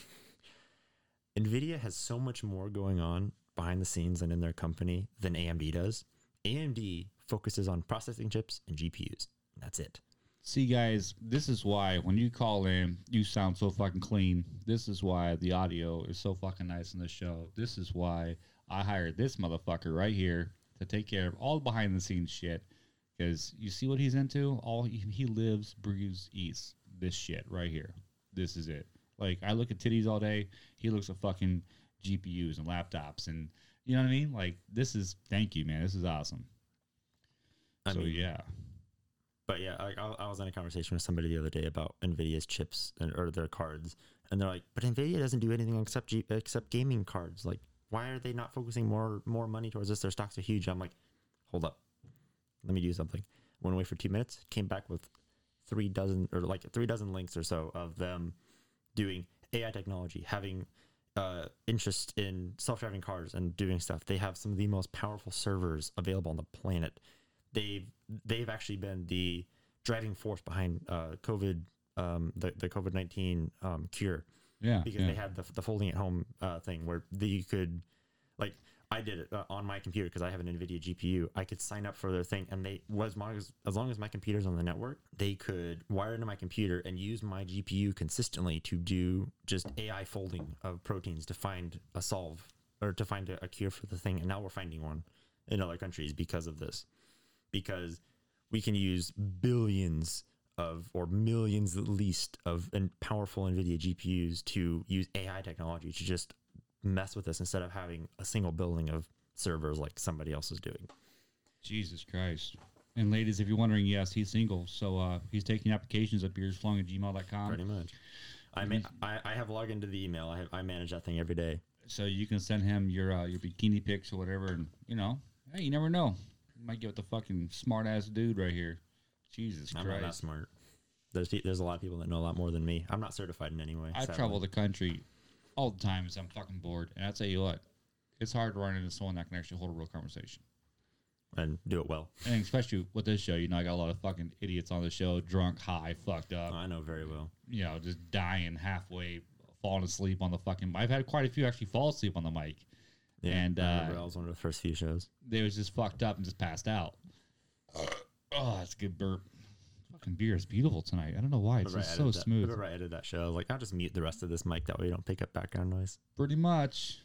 Nvidia 1.37 1.79
has 1.79 1.95
so 1.95 2.17
much 2.17 2.43
more 2.43 2.69
going 2.69 2.99
on 2.99 3.31
behind 3.55 3.81
the 3.81 3.85
scenes 3.85 4.21
and 4.21 4.31
in 4.31 4.39
their 4.39 4.53
company 4.53 5.07
than 5.19 5.33
AMD 5.33 5.71
does. 5.73 6.05
AMD 6.45 7.07
focuses 7.27 7.67
on 7.67 7.83
processing 7.83 8.29
chips 8.29 8.61
and 8.67 8.77
GPUs. 8.77 9.27
That's 9.59 9.79
it. 9.79 10.01
See, 10.41 10.65
guys, 10.65 11.15
this 11.21 11.47
is 11.47 11.63
why 11.63 11.99
when 11.99 12.17
you 12.17 12.29
call 12.29 12.65
in, 12.65 12.97
you 13.09 13.23
sound 13.23 13.57
so 13.57 13.69
fucking 13.69 14.01
clean. 14.01 14.43
This 14.65 14.89
is 14.89 15.01
why 15.01 15.37
the 15.37 15.53
audio 15.53 16.03
is 16.03 16.17
so 16.17 16.35
fucking 16.35 16.67
nice 16.67 16.93
in 16.93 16.99
the 16.99 17.07
show. 17.07 17.47
This 17.55 17.77
is 17.77 17.93
why 17.93 18.35
I 18.69 18.83
hired 18.83 19.17
this 19.17 19.35
motherfucker 19.37 19.95
right 19.95 20.13
here 20.13 20.53
to 20.79 20.85
take 20.85 21.07
care 21.07 21.27
of 21.27 21.35
all 21.35 21.55
the 21.55 21.63
behind 21.63 21.95
the 21.95 22.01
scenes 22.01 22.29
shit. 22.31 22.63
Because 23.17 23.53
you 23.59 23.69
see 23.69 23.87
what 23.87 23.99
he's 23.99 24.15
into? 24.15 24.59
All 24.63 24.83
he, 24.83 24.97
he 24.97 25.25
lives, 25.25 25.75
breathes, 25.75 26.29
eats 26.33 26.75
this 26.99 27.13
shit 27.13 27.45
right 27.47 27.69
here. 27.69 27.93
This 28.33 28.57
is 28.57 28.67
it. 28.69 28.87
Like 29.19 29.39
I 29.43 29.53
look 29.53 29.71
at 29.71 29.77
titties 29.77 30.07
all 30.07 30.19
day. 30.19 30.49
He 30.77 30.89
looks 30.89 31.09
at 31.09 31.17
fucking 31.17 31.61
GPUs 32.03 32.57
and 32.57 32.67
laptops, 32.67 33.27
and 33.27 33.49
you 33.85 33.95
know 33.95 34.01
what 34.01 34.09
I 34.09 34.11
mean. 34.11 34.31
Like 34.31 34.55
this 34.71 34.95
is 34.95 35.15
thank 35.29 35.55
you, 35.55 35.65
man. 35.65 35.81
This 35.81 35.95
is 35.95 36.05
awesome. 36.05 36.45
I 37.85 37.93
so 37.93 37.99
mean, 37.99 38.15
yeah, 38.15 38.37
But 39.45 39.59
yeah, 39.59 39.75
I, 39.77 39.93
I 39.97 40.15
I 40.19 40.27
was 40.29 40.39
in 40.39 40.47
a 40.47 40.51
conversation 40.51 40.95
with 40.95 41.03
somebody 41.03 41.29
the 41.29 41.39
other 41.39 41.49
day 41.49 41.65
about 41.65 41.95
Nvidia's 42.03 42.45
chips 42.45 42.93
and 42.99 43.13
or 43.17 43.29
their 43.29 43.47
cards, 43.47 43.95
and 44.31 44.41
they're 44.41 44.47
like, 44.47 44.63
"But 44.73 44.83
Nvidia 44.83 45.19
doesn't 45.19 45.39
do 45.39 45.51
anything 45.51 45.79
except 45.79 46.07
G, 46.07 46.25
except 46.29 46.69
gaming 46.69 47.05
cards. 47.05 47.45
Like, 47.45 47.59
why 47.93 48.09
are 48.09 48.19
they 48.19 48.33
not 48.33 48.53
focusing 48.55 48.87
more 48.87 49.21
more 49.25 49.47
money 49.47 49.69
towards 49.69 49.87
this? 49.87 49.99
Their 50.01 50.11
stocks 50.11 50.37
are 50.37 50.41
huge." 50.41 50.67
I'm 50.67 50.79
like, 50.79 50.95
"Hold 51.51 51.63
up, 51.63 51.79
let 52.65 52.73
me 52.73 52.81
do 52.81 52.91
something." 52.91 53.23
Went 53.61 53.75
away 53.75 53.83
for 53.83 53.95
two 53.95 54.09
minutes, 54.09 54.45
came 54.49 54.65
back 54.65 54.89
with 54.89 55.07
three 55.67 55.89
dozen 55.89 56.27
or 56.33 56.41
like 56.41 56.69
three 56.71 56.87
dozen 56.87 57.13
links 57.13 57.37
or 57.37 57.43
so 57.43 57.71
of 57.75 57.95
them 57.97 58.33
doing 58.95 59.25
AI 59.53 59.69
technology, 59.69 60.23
having 60.27 60.65
uh, 61.15 61.45
interest 61.67 62.13
in 62.17 62.53
self-driving 62.57 63.01
cars 63.01 63.35
and 63.35 63.55
doing 63.55 63.79
stuff. 63.79 64.03
They 64.05 64.17
have 64.17 64.37
some 64.37 64.51
of 64.51 64.57
the 64.57 64.67
most 64.67 64.91
powerful 64.91 65.31
servers 65.31 65.91
available 65.95 66.31
on 66.31 66.37
the 66.37 66.43
planet. 66.61 66.99
They've 67.53 67.85
they've 68.25 68.49
actually 68.49 68.77
been 68.77 69.05
the 69.05 69.45
driving 69.83 70.15
force 70.15 70.41
behind 70.41 70.83
uh, 70.89 71.11
COVID, 71.21 71.61
um, 71.97 72.33
the 72.35 72.53
the 72.57 72.69
COVID 72.69 72.95
nineteen 72.95 73.51
um, 73.61 73.87
cure 73.91 74.25
yeah, 74.63 74.81
because 74.83 75.01
yeah. 75.01 75.07
they 75.07 75.13
had 75.13 75.35
the, 75.35 75.43
the 75.53 75.61
folding 75.61 75.89
at 75.89 75.95
home 75.95 76.25
uh, 76.41 76.59
thing 76.59 76.85
where 76.85 77.03
the, 77.11 77.27
you 77.27 77.43
could 77.43 77.81
like 78.39 78.53
I 78.93 79.01
did 79.01 79.19
it 79.19 79.27
uh, 79.31 79.43
on 79.49 79.65
my 79.65 79.79
computer 79.79 80.07
because 80.07 80.21
I 80.21 80.29
have 80.29 80.39
an 80.39 80.45
NVIDIA 80.45 80.79
GPU. 80.79 81.27
I 81.35 81.45
could 81.45 81.59
sign 81.59 81.87
up 81.87 81.95
for 81.95 82.11
their 82.11 82.23
thing, 82.23 82.45
and 82.51 82.63
they 82.63 82.81
was 82.87 83.15
as 83.35 83.51
as 83.65 83.75
long 83.75 83.89
as 83.89 83.97
my 83.97 84.07
computer's 84.07 84.45
on 84.45 84.55
the 84.55 84.61
network, 84.61 84.99
they 85.17 85.33
could 85.33 85.83
wire 85.89 86.13
into 86.13 86.27
my 86.27 86.35
computer 86.35 86.81
and 86.85 86.99
use 86.99 87.23
my 87.23 87.43
GPU 87.43 87.95
consistently 87.95 88.59
to 88.61 88.77
do 88.77 89.31
just 89.47 89.67
AI 89.77 90.03
folding 90.05 90.55
of 90.61 90.83
proteins 90.83 91.25
to 91.27 91.33
find 91.33 91.79
a 91.95 92.01
solve 92.01 92.47
or 92.81 92.93
to 92.93 93.03
find 93.03 93.29
a, 93.29 93.43
a 93.43 93.47
cure 93.47 93.71
for 93.71 93.87
the 93.87 93.97
thing. 93.97 94.19
And 94.19 94.27
now 94.27 94.39
we're 94.39 94.49
finding 94.49 94.83
one 94.83 95.03
in 95.47 95.59
other 95.59 95.77
countries 95.77 96.13
because 96.13 96.45
of 96.45 96.59
this, 96.59 96.85
because 97.51 97.99
we 98.51 98.61
can 98.61 98.75
use 98.75 99.09
billions 99.09 100.23
of 100.57 100.89
or 100.93 101.05
millions 101.05 101.77
at 101.77 101.87
least 101.87 102.37
of 102.45 102.69
and 102.73 102.89
powerful 102.99 103.45
NVIDIA 103.45 103.77
GPUs 103.79 104.43
to 104.45 104.85
use 104.87 105.07
AI 105.15 105.41
technology 105.41 105.91
to 105.91 106.03
just 106.03 106.33
mess 106.83 107.15
with 107.15 107.27
us 107.27 107.39
instead 107.39 107.61
of 107.61 107.71
having 107.71 108.07
a 108.19 108.25
single 108.25 108.51
building 108.51 108.89
of 108.89 109.07
servers 109.35 109.79
like 109.79 109.97
somebody 109.97 110.31
else 110.31 110.51
is 110.51 110.59
doing. 110.59 110.87
Jesus 111.61 112.03
Christ. 112.03 112.55
And 112.95 113.09
ladies, 113.11 113.39
if 113.39 113.47
you're 113.47 113.57
wondering, 113.57 113.85
yes, 113.85 114.11
he's 114.11 114.29
single. 114.29 114.65
So 114.67 114.99
uh, 114.99 115.19
he's 115.31 115.43
taking 115.43 115.71
applications 115.71 116.23
at 116.23 116.33
beersflowing 116.33 116.79
at 116.79 116.85
gmail.com. 116.85 117.47
Pretty 117.47 117.63
much. 117.63 117.91
I 118.53 118.65
mean, 118.65 118.85
I, 119.01 119.17
I 119.25 119.33
have 119.33 119.49
logged 119.49 119.71
into 119.71 119.87
the 119.87 120.03
email. 120.03 120.29
I 120.29 120.39
have, 120.39 120.47
I 120.53 120.61
manage 120.61 120.91
that 120.91 121.03
thing 121.03 121.19
every 121.19 121.33
day. 121.33 121.59
So 121.87 122.05
you 122.05 122.27
can 122.27 122.39
send 122.39 122.63
him 122.63 122.89
your 122.89 123.11
uh, 123.11 123.25
your 123.25 123.39
bikini 123.39 123.83
pics 123.83 124.13
or 124.13 124.17
whatever. 124.17 124.45
And, 124.45 124.67
you 124.87 124.95
know, 124.95 125.19
hey, 125.53 125.63
you 125.63 125.71
never 125.71 125.89
know. 125.89 126.15
You 126.55 126.65
might 126.65 126.79
get 126.79 126.87
with 126.87 126.95
the 126.95 127.03
fucking 127.03 127.49
smart 127.51 127.87
ass 127.87 128.05
dude 128.05 128.37
right 128.37 128.53
here. 128.53 128.79
Jesus 129.33 129.73
I'm 129.75 129.85
not 129.87 129.95
that 129.95 130.01
Christ. 130.01 130.19
smart. 130.19 130.49
There's 131.13 131.27
pe- 131.29 131.41
there's 131.43 131.59
a 131.59 131.63
lot 131.63 131.75
of 131.75 131.81
people 131.81 131.97
that 131.99 132.09
know 132.09 132.17
a 132.17 132.25
lot 132.25 132.37
more 132.37 132.49
than 132.51 132.63
me. 132.65 132.85
I'm 132.89 132.99
not 132.99 133.13
certified 133.13 133.51
in 133.51 133.59
any 133.59 133.75
way. 133.75 133.91
I 133.93 134.01
sadly. 134.01 134.15
travel 134.15 134.39
the 134.39 134.47
country 134.47 135.03
all 135.55 135.69
the 135.71 135.79
time 135.83 136.05
as 136.07 136.17
I'm 136.17 136.27
fucking 136.27 136.57
bored. 136.59 136.89
And 136.95 137.05
I'll 137.05 137.13
tell 137.13 137.27
you 137.27 137.41
what, 137.41 137.59
it's 138.19 138.33
hard 138.33 138.53
to 138.55 138.59
run 138.59 138.75
into 138.75 138.89
someone 138.89 139.15
that 139.15 139.29
can 139.29 139.37
actually 139.37 139.57
hold 139.57 139.71
a 139.71 139.73
real 139.73 139.85
conversation. 139.87 140.41
and 141.37 141.57
do 141.67 141.79
it 141.81 141.87
well. 141.87 142.09
And 142.25 142.41
especially 142.41 142.87
with 142.93 143.05
this 143.05 143.21
show, 143.21 143.35
you 143.35 143.47
know, 143.47 143.57
I 143.57 143.63
got 143.63 143.73
a 143.73 143.75
lot 143.75 143.89
of 143.89 143.99
fucking 143.99 144.31
idiots 144.41 144.71
on 144.71 144.81
the 144.83 144.89
show, 144.89 145.19
drunk, 145.19 145.59
high, 145.59 145.95
fucked 146.05 146.33
up. 146.33 146.53
I 146.53 146.65
know 146.67 146.81
very 146.81 147.05
well. 147.05 147.29
you 147.49 147.63
know, 147.63 147.77
just 147.79 147.97
dying 148.11 148.55
halfway, 148.55 149.21
falling 149.61 149.83
asleep 149.83 150.21
on 150.21 150.31
the 150.31 150.37
fucking. 150.39 150.73
I've 150.75 150.89
had 150.89 151.05
quite 151.05 151.25
a 151.25 151.29
few 151.29 151.45
actually 151.45 151.67
fall 151.67 151.89
asleep 151.89 152.15
on 152.17 152.23
the 152.23 152.31
mic, 152.31 152.57
Yeah, 153.21 153.33
And, 153.33 153.59
I 153.59 153.87
uh, 153.89 153.99
I 153.99 154.03
was 154.03 154.15
one 154.15 154.25
of 154.25 154.31
the 154.31 154.39
first 154.41 154.61
few 154.61 154.73
shows. 154.75 155.09
they 155.27 155.41
was 155.43 155.55
just 155.55 155.73
fucked 155.75 156.01
up 156.03 156.15
and 156.17 156.25
just 156.25 156.37
passed 156.39 156.67
out. 156.67 156.95
Oh, 158.35 158.57
that's 158.59 158.73
a 158.73 158.77
good 158.77 158.97
burp. 158.97 159.21
Fucking 159.91 160.15
beer 160.15 160.35
is 160.35 160.45
beautiful 160.45 160.81
tonight. 160.81 161.13
I 161.17 161.21
don't 161.21 161.29
know 161.29 161.39
why 161.39 161.61
it's 161.61 161.73
just 161.73 161.95
so 161.95 162.11
that- 162.11 162.19
smooth. 162.19 162.43
Remember 162.43 162.65
I 162.65 162.69
edited 162.69 162.91
that 162.91 163.05
show. 163.05 163.21
I 163.21 163.25
was 163.25 163.35
like, 163.35 163.45
I'll 163.49 163.57
just 163.57 163.73
mute 163.73 163.93
the 163.93 164.01
rest 164.01 164.23
of 164.23 164.29
this 164.29 164.45
mic 164.45 164.65
that 164.65 164.79
way 164.79 164.85
you 164.85 164.91
don't 164.91 165.05
pick 165.05 165.21
up 165.21 165.33
background 165.33 165.69
noise. 165.69 165.99
Pretty 166.17 166.35
much. 166.35 166.99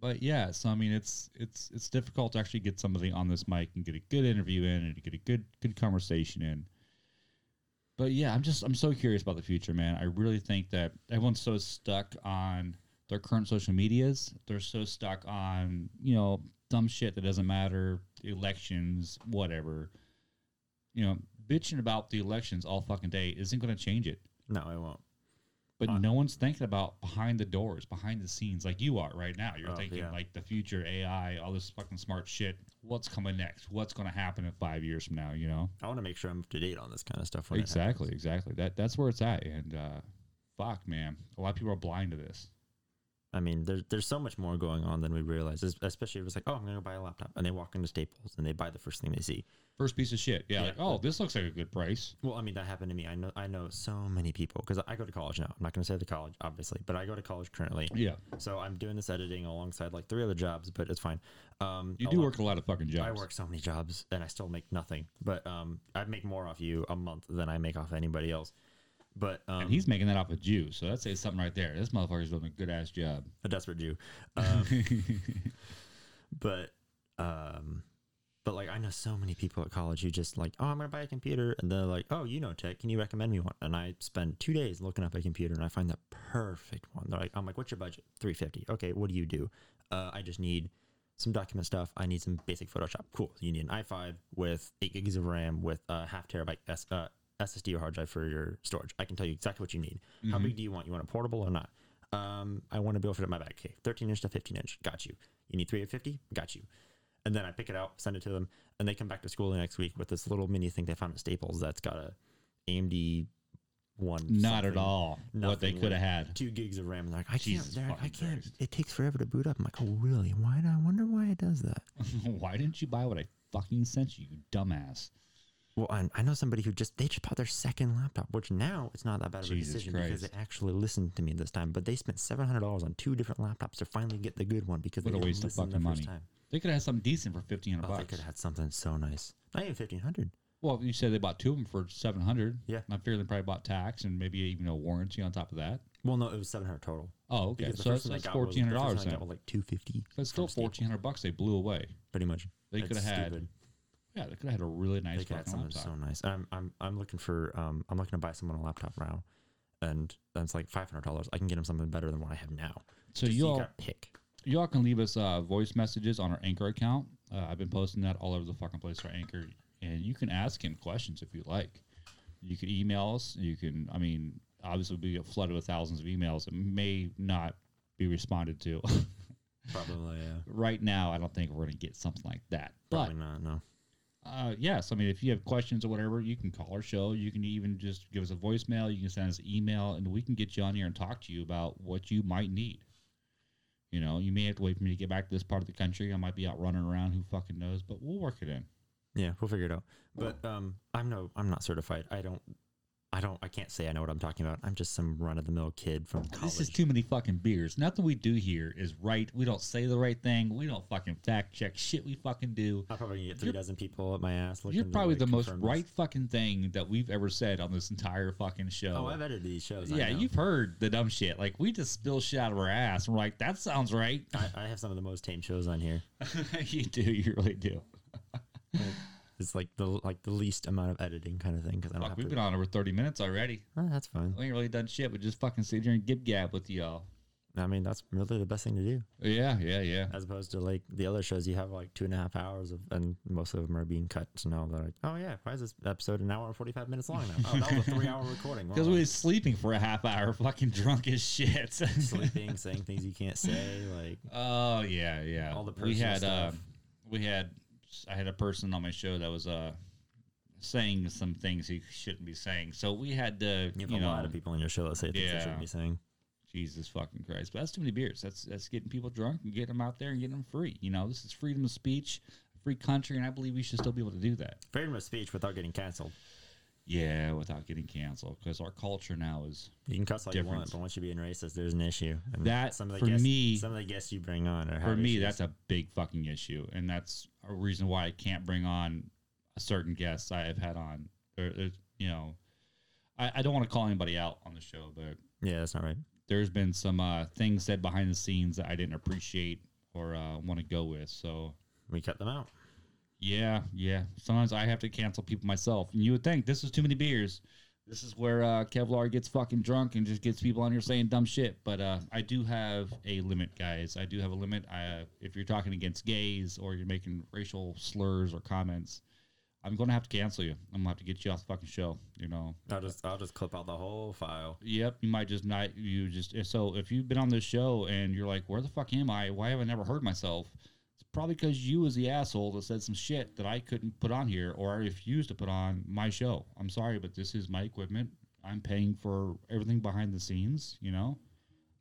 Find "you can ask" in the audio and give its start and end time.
170.00-170.64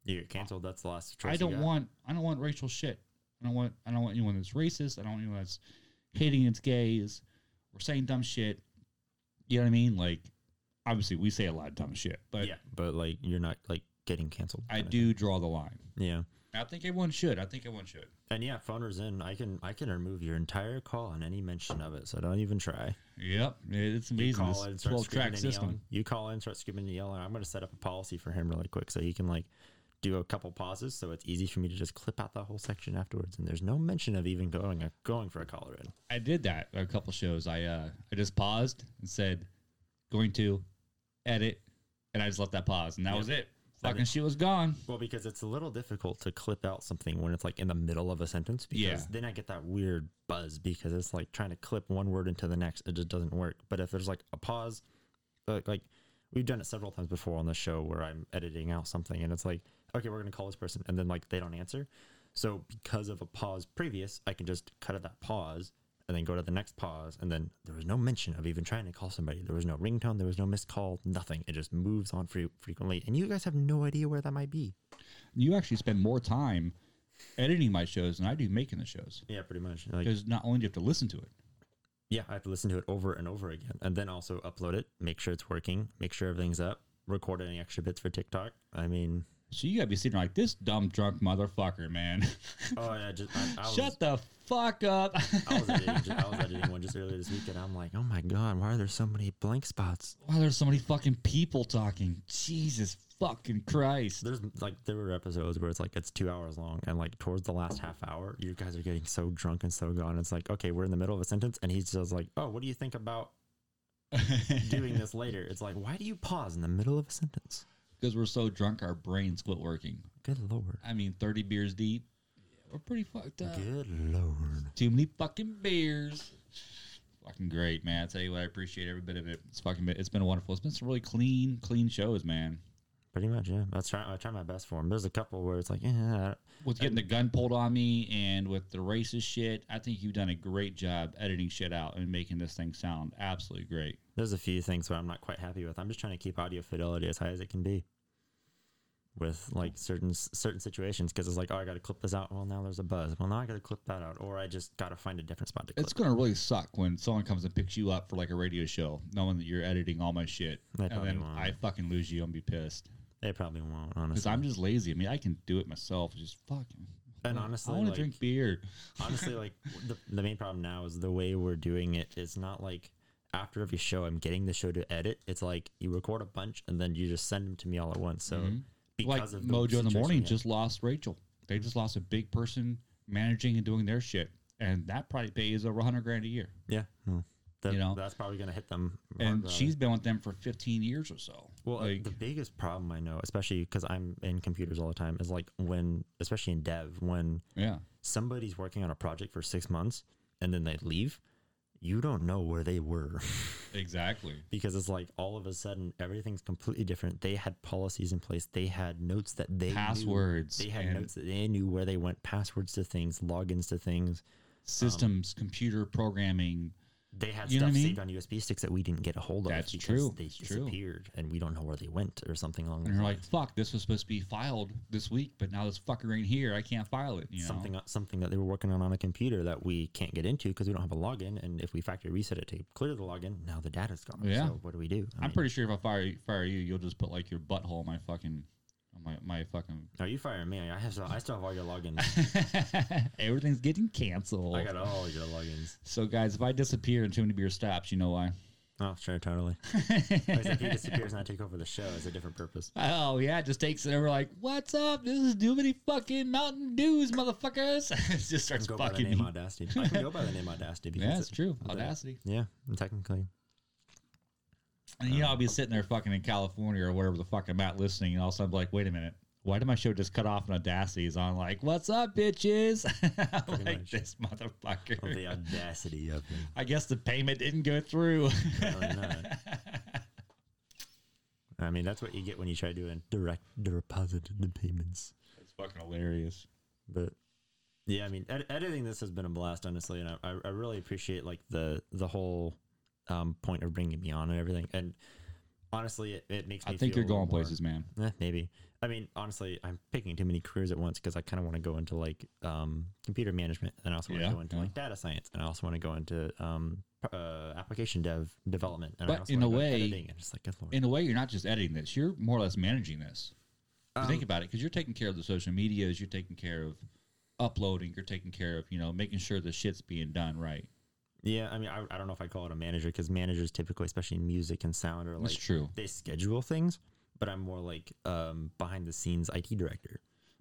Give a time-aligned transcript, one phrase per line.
[0.03, 0.63] You get canceled.
[0.63, 1.33] That's the last choice.
[1.33, 2.99] I don't want I don't want racial shit.
[3.41, 4.97] I don't want I don't want anyone that's racist.
[4.97, 5.59] I don't want anyone that's
[6.13, 7.21] hating its gays
[7.73, 8.59] or saying dumb shit.
[9.47, 9.95] You know what I mean?
[9.95, 10.19] Like,
[10.85, 13.83] obviously, we say a lot of dumb shit, but yeah, but like you're not like
[14.05, 14.63] getting canceled.
[14.69, 15.77] I do draw the line.
[15.97, 16.23] Yeah.
[16.53, 17.37] I think everyone should.
[17.37, 18.07] I think everyone should.
[18.31, 19.21] And yeah, phoners in.
[19.21, 22.07] I can I can remove your entire call on any mention of it.
[22.07, 22.95] So don't even try.
[23.17, 24.45] Yep, it's You amazing.
[24.45, 25.51] call in, twelve track system.
[25.63, 25.81] yelling.
[25.89, 27.21] You call in, start screaming and yelling.
[27.21, 29.45] I'm going to set up a policy for him really quick so he can like
[30.01, 32.57] do a couple pauses, so it's easy for me to just clip out the whole
[32.57, 33.37] section afterwards.
[33.37, 35.91] And there's no mention of even going a, going for a caller in.
[36.09, 37.45] I did that a couple shows.
[37.47, 39.45] I uh, I just paused and said,
[40.11, 40.63] "Going to
[41.25, 41.61] edit,"
[42.13, 43.17] and I just left that pause, and that Yeah.
[43.17, 43.49] was it.
[43.81, 44.75] I Fucking mean- shit was gone.
[44.87, 47.73] Well, because it's a little difficult to clip out something when it's like in the
[47.75, 48.65] middle of a sentence.
[48.65, 49.05] Because Yeah.
[49.09, 52.47] then I get that weird buzz because it's like trying to clip one word into
[52.47, 52.87] the next.
[52.87, 53.55] It just doesn't work.
[53.69, 54.81] But if there's like a pause,
[55.47, 55.81] like, like
[56.33, 59.31] we've done it several times before on the show where I'm editing out something and
[59.31, 59.61] it's like,
[59.95, 61.87] okay, we're gonna call this person, and then like they don't answer.
[62.33, 65.71] So because of a pause previous, I can just cut at that pause
[66.09, 68.63] and then go to the next pause, and then there was no mention of even
[68.63, 69.43] trying to call somebody.
[69.43, 70.17] There was no ringtone.
[70.17, 70.99] There was no missed call.
[71.05, 71.43] Nothing.
[71.47, 74.49] It just moves on fre- frequently, and you guys have no idea where that might
[74.49, 74.73] be.
[75.35, 76.73] You actually spend more time
[77.37, 79.87] editing my shows than I do making the shows Yeah, pretty much.
[79.91, 81.29] Like, because not only do you have to listen to it,
[82.09, 84.73] yeah, I have to listen to it over and over again, and then also upload
[84.73, 88.53] it, make sure it's working, make sure everything's up, record any extra bits for TikTok.
[88.73, 92.25] I mean, so you gotta be sitting there like this dumb drunk motherfucker, man.
[92.77, 95.15] oh yeah, just I, I was, Shut the fuck up.
[95.47, 98.03] I was editing, I was editing one just earlier this week, and I'm like, oh
[98.03, 100.17] my god, why are there so many blank spots?
[100.25, 102.21] Why are there so many fucking people talking?
[102.27, 104.23] Jesus fucking Christ.
[104.23, 107.43] There's like there were episodes where it's like it's two hours long, and like towards
[107.43, 110.17] the last half hour, you guys are getting so drunk and so gone.
[110.17, 112.49] It's like, okay, we're in the middle of a sentence, and he's just like, oh,
[112.49, 113.31] what do you think about
[114.69, 115.41] doing this later?
[115.41, 117.65] It's like, why do you pause in the middle of a sentence?
[117.99, 119.97] Because we're so drunk, our brains quit working.
[120.23, 120.77] Good lord.
[120.85, 122.03] I mean, 30 beers deep.
[122.71, 123.55] We're pretty fucked up.
[123.55, 124.65] Good lord.
[124.75, 126.31] Too many fucking beers.
[127.25, 128.03] Fucking great, man.
[128.03, 129.41] I tell you what, I appreciate every bit of it.
[129.49, 130.53] It's fucking, been- it's been wonderful.
[130.53, 132.59] It's been some really clean, clean shows, man.
[133.11, 133.63] Pretty much, yeah.
[133.73, 134.05] I try.
[134.13, 134.87] I try my best for them.
[134.87, 138.47] There's a couple where it's like, yeah, With getting the gun pulled on me and
[138.47, 142.11] with the racist shit, I think you've done a great job editing shit out and
[142.11, 143.97] making this thing sound absolutely great.
[144.19, 145.79] There's a few things where I'm not quite happy with.
[145.79, 147.85] I'm just trying to keep audio fidelity as high as it can be
[149.17, 152.31] with like certain certain situations because it's like, oh, I got to clip this out.
[152.31, 153.15] Well, now there's a buzz.
[153.19, 155.23] Well, now I got to clip that out, or I just got to find a
[155.23, 155.83] different spot to clip.
[155.83, 158.65] It's gonna really suck when someone comes and picks you up for like a radio
[158.65, 161.37] show, knowing that you're editing all my shit, They and then won't.
[161.37, 162.89] I fucking lose you and be pissed
[163.21, 164.13] They probably won't, honestly.
[164.15, 164.25] because.
[164.27, 164.91] I'm just lazy.
[164.91, 166.13] I mean, I can do it myself.
[166.15, 166.87] Just fucking.
[167.25, 168.61] And honestly, I want to like- drink beer.
[169.01, 169.51] honestly, like
[169.87, 172.13] the, the main problem now is the way we're doing it.
[172.15, 172.89] It's not like
[173.33, 175.19] after every show I'm getting the show to edit.
[175.27, 177.91] It's like you record a bunch and then you just send them to me all
[177.91, 178.23] at once.
[178.23, 178.63] So Mhm.
[178.97, 181.17] because like of the Mojo in the morning just lost Rachel.
[181.47, 185.65] They just lost a big person managing and doing their shit, and that probably pays
[185.65, 186.49] over hundred grand a year.
[186.67, 187.23] yeah, well,
[187.61, 187.95] that, you know?
[187.95, 188.99] that's probably gonna hit them.
[189.19, 191.49] And she's been with them for fifteen years or so.
[191.65, 194.93] Well, uh, like, the biggest problem I know, especially because I'm in computers all the
[194.93, 199.41] time, is like when, especially in dev, when yeah, somebody's working on a project for
[199.41, 200.03] six months
[200.41, 201.19] and then they leave,
[201.81, 203.19] you don't know where they were
[203.73, 204.35] exactly.
[204.49, 207.21] because it's like all of a sudden everything's completely different.
[207.21, 208.47] They had policies in place.
[208.51, 209.75] They had notes that they knew.
[209.75, 213.77] Passwords They had notes that they knew where they went, passwords to things, logins to
[213.77, 214.21] things.
[214.21, 216.71] Um, systems, computer programming.
[217.19, 217.83] They had You stuff I mean?
[217.83, 220.13] saved on USB sticks that we didn't get a hold of That's because true.
[220.17, 220.57] they It's true.
[220.59, 223.23] disappeared and we don't know where they went or something along And those you're like,
[223.25, 226.53] fuck, this was supposed to be filed this week, but now this fucker ain't here.
[226.55, 227.27] I can't file it.
[227.29, 227.47] You know?
[227.47, 230.25] something uh, something that they were working on on a computer that we can't get
[230.25, 231.41] into because we don't have a login.
[231.43, 234.21] And if we factory reset it to clear the login, now the data's gone.
[234.23, 234.47] Yeah.
[234.47, 235.05] So what do we do?
[235.15, 237.39] I I'm mean, pretty sure if I fire fire you, you'll just put like your
[237.39, 238.43] butthole in my fucking,
[239.05, 239.87] my my fucking.
[239.99, 240.59] Are you firing me?
[240.69, 240.93] I have.
[240.93, 241.99] still- I still have all your logins.
[243.19, 244.55] Everything's getting canceled.
[244.55, 245.77] I got all your logins.
[245.83, 248.31] So, guys, if I disappear and too many beer stops, you know why.
[248.81, 249.57] Oh, sure, totally.
[249.89, 252.71] If he disappears and I take over the show, it's a different purpose.
[252.77, 255.03] Oh yeah, it just takes it over like, what's up?
[255.03, 257.91] This is too many fucking Mountain Dews, motherfuckers.
[258.13, 259.09] it just starts go by the fucking.
[259.09, 259.67] name Audacity.
[259.77, 261.57] I can go by the name Audacity because yeah, it's it- true.
[261.69, 262.19] Audacity.
[262.23, 262.45] Yeah,
[262.77, 263.25] technically.
[264.99, 267.61] And you know, I'll be sitting there fucking in California or wherever the fuck I'm
[267.61, 269.75] at listening, and all of a sudden, I'm like, wait a minute, why did my
[269.75, 271.05] show just cut off in Audacity?
[271.05, 272.85] Is on like, what's up, bitches?
[273.65, 273.91] like much.
[273.91, 274.99] this motherfucker.
[275.01, 276.39] Oh, the audacity of him.
[276.55, 278.29] I guess the payment didn't go through.
[281.61, 285.13] I mean, that's what you get when you try doing direct deposit the payments.
[285.37, 286.47] That's fucking hilarious.
[286.87, 287.13] But
[287.85, 290.49] yeah, I mean, ed- editing this has been a blast, honestly, and I, I, I
[290.49, 292.55] really appreciate like the the whole
[293.09, 294.67] um, point of bringing me on and everything.
[294.73, 294.93] And
[295.73, 296.73] honestly, it, it makes me.
[296.73, 297.83] I think you're going more- places, man.
[298.01, 298.49] Eh, maybe.
[298.81, 301.55] I mean, honestly, I'm picking too many careers at once because I kind of want
[301.55, 304.55] to go into like um, computer management, and I also want to Yeah, go into
[304.55, 304.61] yeah.
[304.61, 306.81] like data science, and I also want to go into um,
[307.11, 308.95] uh, application dev development.
[308.99, 310.55] And I But also in a way- editing, like.
[310.71, 313.33] In a way, you're not just editing this; you're more or less managing this.
[313.97, 316.37] You think Um, about it, because you're taking care of the social medias, you're taking
[316.37, 316.77] care of
[317.37, 320.65] uploading, you're taking care of you know making sure the shit's being done right.
[321.21, 323.51] Yeah, I mean, I, I don't know if I call it a manager because managers
[323.51, 325.69] typically, especially in music and sound, are like That's true.
[325.75, 326.79] they schedule things,
[327.19, 329.99] but I'm more like um, behind the scenes IT director.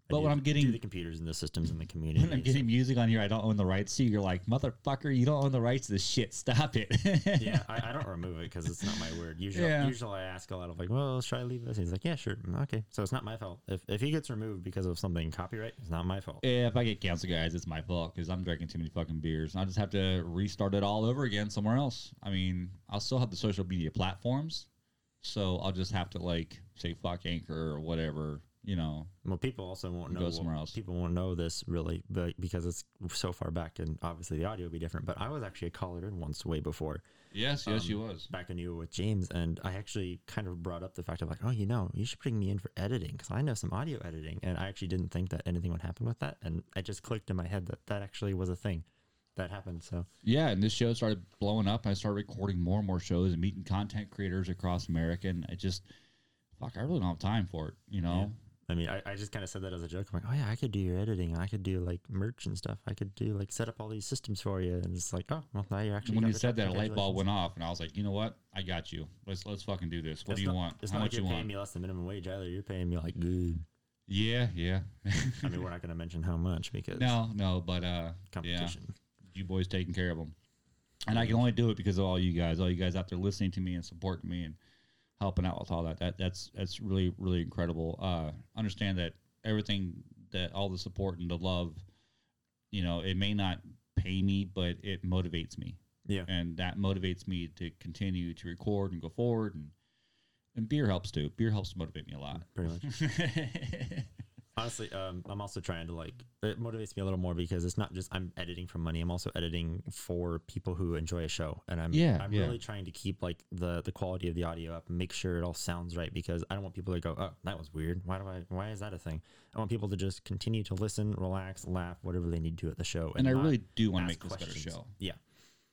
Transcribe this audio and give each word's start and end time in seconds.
But 0.08 0.16
do- 0.18 0.22
when 0.22 0.32
I'm 0.32 0.40
getting- 0.40 0.72
the 0.72 0.78
computers 0.78 1.18
and 1.18 1.28
the 1.28 1.34
systems 1.34 1.70
in 1.70 1.78
the 1.78 1.84
community, 1.84 2.20
When 2.24 2.32
I'm 2.32 2.42
getting 2.42 2.64
music 2.66 2.96
on 2.96 3.08
here, 3.08 3.20
I 3.20 3.28
don't 3.28 3.44
own 3.44 3.56
the 3.56 3.66
rights 3.66 3.94
to. 3.96 4.04
You're 4.04 4.22
like, 4.22 4.46
motherfucker, 4.46 5.14
you 5.14 5.26
don't 5.26 5.44
own 5.44 5.52
the 5.52 5.60
rights 5.60 5.86
to 5.88 5.92
this 5.92 6.04
shit. 6.06 6.32
Stop 6.32 6.76
it. 6.76 6.88
yeah, 7.42 7.62
I, 7.68 7.90
I 7.90 7.92
don't 7.92 8.06
remove 8.06 8.38
it 8.38 8.44
because 8.44 8.66
it's 8.66 8.82
not 8.82 8.98
my 8.98 9.18
word. 9.18 9.36
Usually, 9.38 9.66
Yeah. 9.66 9.86
usually 9.86 10.18
I 10.18 10.22
ask 10.22 10.50
a 10.50 10.56
lot 10.56 10.70
of 10.70 10.78
like, 10.78 10.88
well, 10.88 11.20
should 11.20 11.38
I 11.38 11.42
leave 11.42 11.64
this? 11.64 11.76
And 11.76 11.84
he's 11.86 11.92
like, 11.92 12.04
yeah, 12.04 12.14
sure, 12.16 12.36
Mm, 12.36 12.62
okay. 12.62 12.84
So 12.88 13.02
it's 13.02 13.12
not 13.12 13.22
my 13.24 13.36
fault. 13.36 13.60
If 13.68 13.82
if 13.88 14.00
he 14.00 14.10
gets 14.10 14.30
removed 14.30 14.64
because 14.64 14.86
of 14.86 14.98
something 14.98 15.30
copyright, 15.30 15.74
it's 15.80 15.90
not 15.90 16.06
my 16.06 16.20
fault. 16.20 16.38
Yeah, 16.42 16.66
if 16.68 16.76
I 16.76 16.84
get 16.84 17.00
canceled, 17.00 17.30
guys, 17.30 17.54
it's 17.54 17.66
my 17.66 17.82
fault 17.82 18.14
because 18.14 18.30
I'm 18.30 18.42
drinking 18.42 18.68
too 18.68 18.78
many 18.78 18.88
fucking 18.90 19.20
beers. 19.20 19.54
and 19.54 19.60
I 19.60 19.64
just 19.66 19.78
have 19.78 19.90
to 19.90 20.22
restart 20.24 20.74
it 20.74 20.82
all 20.82 21.04
over 21.04 21.24
again 21.24 21.50
somewhere 21.50 21.76
else. 21.76 22.12
I 22.22 22.30
mean, 22.30 22.70
I'll 22.88 23.00
still 23.00 23.18
have 23.18 23.30
the 23.30 23.36
social 23.36 23.66
media 23.66 23.90
platforms, 23.90 24.66
so 25.20 25.58
I'll 25.58 25.72
just 25.72 25.92
have 25.92 26.08
to 26.10 26.18
like 26.18 26.60
say 26.76 26.94
fuck 26.94 27.26
Anchor 27.26 27.72
or 27.72 27.80
whatever. 27.80 28.40
You 28.64 28.76
know, 28.76 29.06
Well, 29.24 29.38
people 29.38 29.64
also 29.66 29.90
won't 29.90 30.12
Go 30.14 30.20
know. 30.20 30.30
somewhere 30.30 30.54
else. 30.56 30.72
People 30.72 30.94
won't 30.94 31.14
know 31.14 31.34
this 31.34 31.64
really, 31.66 32.02
but 32.10 32.38
because 32.40 32.66
it's 32.66 32.84
so 33.14 33.32
far 33.32 33.50
back, 33.50 33.78
and 33.78 33.98
obviously 34.02 34.38
the 34.38 34.44
audio 34.44 34.66
will 34.66 34.72
be 34.72 34.78
different. 34.78 35.06
But 35.06 35.18
I 35.20 35.28
was 35.28 35.42
actually 35.42 35.68
a 35.68 35.72
caller 35.72 36.06
in 36.06 36.18
once 36.18 36.44
way 36.44 36.60
before. 36.60 37.02
yes, 37.32 37.66
yes, 37.66 37.84
Um, 37.84 37.90
you 37.90 37.98
was. 38.00 38.26
back 38.26 38.48
when 38.48 38.58
you 38.58 38.72
were 38.72 38.78
with 38.78 38.90
James, 38.90 39.30
and 39.30 39.58
I 39.64 39.74
actually 39.74 40.20
kind 40.26 40.48
of 40.48 40.62
brought 40.62 40.82
up 40.82 40.96
the 40.96 41.02
fact 41.02 41.22
of 41.22 41.30
like, 41.30 41.38
oh, 41.44 41.50
you 41.50 41.66
know, 41.66 41.90
you 41.94 42.04
should 42.04 42.18
bring 42.18 42.38
me 42.38 42.50
in 42.50 42.58
for 42.58 42.70
editing 42.76 43.12
because 43.12 43.30
I 43.30 43.40
know 43.42 43.54
some 43.54 43.72
audio 43.72 44.00
editing, 44.04 44.38
and 44.42 44.58
I 44.58 44.66
actually 44.68 44.88
didn't 44.88 45.10
think 45.12 45.30
that 45.30 45.42
anything 45.46 45.70
would 45.72 45.82
happen 45.82 46.04
with 46.06 46.18
that, 46.18 46.36
and 46.42 46.62
it 46.76 46.82
just 46.82 47.02
clicked 47.02 47.30
in 47.30 47.36
my 47.36 47.46
head 47.46 47.66
that 47.66 47.86
that 47.86 48.02
actually 48.02 48.34
was 48.34 48.48
a 48.50 48.56
thing 48.56 48.82
that 49.36 49.50
happened. 49.50 49.82
So 49.84 50.04
Yeah, 50.24 50.48
and 50.48 50.62
this 50.62 50.72
show 50.72 50.92
started 50.94 51.22
blowing 51.38 51.68
up. 51.68 51.86
I 51.86 51.94
started 51.94 52.16
recording 52.16 52.58
more 52.60 52.78
and 52.78 52.86
more 52.86 52.98
shows 53.00 53.32
and 53.32 53.40
meeting 53.40 53.62
content 53.62 54.10
creators 54.10 54.48
across 54.48 54.88
America, 54.88 55.28
and 55.28 55.46
I 55.48 55.54
just, 55.54 55.84
fuck, 56.58 56.76
I 56.76 56.80
really 56.80 56.98
don't 57.00 57.08
have 57.08 57.18
time 57.20 57.46
for 57.46 57.68
it. 57.68 57.74
You 57.88 58.00
know, 58.02 58.32
I 58.70 58.74
mean, 58.74 58.88
I, 58.88 59.00
I 59.06 59.14
just 59.14 59.32
kind 59.32 59.42
of 59.42 59.48
said 59.48 59.62
that 59.62 59.72
as 59.72 59.82
a 59.82 59.88
joke. 59.88 60.08
I'm 60.12 60.20
like, 60.20 60.30
oh 60.30 60.36
yeah, 60.36 60.50
I 60.50 60.54
could 60.54 60.72
do 60.72 60.78
your 60.78 60.98
editing. 60.98 61.38
I 61.38 61.46
could 61.46 61.62
do 61.62 61.80
like 61.80 62.00
merch 62.10 62.44
and 62.44 62.56
stuff. 62.56 62.78
I 62.86 62.92
could 62.92 63.14
do 63.14 63.32
like 63.32 63.50
set 63.50 63.66
up 63.66 63.76
all 63.80 63.88
these 63.88 64.04
systems 64.04 64.42
for 64.42 64.60
you, 64.60 64.74
and 64.74 64.94
it's 64.94 65.12
like, 65.12 65.24
oh, 65.30 65.42
well, 65.54 65.64
now 65.70 65.78
you're 65.80 65.96
actually 65.96 66.16
when 66.16 66.26
you 66.26 66.34
said 66.34 66.56
that, 66.56 66.68
a 66.68 66.72
light 66.72 66.94
bulb 66.94 67.16
went 67.16 67.30
off, 67.30 67.54
and 67.54 67.64
I 67.64 67.70
was 67.70 67.80
like, 67.80 67.96
you 67.96 68.02
know 68.02 68.10
what? 68.10 68.36
I 68.54 68.60
got 68.60 68.92
you. 68.92 69.06
Let's 69.26 69.46
let's 69.46 69.62
fucking 69.62 69.88
do 69.88 70.02
this. 70.02 70.26
What 70.26 70.32
It's 70.32 70.40
do 70.40 70.42
you 70.42 70.48
not- 70.48 70.54
want? 70.56 70.76
It's 70.82 70.92
How 70.92 70.98
not 70.98 71.04
much 71.04 71.12
like 71.12 71.18
you're 71.18 71.22
you 71.22 71.28
paying 71.28 71.38
want? 71.38 71.48
me 71.48 71.56
less 71.56 71.70
than 71.72 71.80
minimum 71.82 72.04
wage 72.04 72.28
either. 72.28 72.46
You're 72.46 72.62
paying 72.62 72.90
me 72.90 72.98
like 72.98 73.18
good. 73.18 73.58
Yeah, 74.06 74.48
yeah. 74.54 74.80
I 75.44 75.48
mean, 75.48 75.62
we're 75.62 75.70
not 75.70 75.80
going 75.82 75.90
to 75.90 75.94
mention 75.94 76.22
how 76.22 76.36
much 76.36 76.72
because 76.72 76.98
no, 77.00 77.30
no, 77.34 77.62
but 77.66 77.84
uh, 77.84 77.86
yeah, 77.86 78.10
competition. 78.32 78.92
you 79.34 79.44
boys 79.44 79.66
taking 79.66 79.94
care 79.94 80.10
of 80.10 80.18
them, 80.18 80.34
and 81.06 81.18
I 81.18 81.24
can 81.26 81.36
only 81.36 81.52
do 81.52 81.70
it 81.70 81.76
because 81.78 81.96
of 81.98 82.04
all 82.04 82.18
you 82.18 82.32
guys, 82.38 82.60
all 82.60 82.68
you 82.70 82.76
guys 82.76 82.96
out 82.96 83.08
there 83.08 83.18
listening 83.18 83.50
to 83.52 83.60
me 83.60 83.74
and 83.74 83.84
supporting 83.84 84.28
me 84.28 84.44
and 84.44 84.54
helping 85.20 85.44
out 85.46 85.58
with 85.60 85.70
all 85.70 85.82
that. 85.84 85.98
That 85.98 86.18
that's 86.18 86.50
that's 86.54 86.80
really 86.80 87.12
really 87.18 87.42
incredible. 87.42 87.98
Uh, 88.00 88.30
understand 88.56 88.98
that 88.98 89.14
everything 89.44 89.94
that 90.30 90.52
all 90.52 90.68
the 90.68 90.78
support 90.78 91.18
and 91.18 91.30
the 91.30 91.36
love, 91.38 91.74
you 92.70 92.82
know, 92.82 93.00
it 93.00 93.16
may 93.16 93.34
not 93.34 93.60
pay 93.96 94.20
me, 94.22 94.44
but 94.44 94.76
it 94.82 95.04
motivates 95.04 95.58
me. 95.58 95.76
Yeah. 96.10 96.24
and 96.26 96.56
that 96.56 96.78
motivates 96.78 97.28
me 97.28 97.48
to 97.56 97.70
continue 97.80 98.32
to 98.32 98.48
record 98.48 98.92
and 98.92 99.00
go 99.02 99.10
forward 99.10 99.54
and 99.54 99.68
and 100.56 100.66
beer 100.66 100.86
helps 100.86 101.10
too 101.10 101.30
beer 101.36 101.50
helps 101.50 101.76
motivate 101.76 102.06
me 102.06 102.14
a 102.14 102.18
lot 102.18 102.40
Pretty 102.54 102.70
much. 102.72 103.02
Honestly, 104.58 104.92
um, 104.92 105.22
I'm 105.28 105.40
also 105.40 105.60
trying 105.60 105.86
to 105.86 105.94
like 105.94 106.14
it 106.42 106.60
motivates 106.60 106.96
me 106.96 107.02
a 107.02 107.04
little 107.04 107.18
more 107.18 107.34
because 107.34 107.64
it's 107.64 107.78
not 107.78 107.92
just 107.92 108.08
I'm 108.14 108.32
editing 108.36 108.66
for 108.66 108.78
money. 108.78 109.00
I'm 109.00 109.10
also 109.10 109.30
editing 109.34 109.82
for 109.90 110.40
people 110.40 110.74
who 110.74 110.94
enjoy 110.94 111.24
a 111.24 111.28
show, 111.28 111.62
and 111.68 111.80
I'm 111.80 111.92
Yeah, 111.92 112.18
I'm 112.20 112.32
yeah. 112.32 112.42
really 112.42 112.58
trying 112.58 112.84
to 112.86 112.90
keep 112.90 113.22
like 113.22 113.44
the 113.52 113.82
the 113.82 113.92
quality 113.92 114.28
of 114.28 114.34
the 114.34 114.44
audio 114.44 114.72
up, 114.72 114.88
and 114.88 114.98
make 114.98 115.12
sure 115.12 115.38
it 115.38 115.44
all 115.44 115.54
sounds 115.54 115.96
right 115.96 116.12
because 116.12 116.44
I 116.50 116.54
don't 116.54 116.62
want 116.62 116.74
people 116.74 116.94
to 116.94 117.00
go, 117.00 117.14
oh, 117.18 117.30
that 117.44 117.58
was 117.58 117.72
weird. 117.72 118.02
Why 118.04 118.18
do 118.18 118.26
I? 118.26 118.42
Why 118.48 118.70
is 118.70 118.80
that 118.80 118.92
a 118.94 118.98
thing? 118.98 119.22
I 119.54 119.58
want 119.58 119.70
people 119.70 119.88
to 119.88 119.96
just 119.96 120.24
continue 120.24 120.62
to 120.64 120.74
listen, 120.74 121.12
relax, 121.16 121.66
laugh, 121.66 121.96
whatever 122.02 122.28
they 122.28 122.38
need 122.38 122.58
to 122.58 122.68
at 122.68 122.76
the 122.78 122.84
show. 122.84 123.12
and 123.16 123.26
i 123.26 123.30
really 123.32 123.62
do 123.76 123.90
want 123.90 124.04
to 124.04 124.08
make 124.08 124.22
this 124.22 124.34
a 124.34 124.38
better 124.38 124.52
show 124.58 124.86
Yeah, 124.98 125.12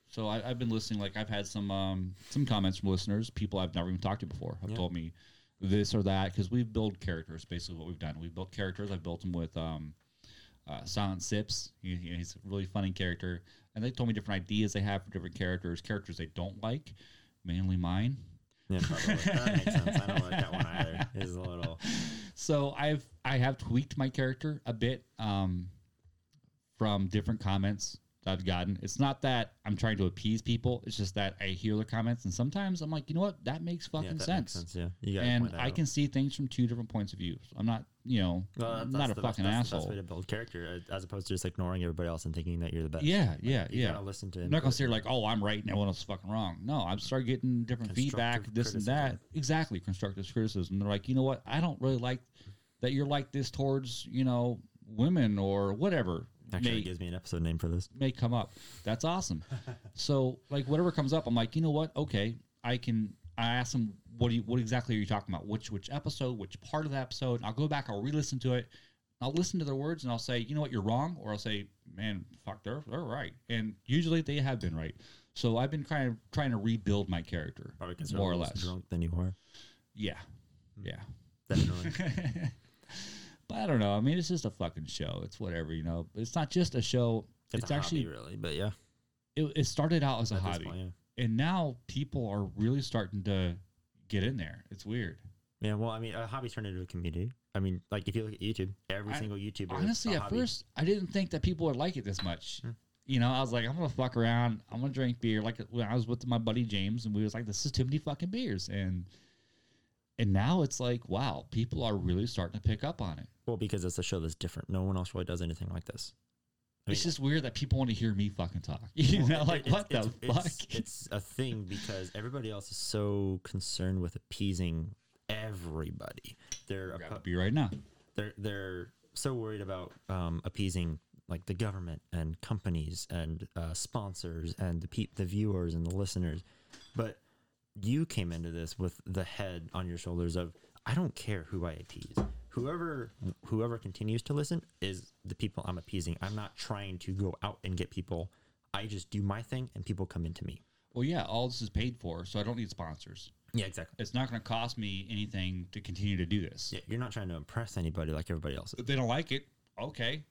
so 0.08 0.26
I, 0.28 0.48
i've 0.48 0.58
been 0.58 0.70
listening 0.70 0.98
like 0.98 1.16
i've 1.16 1.28
had 1.28 1.46
some 1.46 1.70
um 1.70 2.14
some 2.30 2.46
comments 2.46 2.78
from 2.78 2.88
listeners 2.90 3.28
people 3.30 3.58
i've 3.58 3.74
never 3.74 3.88
even 3.88 4.00
talked 4.00 4.20
to 4.20 4.26
before 4.26 4.56
have 4.62 4.70
Yeah. 4.70 4.76
told 4.76 4.92
me 4.92 5.12
this 5.60 5.94
or 5.94 6.02
that 6.02 6.32
because 6.32 6.50
we've 6.50 6.72
built 6.72 7.00
characters 7.00 7.44
basically 7.44 7.76
what 7.78 7.86
we've 7.88 7.98
done 7.98 8.14
we've 8.20 8.34
built 8.34 8.52
characters 8.52 8.90
i've 8.92 9.02
built 9.02 9.20
them 9.22 9.32
with 9.32 9.56
um 9.56 9.94
uh, 10.68 10.82
Silent 10.84 11.22
Sips, 11.22 11.70
he, 11.80 11.94
he- 11.94 12.16
he's 12.16 12.34
a 12.34 12.38
really 12.48 12.64
funny 12.64 12.90
character, 12.90 13.44
and 13.76 13.84
they 13.84 13.92
told 13.92 14.08
me 14.08 14.12
different 14.12 14.42
ideas 14.42 14.72
they 14.72 14.80
have 14.80 15.04
for 15.04 15.10
different 15.10 15.36
characters, 15.36 15.80
characters 15.80 16.16
they 16.16 16.26
don't 16.34 16.60
like, 16.60 16.92
mainly 17.44 17.76
mine. 17.76 18.16
yeah, 18.68 18.80
probably. 18.82 19.14
that 19.14 19.56
makes 19.58 19.72
sense. 19.72 20.00
I 20.02 20.06
don't 20.08 20.22
like 20.22 20.30
that 20.40 20.52
one 20.52 20.66
either. 20.66 21.08
It's 21.14 21.36
a 21.36 21.40
little. 21.40 21.78
so 22.34 22.74
I've 22.76 23.06
I 23.24 23.38
have 23.38 23.58
tweaked 23.58 23.96
my 23.96 24.08
character 24.08 24.60
a 24.66 24.72
bit 24.72 25.04
um, 25.20 25.68
from 26.78 27.06
different 27.06 27.38
comments 27.38 27.98
that 28.26 28.32
I've 28.32 28.44
gotten. 28.44 28.78
It's 28.82 28.98
not 28.98 29.22
that 29.22 29.52
I'm 29.64 29.76
trying 29.76 29.96
to 29.98 30.06
appease 30.06 30.42
people. 30.42 30.82
It's 30.86 30.96
just 30.96 31.14
that 31.14 31.36
I 31.40 31.46
hear 31.46 31.76
the 31.76 31.84
comments, 31.84 32.24
and 32.24 32.34
sometimes 32.34 32.82
I'm 32.82 32.90
like, 32.90 33.08
you 33.08 33.14
know 33.14 33.22
what, 33.22 33.42
that 33.44 33.62
makes 33.62 33.86
fucking 33.86 34.04
Yeah, 34.10 34.12
that 34.14 34.22
sense. 34.24 34.56
makes 34.56 34.72
sense. 34.72 34.92
Yeah, 35.00 35.22
And 35.22 35.54
I 35.56 35.70
can 35.70 35.86
see 35.86 36.06
things 36.06 36.34
from 36.34 36.48
two 36.48 36.66
different 36.66 36.88
points 36.90 37.12
of 37.12 37.18
view. 37.20 37.38
I'm 37.56 37.64
not, 37.66 37.84
you 38.04 38.20
know, 38.20 38.44
Well, 38.58 38.70
that's- 38.72 38.92
not 38.92 38.96
a 38.96 38.98
that's 38.98 39.08
the 39.16 39.22
best- 39.22 39.36
fucking 39.38 39.44
that's 39.50 39.70
the 39.70 39.76
asshole. 39.76 39.90
way 39.90 39.96
to 39.96 40.02
build 40.02 40.26
character, 40.26 40.82
uh, 40.90 40.94
as 40.94 41.04
opposed 41.04 41.28
to 41.28 41.34
just 41.34 41.44
ignoring 41.44 41.82
everybody 41.82 42.08
else 42.08 42.24
and 42.26 42.34
thinking 42.34 42.60
that 42.60 42.74
you're 42.74 42.82
the 42.82 42.88
best. 42.88 43.04
Yeah, 43.04 43.36
yeah, 43.40 43.66
You 43.70 43.80
yeah. 43.82 43.92
gotta 43.92 44.04
listen 44.04 44.30
to. 44.32 44.42
I'm 44.42 44.50
not 44.50 44.62
gonna 44.62 44.72
say 44.72 44.86
like, 44.86 45.04
oh, 45.06 45.24
I'm 45.24 45.42
right 45.42 45.60
and 45.60 45.70
everyone 45.70 45.88
else 45.88 45.98
is 45.98 46.04
fucking 46.04 46.28
wrong. 46.30 46.58
No, 46.62 46.80
I'm 46.86 46.98
starting 46.98 47.26
getting 47.28 47.64
different 47.64 47.94
feedback, 47.94 48.52
this 48.52 48.74
and 48.74 48.84
that. 48.86 49.18
Exactly, 49.34 49.80
constructive 49.80 50.30
criticism. 50.32 50.78
They're 50.78 50.88
like, 50.88 51.08
you 51.08 51.14
know 51.14 51.22
what? 51.22 51.42
I 51.46 51.60
don't 51.60 51.80
really 51.80 51.98
like 51.98 52.20
that 52.80 52.92
you're 52.92 53.06
like 53.06 53.32
this 53.32 53.50
towards 53.50 54.06
you 54.10 54.24
know 54.24 54.60
women 54.88 55.38
or 55.38 55.72
whatever 55.74 56.28
Actually, 56.52 56.70
may 56.70 56.78
it 56.78 56.84
gives 56.84 57.00
me 57.00 57.08
an 57.08 57.14
episode 57.14 57.42
name 57.42 57.58
for 57.58 57.68
this. 57.68 57.88
may 57.98 58.12
come 58.12 58.32
up. 58.32 58.52
That's 58.84 59.04
awesome. 59.04 59.42
so 59.94 60.38
like 60.50 60.66
whatever 60.66 60.92
comes 60.92 61.12
up, 61.12 61.26
I'm 61.26 61.34
like, 61.34 61.56
you 61.56 61.62
know 61.62 61.70
what? 61.70 61.94
Okay, 61.96 62.36
I 62.64 62.76
can. 62.76 63.12
I 63.38 63.48
ask 63.48 63.72
them, 63.72 63.92
what 64.16 64.30
do 64.30 64.34
you, 64.34 64.42
what 64.46 64.58
exactly 64.60 64.96
are 64.96 64.98
you 64.98 65.04
talking 65.06 65.34
about? 65.34 65.46
Which 65.46 65.70
which 65.70 65.90
episode? 65.90 66.38
Which 66.38 66.58
part 66.60 66.86
of 66.86 66.92
the 66.92 66.98
episode? 66.98 67.40
I'll 67.44 67.52
go 67.52 67.68
back. 67.68 67.86
I'll 67.88 68.02
re-listen 68.02 68.38
to 68.40 68.54
it. 68.54 68.66
I'll 69.20 69.32
listen 69.32 69.58
to 69.58 69.64
their 69.64 69.74
words 69.74 70.04
and 70.04 70.12
I'll 70.12 70.18
say, 70.18 70.38
you 70.38 70.54
know 70.54 70.60
what, 70.60 70.70
you're 70.70 70.82
wrong, 70.82 71.16
or 71.20 71.32
I'll 71.32 71.38
say, 71.38 71.68
man, 71.94 72.24
fuck, 72.44 72.62
they're 72.62 72.82
they're 72.86 73.00
right, 73.00 73.32
and 73.48 73.74
usually 73.86 74.20
they 74.20 74.36
have 74.36 74.60
been 74.60 74.76
right. 74.76 74.94
So 75.34 75.56
I've 75.58 75.70
been 75.70 75.84
kind 75.84 76.08
of 76.08 76.16
trying 76.32 76.50
to 76.50 76.56
rebuild 76.56 77.08
my 77.08 77.22
character, 77.22 77.74
Probably 77.78 77.96
more 78.14 78.32
or 78.32 78.36
less 78.36 78.50
less. 78.54 78.62
drunk 78.62 78.84
than 78.90 79.02
you 79.02 79.10
are. 79.18 79.34
Yeah, 79.94 80.18
hmm. 80.78 80.86
yeah. 80.86 81.00
Definitely. 81.48 81.92
But 83.48 83.58
I 83.58 83.66
don't 83.66 83.78
know. 83.78 83.92
I 83.94 84.00
mean, 84.00 84.18
it's 84.18 84.28
just 84.28 84.44
a 84.44 84.50
fucking 84.50 84.86
show. 84.86 85.20
It's 85.24 85.38
whatever, 85.38 85.72
you 85.72 85.82
know. 85.84 86.06
But 86.12 86.22
it's 86.22 86.34
not 86.34 86.50
just 86.50 86.74
a 86.74 86.82
show. 86.82 87.26
it's 87.52 87.62
It's, 87.62 87.70
a 87.70 87.74
actually 87.74 88.02
hobby, 88.04 88.16
really, 88.16 88.36
but 88.36 88.54
yeah. 88.54 88.70
it, 89.36 89.52
it 89.54 89.66
started 89.66 90.02
out 90.02 90.20
as 90.22 90.32
a 90.32 90.36
at 90.36 90.40
hobby. 90.40 90.64
point, 90.64 90.78
yeah. 91.16 91.24
and 91.24 91.36
now 91.36 91.76
people 91.86 92.28
are 92.28 92.44
really 92.56 92.80
starting 92.80 93.22
to 93.24 93.54
get 94.08 94.24
in 94.24 94.36
there. 94.36 94.64
It's 94.70 94.84
weird. 94.84 95.18
Yeah, 95.60 95.74
well, 95.74 95.90
I 95.90 95.98
mean, 96.00 96.14
a 96.14 96.26
hobby 96.26 96.48
turned 96.48 96.66
into 96.66 96.82
a 96.82 96.86
community. 96.86 97.30
I 97.54 97.60
mean, 97.60 97.80
like 97.90 98.08
if 98.08 98.16
you 98.16 98.24
look 98.24 98.34
at 98.34 98.40
YouTube, 98.40 98.70
every 98.90 99.14
I- 99.14 99.18
single 99.18 99.38
YouTuber. 99.38 99.72
Honestly, 99.72 100.14
at 100.14 100.22
hobby. 100.22 100.40
first, 100.40 100.64
I 100.76 100.84
didn't 100.84 101.06
think 101.08 101.30
that 101.30 101.42
people 101.42 101.66
would 101.66 101.76
like 101.76 101.96
it 101.96 102.04
this 102.04 102.22
much. 102.22 102.60
Hmm. 102.62 102.70
You 103.06 103.20
know, 103.20 103.30
I 103.30 103.40
was 103.40 103.52
like, 103.52 103.64
I'm 103.64 103.76
gonna 103.76 103.88
fuck 103.88 104.16
around. 104.16 104.60
I'm 104.72 104.80
gonna 104.80 104.92
drink 104.92 105.20
beer. 105.20 105.40
Like 105.40 105.58
when 105.70 105.86
I 105.86 105.94
was 105.94 106.08
with 106.08 106.26
my 106.26 106.38
buddy 106.38 106.64
James, 106.64 107.06
and 107.06 107.14
we 107.14 107.22
was 107.22 107.32
like, 107.34 107.46
this 107.46 107.64
is 107.64 107.70
too 107.70 107.84
many 107.84 107.98
fucking 107.98 108.30
beers. 108.30 108.68
And 108.68 109.04
And 110.18 110.32
now 110.32 110.62
it's 110.62 110.80
like, 110.80 111.08
wow, 111.08 111.46
people 111.52 111.84
are 111.84 111.96
really 111.96 112.26
starting 112.26 112.60
to 112.60 112.68
pick 112.68 112.82
up 112.82 113.00
on 113.00 113.18
it. 113.20 113.28
Well, 113.46 113.56
because 113.56 113.84
it's 113.84 113.98
a 113.98 114.02
show 114.02 114.18
that's 114.20 114.34
different. 114.34 114.68
No 114.70 114.82
one 114.82 114.96
else 114.96 115.14
really 115.14 115.24
does 115.24 115.40
anything 115.42 115.68
like 115.72 115.84
this. 115.84 116.12
I 116.88 116.92
it's 116.92 117.02
just 117.02 117.18
weird 117.20 117.42
that 117.42 117.54
people 117.54 117.78
want 117.78 117.90
to 117.90 117.96
hear 117.96 118.12
me 118.14 118.28
fucking 118.28 118.60
talk. 118.62 118.80
You 118.94 119.26
know, 119.26 119.42
like 119.44 119.66
it- 119.66 119.72
what 119.72 119.88
the 119.90 120.10
it's, 120.22 120.34
fuck? 120.34 120.46
It's, 120.46 120.66
it's 120.70 121.08
a 121.12 121.20
thing 121.20 121.64
because 121.68 122.10
everybody 122.14 122.50
else 122.50 122.70
is 122.70 122.76
so 122.76 123.40
concerned 123.44 124.00
with 124.00 124.16
appeasing 124.16 124.94
everybody. 125.28 126.36
They're 126.68 126.92
a 126.92 126.98
Grab 126.98 127.12
a 127.12 127.14
pu- 127.16 127.20
beer 127.22 127.40
right 127.40 127.52
now. 127.52 127.70
they're 128.14 128.32
they're 128.38 128.92
so 129.14 129.34
worried 129.34 129.60
about 129.60 129.92
um, 130.08 130.40
appeasing 130.44 130.98
like 131.28 131.46
the 131.46 131.54
government 131.54 132.02
and 132.12 132.40
companies 132.40 133.06
and 133.10 133.48
uh, 133.56 133.72
sponsors 133.74 134.54
and 134.58 134.80
the 134.80 134.88
peop 134.88 135.14
the 135.16 135.24
viewers 135.24 135.74
and 135.74 135.84
the 135.86 135.94
listeners, 135.94 136.44
but 136.94 137.18
you 137.80 138.06
came 138.06 138.30
into 138.32 138.50
this 138.50 138.78
with 138.78 139.00
the 139.06 139.24
head 139.24 139.68
on 139.74 139.88
your 139.88 139.98
shoulders 139.98 140.36
of 140.36 140.54
I 140.86 140.94
don't 140.94 141.14
care 141.14 141.46
who 141.50 141.66
I 141.66 141.72
appease. 141.72 142.16
Whoever 142.56 143.12
whoever 143.44 143.76
continues 143.76 144.22
to 144.22 144.32
listen 144.32 144.62
is 144.80 145.12
the 145.26 145.34
people 145.34 145.62
I'm 145.68 145.76
appeasing. 145.76 146.16
I'm 146.22 146.34
not 146.34 146.56
trying 146.56 146.96
to 147.00 147.12
go 147.12 147.34
out 147.42 147.58
and 147.64 147.76
get 147.76 147.90
people. 147.90 148.30
I 148.72 148.86
just 148.86 149.10
do 149.10 149.20
my 149.20 149.42
thing 149.42 149.68
and 149.74 149.84
people 149.84 150.06
come 150.06 150.24
into 150.24 150.42
me. 150.46 150.62
Well, 150.94 151.04
yeah, 151.04 151.24
all 151.24 151.48
this 151.48 151.60
is 151.60 151.68
paid 151.68 151.98
for, 151.98 152.24
so 152.24 152.40
I 152.40 152.42
don't 152.42 152.56
need 152.56 152.70
sponsors. 152.70 153.30
Yeah, 153.52 153.66
exactly. 153.66 153.96
It's 153.98 154.14
not 154.14 154.30
going 154.30 154.40
to 154.40 154.48
cost 154.48 154.78
me 154.78 155.06
anything 155.10 155.66
to 155.72 155.82
continue 155.82 156.16
to 156.16 156.24
do 156.24 156.40
this. 156.40 156.72
Yeah, 156.72 156.80
you're 156.88 156.98
not 156.98 157.12
trying 157.12 157.28
to 157.28 157.36
impress 157.36 157.76
anybody 157.76 158.12
like 158.12 158.30
everybody 158.30 158.56
else. 158.56 158.72
is. 158.72 158.80
If 158.80 158.86
they 158.86 158.96
don't 158.96 159.06
like 159.06 159.32
it, 159.32 159.46
okay, 159.78 160.22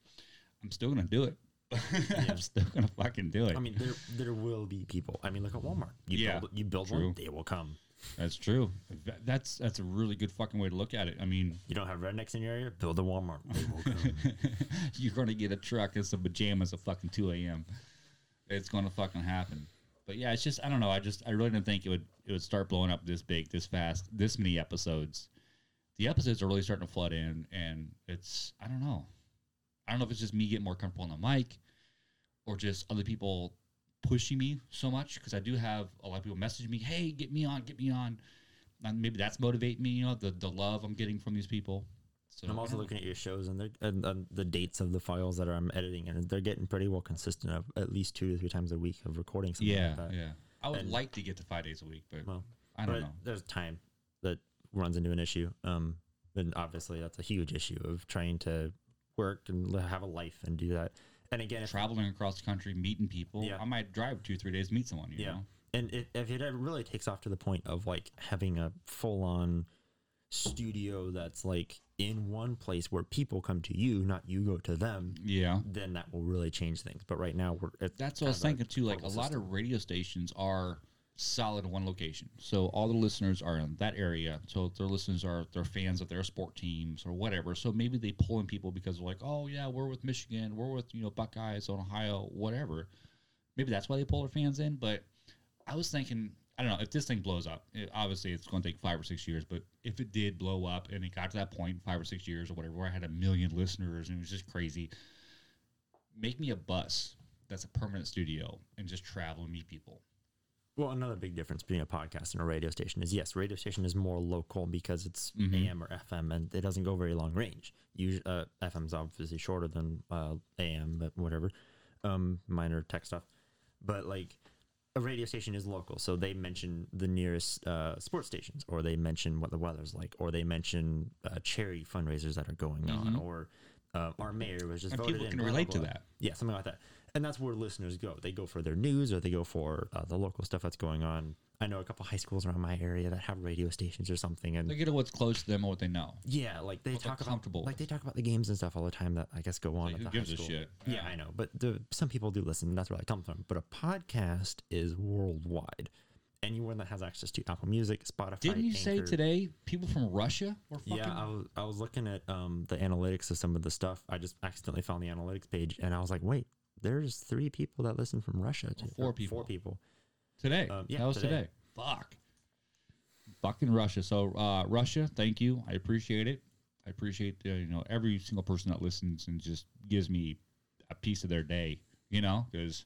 I'm 0.64 0.72
still 0.72 0.90
going 0.90 1.08
to 1.08 1.08
do 1.08 1.26
it. 1.26 1.36
I'm 2.28 2.40
still 2.40 2.64
going 2.74 2.88
to 2.88 2.94
fucking 2.96 3.30
do 3.30 3.46
it. 3.46 3.56
I 3.56 3.60
mean, 3.60 3.76
there 3.78 3.94
there 4.18 4.34
will 4.34 4.66
be 4.66 4.86
people. 4.86 5.20
I 5.24 5.30
mean, 5.30 5.44
look 5.44 5.54
at 5.54 5.62
Walmart. 5.62 5.92
You 6.08 6.18
Yeah, 6.26 6.40
build 6.40 6.52
you 6.56 6.66
build 6.66 6.88
true. 6.88 7.06
one, 7.06 7.14
they 7.16 7.30
will 7.30 7.44
come. 7.44 7.78
That's 8.18 8.36
true. 8.36 8.72
That- 9.06 9.26
That's 9.26 9.58
that's 9.58 9.80
a 9.80 9.84
really 9.84 10.16
good 10.16 10.32
fucking 10.32 10.60
way 10.60 10.70
to 10.70 10.76
look 10.76 10.94
at 10.94 11.08
it. 11.08 11.18
I 11.22 11.26
mean, 11.26 11.60
You 11.68 11.76
don't 11.76 11.88
have 11.88 12.00
rednecks 12.00 12.36
in 12.36 12.42
your 12.42 12.54
area? 12.54 12.72
Build 12.80 13.00
a 13.00 13.02
Walmart. 13.02 13.40
They 13.52 13.64
will 13.66 13.84
come. 13.84 14.14
you're 14.96 15.14
going 15.14 15.28
to 15.28 15.34
get 15.36 15.52
a 15.52 15.56
truck 15.56 15.96
and 15.96 16.06
some 16.06 16.22
pajamas 16.22 16.74
at 16.74 16.80
fucking 16.80 17.10
2 17.12 17.32
a.m. 17.32 17.66
It's 18.50 18.70
going 18.70 18.84
to 18.86 18.90
fucking 18.92 19.22
happen. 19.22 19.66
But 20.08 20.18
yeah, 20.18 20.32
it's 20.34 20.44
just 20.44 20.60
I 20.64 20.70
don't 20.70 20.80
know. 20.80 20.90
I 20.92 21.00
just 21.00 21.24
I 21.28 21.32
really 21.32 21.50
didn't 21.50 21.66
think 21.66 21.86
it 21.86 21.90
would 21.90 22.06
it 22.26 22.32
would 22.32 22.42
start 22.44 22.70
blowing 22.70 22.92
up 22.92 23.06
this 23.06 23.22
big, 23.22 23.50
this 23.50 23.66
fast, 23.66 24.08
this 24.16 24.38
many 24.38 24.60
episodes. 24.60 25.30
The 25.98 26.08
episodes 26.08 26.42
are 26.44 26.48
really 26.48 26.62
starting 26.62 26.86
to 26.88 26.94
flood 26.94 27.14
in, 27.14 27.48
and 27.52 27.90
it's 28.08 28.54
I 28.62 28.68
don't 28.68 28.82
know. 28.82 29.06
I 29.88 29.92
don't 29.92 30.00
know 30.00 30.06
if 30.06 30.12
it's 30.12 30.20
just 30.20 30.34
me 30.34 30.48
getting 30.48 30.64
more 30.64 30.76
comfortable 30.76 31.06
on 31.12 31.20
the 31.22 31.28
mic, 31.28 31.58
or 32.46 32.56
just 32.56 32.86
other 32.92 33.04
people 33.04 33.54
pushing 34.08 34.38
me 34.38 34.60
so 34.70 34.90
much 34.92 35.16
because 35.16 35.34
I 35.34 35.40
do 35.40 35.56
have 35.56 35.88
a 36.04 36.08
lot 36.08 36.18
of 36.18 36.24
people 36.24 36.38
messaging 36.38 36.70
me, 36.70 36.78
"Hey, 36.80 37.12
get 37.12 37.32
me 37.32 37.46
on, 37.46 37.62
get 37.64 37.78
me 37.80 37.90
on." 37.92 38.20
And 38.84 39.02
maybe 39.02 39.18
that's 39.18 39.40
motivating 39.40 39.82
me, 39.82 39.90
you 39.92 40.06
know, 40.06 40.16
the 40.16 40.32
the 40.32 40.50
love 40.50 40.84
I'm 40.84 40.94
getting 40.94 41.20
from 41.20 41.34
these 41.34 41.48
people. 41.48 41.86
So 42.30 42.48
I'm 42.50 42.60
also 42.60 42.76
looking 42.78 42.98
at 42.98 43.04
your 43.04 43.16
shows 43.16 43.48
and 43.48 43.70
and, 43.82 44.06
and 44.06 44.28
the 44.30 44.44
dates 44.44 44.82
of 44.82 44.92
the 44.92 45.00
files 45.00 45.38
that 45.38 45.48
I'm 45.48 45.72
editing, 45.74 46.10
and 46.10 46.24
they're 46.30 46.42
getting 46.42 46.68
pretty 46.68 46.88
well 46.88 47.02
consistent 47.02 47.54
of 47.54 47.66
at 47.78 47.92
least 47.92 48.16
two 48.16 48.32
to 48.34 48.38
three 48.38 48.50
times 48.50 48.72
a 48.74 48.78
week 48.78 48.98
of 49.06 49.18
recording 49.18 49.54
something 49.56 49.74
Yeah, 49.76 49.88
like 49.90 49.98
that. 49.98 50.14
yeah. 50.14 50.32
I 50.62 50.70
would 50.70 50.80
And- 50.82 50.92
like 50.92 51.12
to 51.14 51.22
get 51.22 51.38
to 51.38 51.44
five 51.44 51.64
days 51.64 51.82
a 51.82 51.86
week, 51.86 52.04
but 52.12 52.26
Well, 52.28 52.44
I 52.76 52.86
don't 52.86 52.96
but 52.96 53.02
know. 53.02 53.14
There's 53.24 53.42
time 53.44 53.80
that 54.24 54.40
runs 54.74 54.98
into 54.98 55.12
an 55.12 55.20
issue. 55.20 55.52
Um, 55.64 55.98
and 56.36 56.54
obviously 56.58 57.00
that's 57.00 57.18
a 57.20 57.22
huge 57.22 57.54
issue 57.54 57.80
of 57.86 58.06
trying 58.08 58.40
to 58.40 58.74
work 59.16 59.48
and 59.48 59.74
have 59.80 60.02
a 60.02 60.06
life 60.08 60.40
and 60.44 60.58
do 60.58 60.70
that. 60.74 60.92
And 61.32 61.42
again, 61.42 61.66
Traveling 61.68 62.08
across 62.08 62.38
the 62.40 62.44
country, 62.46 62.74
meeting 62.74 63.08
people. 63.08 63.44
Yeah. 63.44 63.58
I 63.60 63.66
might 63.66 63.92
drive 63.92 64.24
two, 64.24 64.38
three 64.38 64.52
days, 64.52 64.72
meet 64.72 64.88
someone. 64.88 65.12
You 65.12 65.18
Yeah. 65.26 65.32
know, 65.32 65.46
and 65.74 65.94
it, 65.94 66.08
if 66.14 66.30
it 66.30 66.42
really 66.54 66.84
takes 66.84 67.08
off 67.08 67.22
to 67.22 67.30
the 67.30 67.38
point 67.38 67.64
of 67.66 67.86
like 67.88 68.12
having 68.18 68.58
a 68.58 68.72
full 68.86 69.24
on 69.24 69.66
studio 70.32 71.12
that's 71.12 71.46
like 71.46 71.82
in 71.98 72.30
one 72.30 72.56
place 72.56 72.92
where 72.92 73.04
people 73.04 73.42
come 73.42 73.62
to 73.62 73.78
you, 73.78 74.00
not 74.04 74.24
you 74.28 74.42
go 74.44 74.58
to 74.58 74.76
them, 74.76 75.16
yeah. 75.24 75.62
then 75.66 75.94
that 75.94 76.12
will 76.12 76.24
really 76.24 76.52
change 76.52 76.82
things. 76.82 77.04
But 77.06 77.20
right 77.20 77.36
now, 77.36 77.54
we're 77.54 77.70
That's 77.98 78.22
what 78.22 78.28
I 78.28 78.30
was 78.30 78.42
kind 78.42 78.54
of 78.54 78.62
a 78.62 78.64
thinking 78.64 78.66
too. 78.68 78.84
Like 78.84 79.00
a 79.00 79.02
portable 79.02 79.22
lot 79.22 79.34
of 79.36 79.52
radio 79.52 79.78
stations 79.78 80.32
are 80.36 80.80
solid 81.18 81.66
one 81.66 81.86
location, 81.86 82.30
so 82.38 82.68
all 82.68 82.88
the 82.88 82.98
listeners 82.98 83.42
are 83.42 83.58
in 83.58 83.76
that 83.80 83.94
area. 83.96 84.40
So 84.48 84.72
their 84.78 84.88
listeners 84.88 85.24
are 85.24 85.46
they're 85.54 85.64
fans 85.64 86.02
of 86.02 86.10
their 86.10 86.24
sport 86.24 86.56
teams 86.56 87.06
or 87.06 87.14
whatever. 87.14 87.56
So 87.56 87.72
maybe 87.72 87.98
they 87.98 88.12
pull 88.12 88.40
in 88.40 88.46
people 88.46 88.72
because 88.72 88.98
they're 88.98 89.08
like, 89.08 89.22
oh 89.22 89.48
yeah, 89.48 89.68
we're 89.68 89.88
with 89.88 90.04
Michigan, 90.04 90.56
we're 90.56 90.72
with 90.72 90.94
you 90.94 91.04
know 91.04 91.10
Buckeyes, 91.10 91.70
on 91.70 91.80
Ohio, 91.80 92.30
whatever. 92.32 92.88
Maybe 93.58 93.72
that's 93.72 93.88
why 93.88 93.98
they 93.98 94.06
pull 94.06 94.22
their 94.22 94.30
fans 94.30 94.60
in. 94.60 94.76
But 94.76 95.04
I 95.66 95.76
was 95.76 95.90
thinking, 95.90 96.32
I 96.58 96.64
don't 96.64 96.72
know 96.72 96.78
if 96.82 96.92
this 96.92 97.06
thing 97.06 97.20
blows 97.20 97.48
up. 97.48 97.66
It, 97.74 97.90
obviously, 97.94 98.32
it's 98.34 98.48
going 98.48 98.62
to 98.62 98.70
take 98.70 98.80
five 98.82 99.00
or 99.00 99.04
six 99.04 99.28
years. 99.28 99.46
But 99.46 99.64
if 99.84 100.00
it 100.00 100.12
did 100.12 100.38
blow 100.38 100.66
up 100.66 100.90
and 100.92 101.04
it 101.04 101.16
got 101.16 101.32
to 101.32 101.38
that 101.38 101.52
point, 101.52 101.82
five 101.84 102.00
or 102.00 102.06
six 102.06 102.28
years 102.28 102.50
or 102.50 102.54
whatever, 102.54 102.76
where 102.76 102.88
I 102.88 102.92
had 102.92 103.04
a 103.04 103.10
million 103.10 103.52
listeners 103.56 104.10
and 104.10 104.18
it 104.18 104.20
was 104.20 104.30
just 104.30 104.46
crazy, 104.52 104.90
make 106.18 106.40
me 106.40 106.50
a 106.50 106.56
bus 106.56 107.16
that's 107.50 107.64
a 107.64 107.70
permanent 107.70 108.08
studio 108.08 108.60
and 108.78 108.88
just 108.88 109.04
travel 109.04 109.44
and 109.44 109.52
meet 109.52 109.68
people. 109.68 110.02
Well, 110.78 110.92
another 110.92 111.16
big 111.16 111.36
difference 111.36 111.64
between 111.64 111.80
a 111.82 111.86
podcast 111.86 112.34
and 112.34 112.42
a 112.42 112.46
radio 112.46 112.70
station 112.70 113.02
is 113.02 113.14
yes, 113.14 113.36
radio 113.36 113.56
station 113.56 113.86
is 113.86 113.96
more 113.96 114.20
local 114.20 114.66
because 114.68 115.06
it's 115.06 115.32
Mhm. 115.32 115.54
AM 115.68 115.82
or 115.84 115.88
FM 115.88 116.32
and 116.34 116.54
it 116.54 116.62
doesn't 116.62 116.84
go 116.84 116.96
very 116.98 117.14
long 117.14 117.34
range. 117.34 117.74
Usually, 117.96 118.24
uh, 118.26 118.46
FM's 118.62 118.94
obviously 118.94 119.38
shorter 119.38 119.70
than 119.70 120.04
uh, 120.12 120.36
AM, 120.60 120.98
but 120.98 121.18
whatever, 121.18 121.50
um, 122.04 122.42
minor 122.48 122.82
tech 122.84 123.06
stuff. 123.06 123.24
But 123.82 124.06
like 124.06 124.38
a 124.98 125.00
radio 125.02 125.24
station 125.26 125.56
is 125.56 125.66
local, 125.66 125.98
so 125.98 126.18
they 126.18 126.34
mention 126.34 126.88
the 126.92 127.08
nearest 127.08 127.66
uh, 127.66 127.98
sports 128.00 128.28
stations, 128.28 128.66
or 128.68 128.82
they 128.82 128.98
mention 128.98 129.40
what 129.40 129.52
the 129.52 129.58
weather's 129.58 129.94
like, 129.94 130.14
or 130.20 130.30
they 130.30 130.44
mention 130.44 131.12
uh, 131.24 131.40
charity 131.42 131.86
fundraisers 131.86 132.36
that 132.36 132.50
are 132.50 132.54
going 132.56 132.90
on, 132.90 133.14
Mhm. 133.14 133.22
or 133.22 133.50
uh, 133.94 134.12
our 134.20 134.34
mayor 134.34 134.68
was 134.68 134.82
just 134.82 134.92
And 134.94 135.00
voted 135.02 135.14
people 135.16 135.26
in, 135.28 135.32
can 135.32 135.38
blah, 135.40 135.46
blah, 135.48 135.52
relate 135.54 135.72
to 135.72 135.80
that. 135.80 136.04
Yeah, 136.20 136.34
something 136.34 136.54
like 136.56 136.66
that. 136.66 136.80
And 137.16 137.24
that's 137.24 137.40
where 137.40 137.56
listeners 137.56 137.98
go. 137.98 138.18
They 138.22 138.32
go 138.34 138.46
for 138.46 138.62
their 138.62 138.76
news 138.76 139.12
or 139.14 139.20
they 139.22 139.30
go 139.32 139.44
for 139.46 139.88
uh, 139.94 140.04
the 140.06 140.18
local 140.18 140.44
stuff 140.44 140.62
that's 140.62 140.76
going 140.76 141.02
on. 141.02 141.36
I 141.62 141.68
know 141.68 141.80
a 141.80 141.84
couple 141.86 142.06
high 142.06 142.18
schools 142.18 142.46
around 142.46 142.60
my 142.60 142.78
area 142.82 143.10
that 143.10 143.22
have 143.22 143.42
radio 143.42 143.70
stations 143.70 144.10
or 144.10 144.18
something. 144.18 144.58
And 144.58 144.70
They 144.70 144.76
get 144.76 144.92
what's 144.94 145.10
close 145.12 145.42
to 145.44 145.48
them 145.50 145.64
or 145.64 145.70
what 145.70 145.80
they 145.80 145.88
know. 145.88 146.16
yeah, 146.26 146.60
like 146.60 146.84
they 146.84 146.92
What 146.92 147.02
talk 147.04 147.22
about 147.22 147.30
comfortable 147.30 147.64
like 147.64 147.78
they 147.78 147.86
talk 147.86 148.04
about 148.04 148.16
the 148.16 148.22
games 148.22 148.50
and 148.50 148.58
stuff 148.58 148.76
all 148.76 148.84
the 148.84 148.92
time 148.92 149.16
that 149.16 149.30
I 149.34 149.40
guess 149.40 149.58
go 149.60 149.78
on 149.78 149.86
Like, 149.86 149.94
at 149.94 149.98
who 150.00 150.04
the 150.04 150.10
gives 150.12 150.30
high 150.30 150.34
a 150.34 150.38
school. 150.38 150.48
shit? 150.50 150.70
Yeah, 150.86 151.06
I 151.10 151.16
know, 151.16 151.32
but 151.34 151.50
the, 151.58 151.80
some 151.92 152.10
people 152.10 152.30
do 152.32 152.42
listen. 152.42 152.68
And 152.70 152.78
that's 152.78 152.90
where 152.90 153.00
I 153.00 153.04
come 153.06 153.24
from. 153.24 153.46
But 153.48 153.56
a 153.58 153.62
podcast 153.62 154.56
is 154.70 154.98
worldwide. 154.98 155.90
Anyone 156.44 156.78
that 156.80 156.88
has 156.88 157.02
access 157.02 157.32
to 157.32 157.44
Apple 157.50 157.70
Music, 157.70 158.04
Spotify. 158.04 158.40
Didn't 158.42 158.66
you 158.66 158.74
say 158.74 159.00
today 159.00 159.48
people 159.64 159.88
from 159.88 160.12
Russia 160.12 160.56
were 160.70 160.80
fucking? 160.80 160.98
Yeah, 160.98 161.12
I 161.18 161.26
was 161.26 161.46
I 161.56 161.64
was 161.64 161.78
looking 161.80 162.06
at 162.08 162.22
um 162.28 162.66
the 162.68 162.76
analytics 162.78 163.32
of 163.32 163.38
some 163.38 163.56
of 163.56 163.62
the 163.64 163.72
stuff. 163.72 164.04
I 164.10 164.18
just 164.18 164.36
accidentally 164.44 164.82
found 164.84 165.02
the 165.02 165.08
analytics 165.08 165.50
page, 165.50 165.80
and 165.82 165.96
I 165.96 166.02
was 166.02 166.12
like, 166.12 166.22
wait, 166.22 166.46
there's 166.82 167.18
three 167.18 167.50
people 167.50 167.86
that 167.86 167.98
listen 167.98 168.22
from 168.22 168.42
Russia. 168.42 168.74
To, 168.76 168.88
four 168.96 169.14
people. 169.14 169.38
Four 169.38 169.46
people. 169.46 169.80
today. 170.40 170.68
Um, 170.70 170.86
yeah, 170.88 171.00
that 171.00 171.08
was 171.08 171.18
today. 171.18 171.30
today. 171.30 171.48
Fuck. 171.76 172.16
Fucking 173.42 173.72
Russia. 173.72 174.04
So 174.04 174.34
uh, 174.36 174.66
Russia, 174.68 175.10
thank 175.16 175.42
you. 175.42 175.64
I 175.70 175.74
appreciate 175.74 176.28
it. 176.28 176.42
I 176.86 176.92
appreciate 176.92 177.38
uh, 177.46 177.50
you 177.50 177.68
know 177.68 177.84
every 177.90 178.20
single 178.20 178.44
person 178.44 178.72
that 178.72 178.82
listens 178.82 179.28
and 179.28 179.40
just 179.40 179.66
gives 179.88 180.10
me 180.10 180.38
a 180.90 180.96
piece 180.96 181.24
of 181.24 181.30
their 181.30 181.44
day. 181.44 181.80
You 182.10 182.22
know, 182.22 182.46
because 182.52 182.86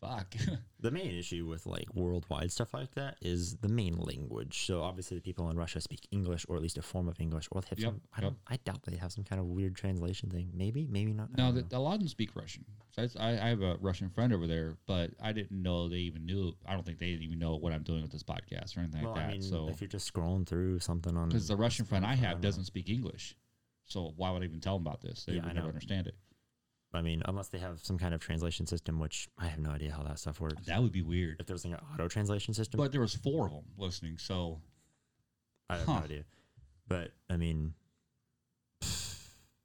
fuck. 0.00 0.34
The 0.82 0.90
main 0.90 1.10
issue 1.10 1.46
with 1.46 1.66
like 1.66 1.94
worldwide 1.94 2.50
stuff 2.50 2.72
like 2.72 2.94
that 2.94 3.18
is 3.20 3.56
the 3.58 3.68
main 3.68 3.98
language. 3.98 4.64
So 4.64 4.82
obviously, 4.82 5.18
the 5.18 5.20
people 5.20 5.50
in 5.50 5.58
Russia 5.58 5.78
speak 5.78 6.08
English, 6.10 6.46
or 6.48 6.56
at 6.56 6.62
least 6.62 6.78
a 6.78 6.82
form 6.82 7.06
of 7.06 7.20
English, 7.20 7.48
or 7.50 7.60
they 7.60 7.66
have 7.68 7.78
Yep, 7.78 7.86
some. 7.86 8.00
I 8.16 8.22
don't. 8.22 8.36
I 8.46 8.56
doubt 8.64 8.84
they 8.84 8.96
have 8.96 9.12
some 9.12 9.24
kind 9.24 9.38
of 9.38 9.46
weird 9.46 9.76
translation 9.76 10.30
thing. 10.30 10.50
Maybe, 10.54 10.86
maybe 10.90 11.12
not. 11.12 11.28
I 11.34 11.36
no, 11.36 11.52
the, 11.52 11.76
a 11.76 11.78
lot 11.78 11.96
of 11.96 11.98
them 11.98 12.08
speak 12.08 12.34
Russian. 12.34 12.64
So 12.92 13.06
I, 13.20 13.32
I 13.32 13.48
have 13.50 13.60
a 13.60 13.76
Russian 13.82 14.08
friend 14.08 14.32
over 14.32 14.46
there, 14.46 14.78
but 14.86 15.10
I 15.22 15.32
didn't 15.32 15.60
know 15.60 15.90
they 15.90 15.96
even 15.96 16.24
knew. 16.24 16.54
I 16.64 16.72
don't 16.72 16.86
think 16.86 16.98
they 16.98 17.08
even 17.08 17.38
know 17.38 17.56
what 17.56 17.74
I'm 17.74 17.82
doing 17.82 18.00
with 18.00 18.12
this 18.12 18.22
podcast 18.22 18.74
or 18.74 18.80
anything 18.80 19.02
well, 19.02 19.12
like 19.12 19.24
that. 19.24 19.28
I 19.28 19.32
mean, 19.32 19.42
so 19.42 19.68
if 19.68 19.82
you're 19.82 19.88
just 19.88 20.10
scrolling 20.10 20.46
through 20.46 20.78
something 20.78 21.14
on, 21.14 21.28
because 21.28 21.46
the 21.46 21.56
Russian 21.56 21.84
friend 21.84 22.06
I 22.06 22.14
have 22.14 22.36
don't 22.36 22.40
doesn't 22.40 22.64
speak 22.64 22.88
English, 22.88 23.36
so 23.84 24.14
why 24.16 24.30
would 24.30 24.40
I 24.40 24.46
even 24.46 24.60
tell 24.60 24.78
them 24.78 24.86
about 24.86 25.02
this? 25.02 25.26
They 25.26 25.34
Yeah, 25.34 25.42
would 25.42 25.50
I 25.50 25.52
never 25.52 25.68
understand 25.68 26.06
it. 26.06 26.14
I 26.92 27.02
mean, 27.02 27.22
unless 27.26 27.48
they 27.48 27.58
have 27.58 27.80
some 27.82 27.98
kind 27.98 28.14
of 28.14 28.20
translation 28.20 28.66
system, 28.66 28.98
which 28.98 29.28
I 29.38 29.46
have 29.46 29.60
no 29.60 29.70
idea 29.70 29.92
how 29.92 30.02
that 30.02 30.18
stuff 30.18 30.40
works. 30.40 30.66
That 30.66 30.82
would 30.82 30.90
be 30.92 31.02
weird. 31.02 31.36
If 31.40 31.46
there 31.46 31.54
was 31.54 31.64
like 31.64 31.74
an 31.74 31.80
auto 31.94 32.08
translation 32.08 32.52
system, 32.54 32.78
But 32.78 32.90
there 32.92 33.00
was 33.00 33.14
four 33.14 33.46
of 33.46 33.52
them 33.52 33.64
listening, 33.78 34.18
so 34.18 34.60
I 35.68 35.76
have 35.76 35.86
Huh. 35.86 35.98
no 36.00 36.04
idea. 36.04 36.24
But 36.88 37.12
I 37.28 37.36
mean, 37.36 37.74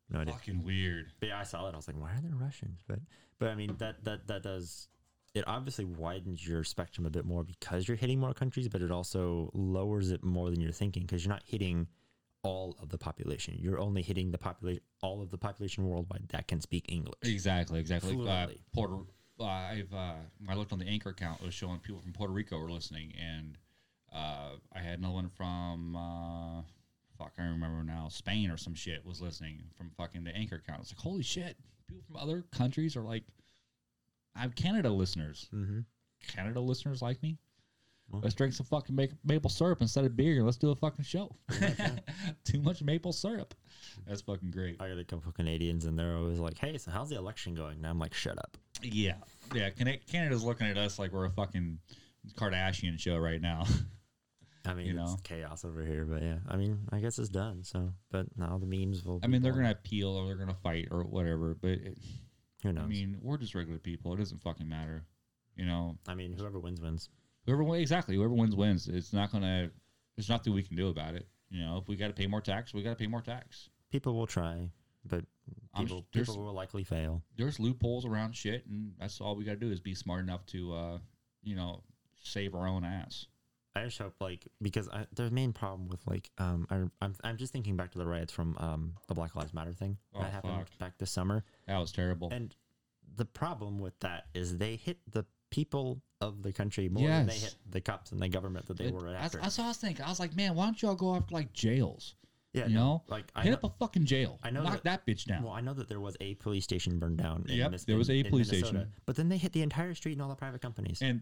no 0.10 0.20
idea. 0.20 0.34
fucking 0.34 0.64
weird. 0.64 1.12
But 1.20 1.30
yeah, 1.30 1.40
I 1.40 1.44
saw 1.44 1.66
that. 1.66 1.74
I 1.74 1.78
was 1.78 1.88
like, 1.88 2.00
why 2.00 2.12
are 2.12 2.22
there 2.22 2.36
Russians? 2.36 2.82
But 2.88 3.00
but 3.40 3.50
I 3.50 3.56
mean 3.56 3.76
that 3.80 4.04
that 4.04 4.28
that 4.28 4.44
does 4.44 4.88
it 5.34 5.44
obviously 5.48 5.84
widens 5.86 6.48
your 6.48 6.64
spectrum 6.64 7.06
a 7.06 7.10
bit 7.10 7.26
more 7.26 7.44
because 7.44 7.88
you're 7.88 7.98
hitting 7.98 8.20
more 8.20 8.34
countries, 8.34 8.70
but 8.70 8.82
it 8.82 8.92
also 8.92 9.50
lowers 9.54 10.12
it 10.12 10.24
more 10.24 10.50
than 10.50 10.62
you're 10.62 10.72
thinking 10.72 11.04
because 11.04 11.26
you're 11.26 11.34
not 11.34 11.44
hitting 11.46 11.88
all 12.46 12.76
of 12.82 12.90
the 12.90 12.98
population. 12.98 13.56
You're 13.60 13.80
only 13.80 14.02
hitting 14.02 14.32
the 14.32 14.38
population 14.38 14.84
all 15.02 15.22
of 15.22 15.30
the 15.32 15.38
population 15.38 15.88
worldwide 15.88 16.30
that 16.30 16.48
can 16.48 16.62
speak 16.62 16.86
English. 16.90 17.20
Exactly, 17.24 17.80
exactly. 17.80 18.14
Uh, 18.28 18.48
Puerto. 18.74 19.06
Uh, 19.40 19.44
I've 19.44 19.94
uh, 19.94 20.14
I 20.48 20.54
looked 20.56 20.72
on 20.72 20.80
the 20.80 20.88
anchor 20.88 21.10
account, 21.10 21.42
it 21.42 21.46
was 21.46 21.54
showing 21.54 21.80
people 21.80 22.00
from 22.02 22.14
Puerto 22.14 22.32
Rico 22.32 22.58
were 22.58 22.72
listening, 22.72 23.14
and 23.20 23.58
Uh, 24.14 24.56
I 24.72 24.80
had 24.80 25.00
another 25.00 25.14
one 25.16 25.30
from 25.30 25.96
uh, 25.96 26.62
fuck, 27.18 27.34
I 27.38 27.44
don't 27.44 27.52
remember 27.60 27.84
now, 27.84 28.08
Spain 28.10 28.50
or 28.50 28.58
some 28.58 28.74
shit 28.76 29.06
was 29.06 29.20
listening 29.22 29.64
from 29.76 29.92
fucking 29.98 30.24
the 30.24 30.34
Anchor 30.34 30.56
account. 30.56 30.82
It's 30.82 30.94
like 30.94 31.02
holy 31.02 31.24
shit, 31.24 31.58
people 31.88 32.04
from 32.08 32.16
other 32.16 32.44
countries 32.52 32.96
are 32.96 33.04
like, 33.04 33.24
I 34.36 34.40
have 34.42 34.56
Canada 34.56 34.90
listeners. 34.90 35.50
Mm-hmm. 35.54 35.80
Canada 36.28 36.62
listeners 36.62 37.02
like 37.02 37.22
me. 37.22 37.38
Well- 38.10 38.22
Let's 38.24 38.36
drink 38.36 38.54
some 38.54 38.66
fucking 38.68 38.96
ma- 38.96 39.06
maple 39.24 39.50
syrup 39.50 39.82
instead 39.82 40.06
of 40.06 40.16
beer 40.16 40.36
and 40.38 40.46
let's 40.46 40.58
do 40.58 40.70
a 40.70 40.76
fucking 40.76 41.04
show. 41.06 41.36
Too 42.44 42.62
much 42.62 42.82
maple 42.84 43.14
syrup. 43.14 43.54
That's 44.08 44.22
fucking 44.22 44.52
great. 44.52 44.82
I 44.82 44.90
got 44.90 44.98
a 45.00 45.04
couple 45.04 45.30
of 45.30 45.36
Canadians, 45.36 45.86
and 45.86 45.98
they're 45.98 46.16
always 46.16 46.40
like, 46.40 46.58
"Hey, 46.58 46.78
so 46.78 46.92
how's 46.92 47.10
the 47.10 47.18
election 47.18 47.56
going?" 47.56 47.78
And 47.78 47.88
I'm 47.88 48.00
like, 48.00 48.14
"Shut 48.14 48.38
up." 48.38 48.58
Yeah. 48.82 49.16
Yeah. 49.54 49.70
Can- 49.72 49.98
Canada's 50.08 50.44
looking 50.44 50.68
at 50.68 50.78
us 50.78 51.00
like 51.00 51.12
we're 51.12 51.26
a 51.26 51.32
fucking 51.32 51.80
Kardashian 52.38 53.00
show 53.00 53.18
right 53.18 53.42
now. 53.42 53.64
I 54.68 54.74
mean, 54.74 54.88
You 54.88 55.00
it's 55.02 55.12
know? 55.12 55.18
chaos 55.24 55.64
over 55.64 55.86
here, 55.86 56.06
but 56.06 56.24
yeah, 56.24 56.38
I 56.48 56.56
mean, 56.58 56.80
I 56.92 57.00
guess 57.00 57.20
it's 57.20 57.30
done. 57.30 57.64
So, 57.64 57.94
but 58.12 58.26
now 58.36 58.58
the 58.58 58.66
memes 58.66 59.06
will. 59.06 59.20
I 59.24 59.28
mean, 59.28 59.42
they're 59.44 59.52
going 59.54 59.66
to 59.66 59.72
appeal 59.72 60.10
or 60.10 60.26
they're 60.26 60.36
going 60.36 60.48
to 60.50 60.56
fight 60.56 60.88
or 60.90 61.04
whatever, 61.04 61.56
but 61.62 61.72
it, 61.72 61.98
Who 62.64 62.74
knows? 62.74 62.86
I 62.86 62.88
mean, 62.88 63.18
we're 63.22 63.38
just 63.38 63.54
regular 63.54 63.78
people. 63.78 64.14
It 64.14 64.18
doesn't 64.18 64.42
fucking 64.42 64.68
matter. 64.68 65.04
You 65.56 65.66
know, 65.66 65.98
I 66.08 66.16
mean, 66.16 66.34
whoever 66.34 66.60
wins 66.60 66.82
wins. 66.82 67.10
Whoever 67.46 67.64
wins, 67.64 67.82
exactly, 67.82 68.16
whoever 68.16 68.34
wins, 68.34 68.56
wins. 68.56 68.88
It's 68.88 69.14
not 69.14 69.32
going 69.32 69.44
to, 69.44 69.72
there's 70.16 70.30
nothing 70.30 70.54
we 70.54 70.64
can 70.64 70.76
do 70.76 70.90
about 70.90 71.16
it. 71.16 71.28
You 71.50 71.62
know, 71.64 71.78
if 71.78 71.88
we 71.88 71.96
got 71.96 72.08
to 72.08 72.14
pay 72.14 72.28
more 72.28 72.42
tax, 72.42 72.74
we 72.74 72.82
got 72.84 72.90
to 72.92 72.96
pay 72.96 73.08
more 73.08 73.22
tax. 73.22 73.70
People 73.92 74.16
will 74.16 74.28
try, 74.28 74.72
but 75.06 75.24
people 75.78 76.06
there's- 76.12 76.28
people 76.28 76.44
will 76.44 76.54
likely 76.54 76.84
fail. 76.84 77.22
There's 77.38 77.60
loopholes 77.60 78.06
around 78.06 78.36
shit, 78.36 78.66
and 78.66 78.94
that's 79.00 79.22
all 79.22 79.36
we 79.36 79.44
got 79.46 79.52
to 79.54 79.58
do 79.58 79.72
is 79.72 79.80
be 79.80 79.94
smart 79.96 80.22
enough 80.24 80.46
to, 80.48 80.74
uh, 80.74 80.98
you 81.44 81.56
know, 81.56 81.84
save 82.22 82.56
our 82.56 82.68
own 82.68 82.84
ass. 82.84 83.28
I 83.78 83.84
just 83.84 83.98
hope 84.00 84.16
like 84.22 84.48
because 84.62 84.88
I, 84.88 85.06
the 85.14 85.30
main 85.30 85.52
problem 85.52 85.90
with 85.90 86.00
like 86.08 86.32
um 86.38 86.66
I, 86.70 86.76
I'm 87.02 87.14
I'm 87.26 87.36
just 87.36 87.52
thinking 87.52 87.76
back 87.76 87.92
to 87.92 87.98
the 87.98 88.06
riots 88.08 88.32
from 88.32 88.56
um 88.58 88.94
the 89.10 89.14
Black 89.14 89.36
Lives 89.36 89.54
Matter 89.54 89.74
thing 89.74 89.98
Oh, 90.16 90.22
that 90.22 90.32
happened 90.32 90.54
fuck. 90.60 90.78
back 90.80 90.98
this 90.98 91.12
summer, 91.12 91.44
That 91.68 91.78
was 91.80 91.92
terrible. 91.92 92.30
and 92.32 92.56
the 93.18 93.26
problem 93.26 93.80
with 93.80 94.00
that 94.00 94.28
is 94.34 94.58
they 94.60 94.78
hit 94.78 95.00
the 95.12 95.26
people 95.52 96.02
of 96.28 96.44
the 96.44 96.52
country 96.54 96.90
more 96.90 97.08
than 97.08 97.28
they 97.28 97.34
hit 97.36 97.56
the 97.70 97.82
cops 97.82 98.12
and 98.12 98.22
the 98.22 98.28
government 98.30 98.66
that 98.68 98.78
they 98.78 98.86
It- 98.86 98.94
were 98.94 99.12
that's, 99.12 99.26
after. 99.26 99.38
that's 99.40 99.58
what 99.58 99.66
I 99.66 99.68
was 99.70 99.78
thinking. 99.78 100.06
I 100.06 100.10
was 100.10 100.20
like, 100.20 100.36
man, 100.36 100.56
why 100.56 100.66
don't 100.66 100.82
y'all 100.82 100.96
go 100.96 101.16
after 101.16 101.34
like 101.34 101.54
jails? 101.54 102.16
yeah, 102.54 102.68
you 102.68 102.74
no, 102.76 102.80
know, 102.84 103.04
like 103.10 103.26
I 103.36 103.44
Hit 103.44 103.50
know, 103.52 103.56
up 103.58 103.64
a 103.66 103.70
fucking 103.80 104.06
jail. 104.06 104.40
I 104.42 104.50
know 104.50 104.64
Knock 104.64 104.84
that, 104.84 105.06
bitch 105.06 105.26
down. 105.26 105.44
well, 105.44 105.52
I 105.54 105.60
know 105.62 105.74
that 105.74 105.90
there 105.90 106.00
was 106.00 106.16
a 106.22 106.36
police 106.36 106.64
station 106.64 107.00
burned 107.00 107.18
down. 107.18 107.46
In 107.50 107.58
Yep, 107.58 107.72
there 107.86 107.98
was 107.98 108.10
a 108.10 108.20
in 108.20 108.30
police 108.30 108.50
Minnesota, 108.52 108.78
station. 108.80 108.94
but 109.06 109.16
then 109.18 109.28
they 109.30 109.38
hit 109.38 109.52
the 109.52 109.62
entire 109.62 109.94
street 109.94 110.14
and 110.14 110.22
all 110.22 110.30
the 110.30 110.36
private 110.36 110.62
companies. 110.62 111.02
and 111.02 111.22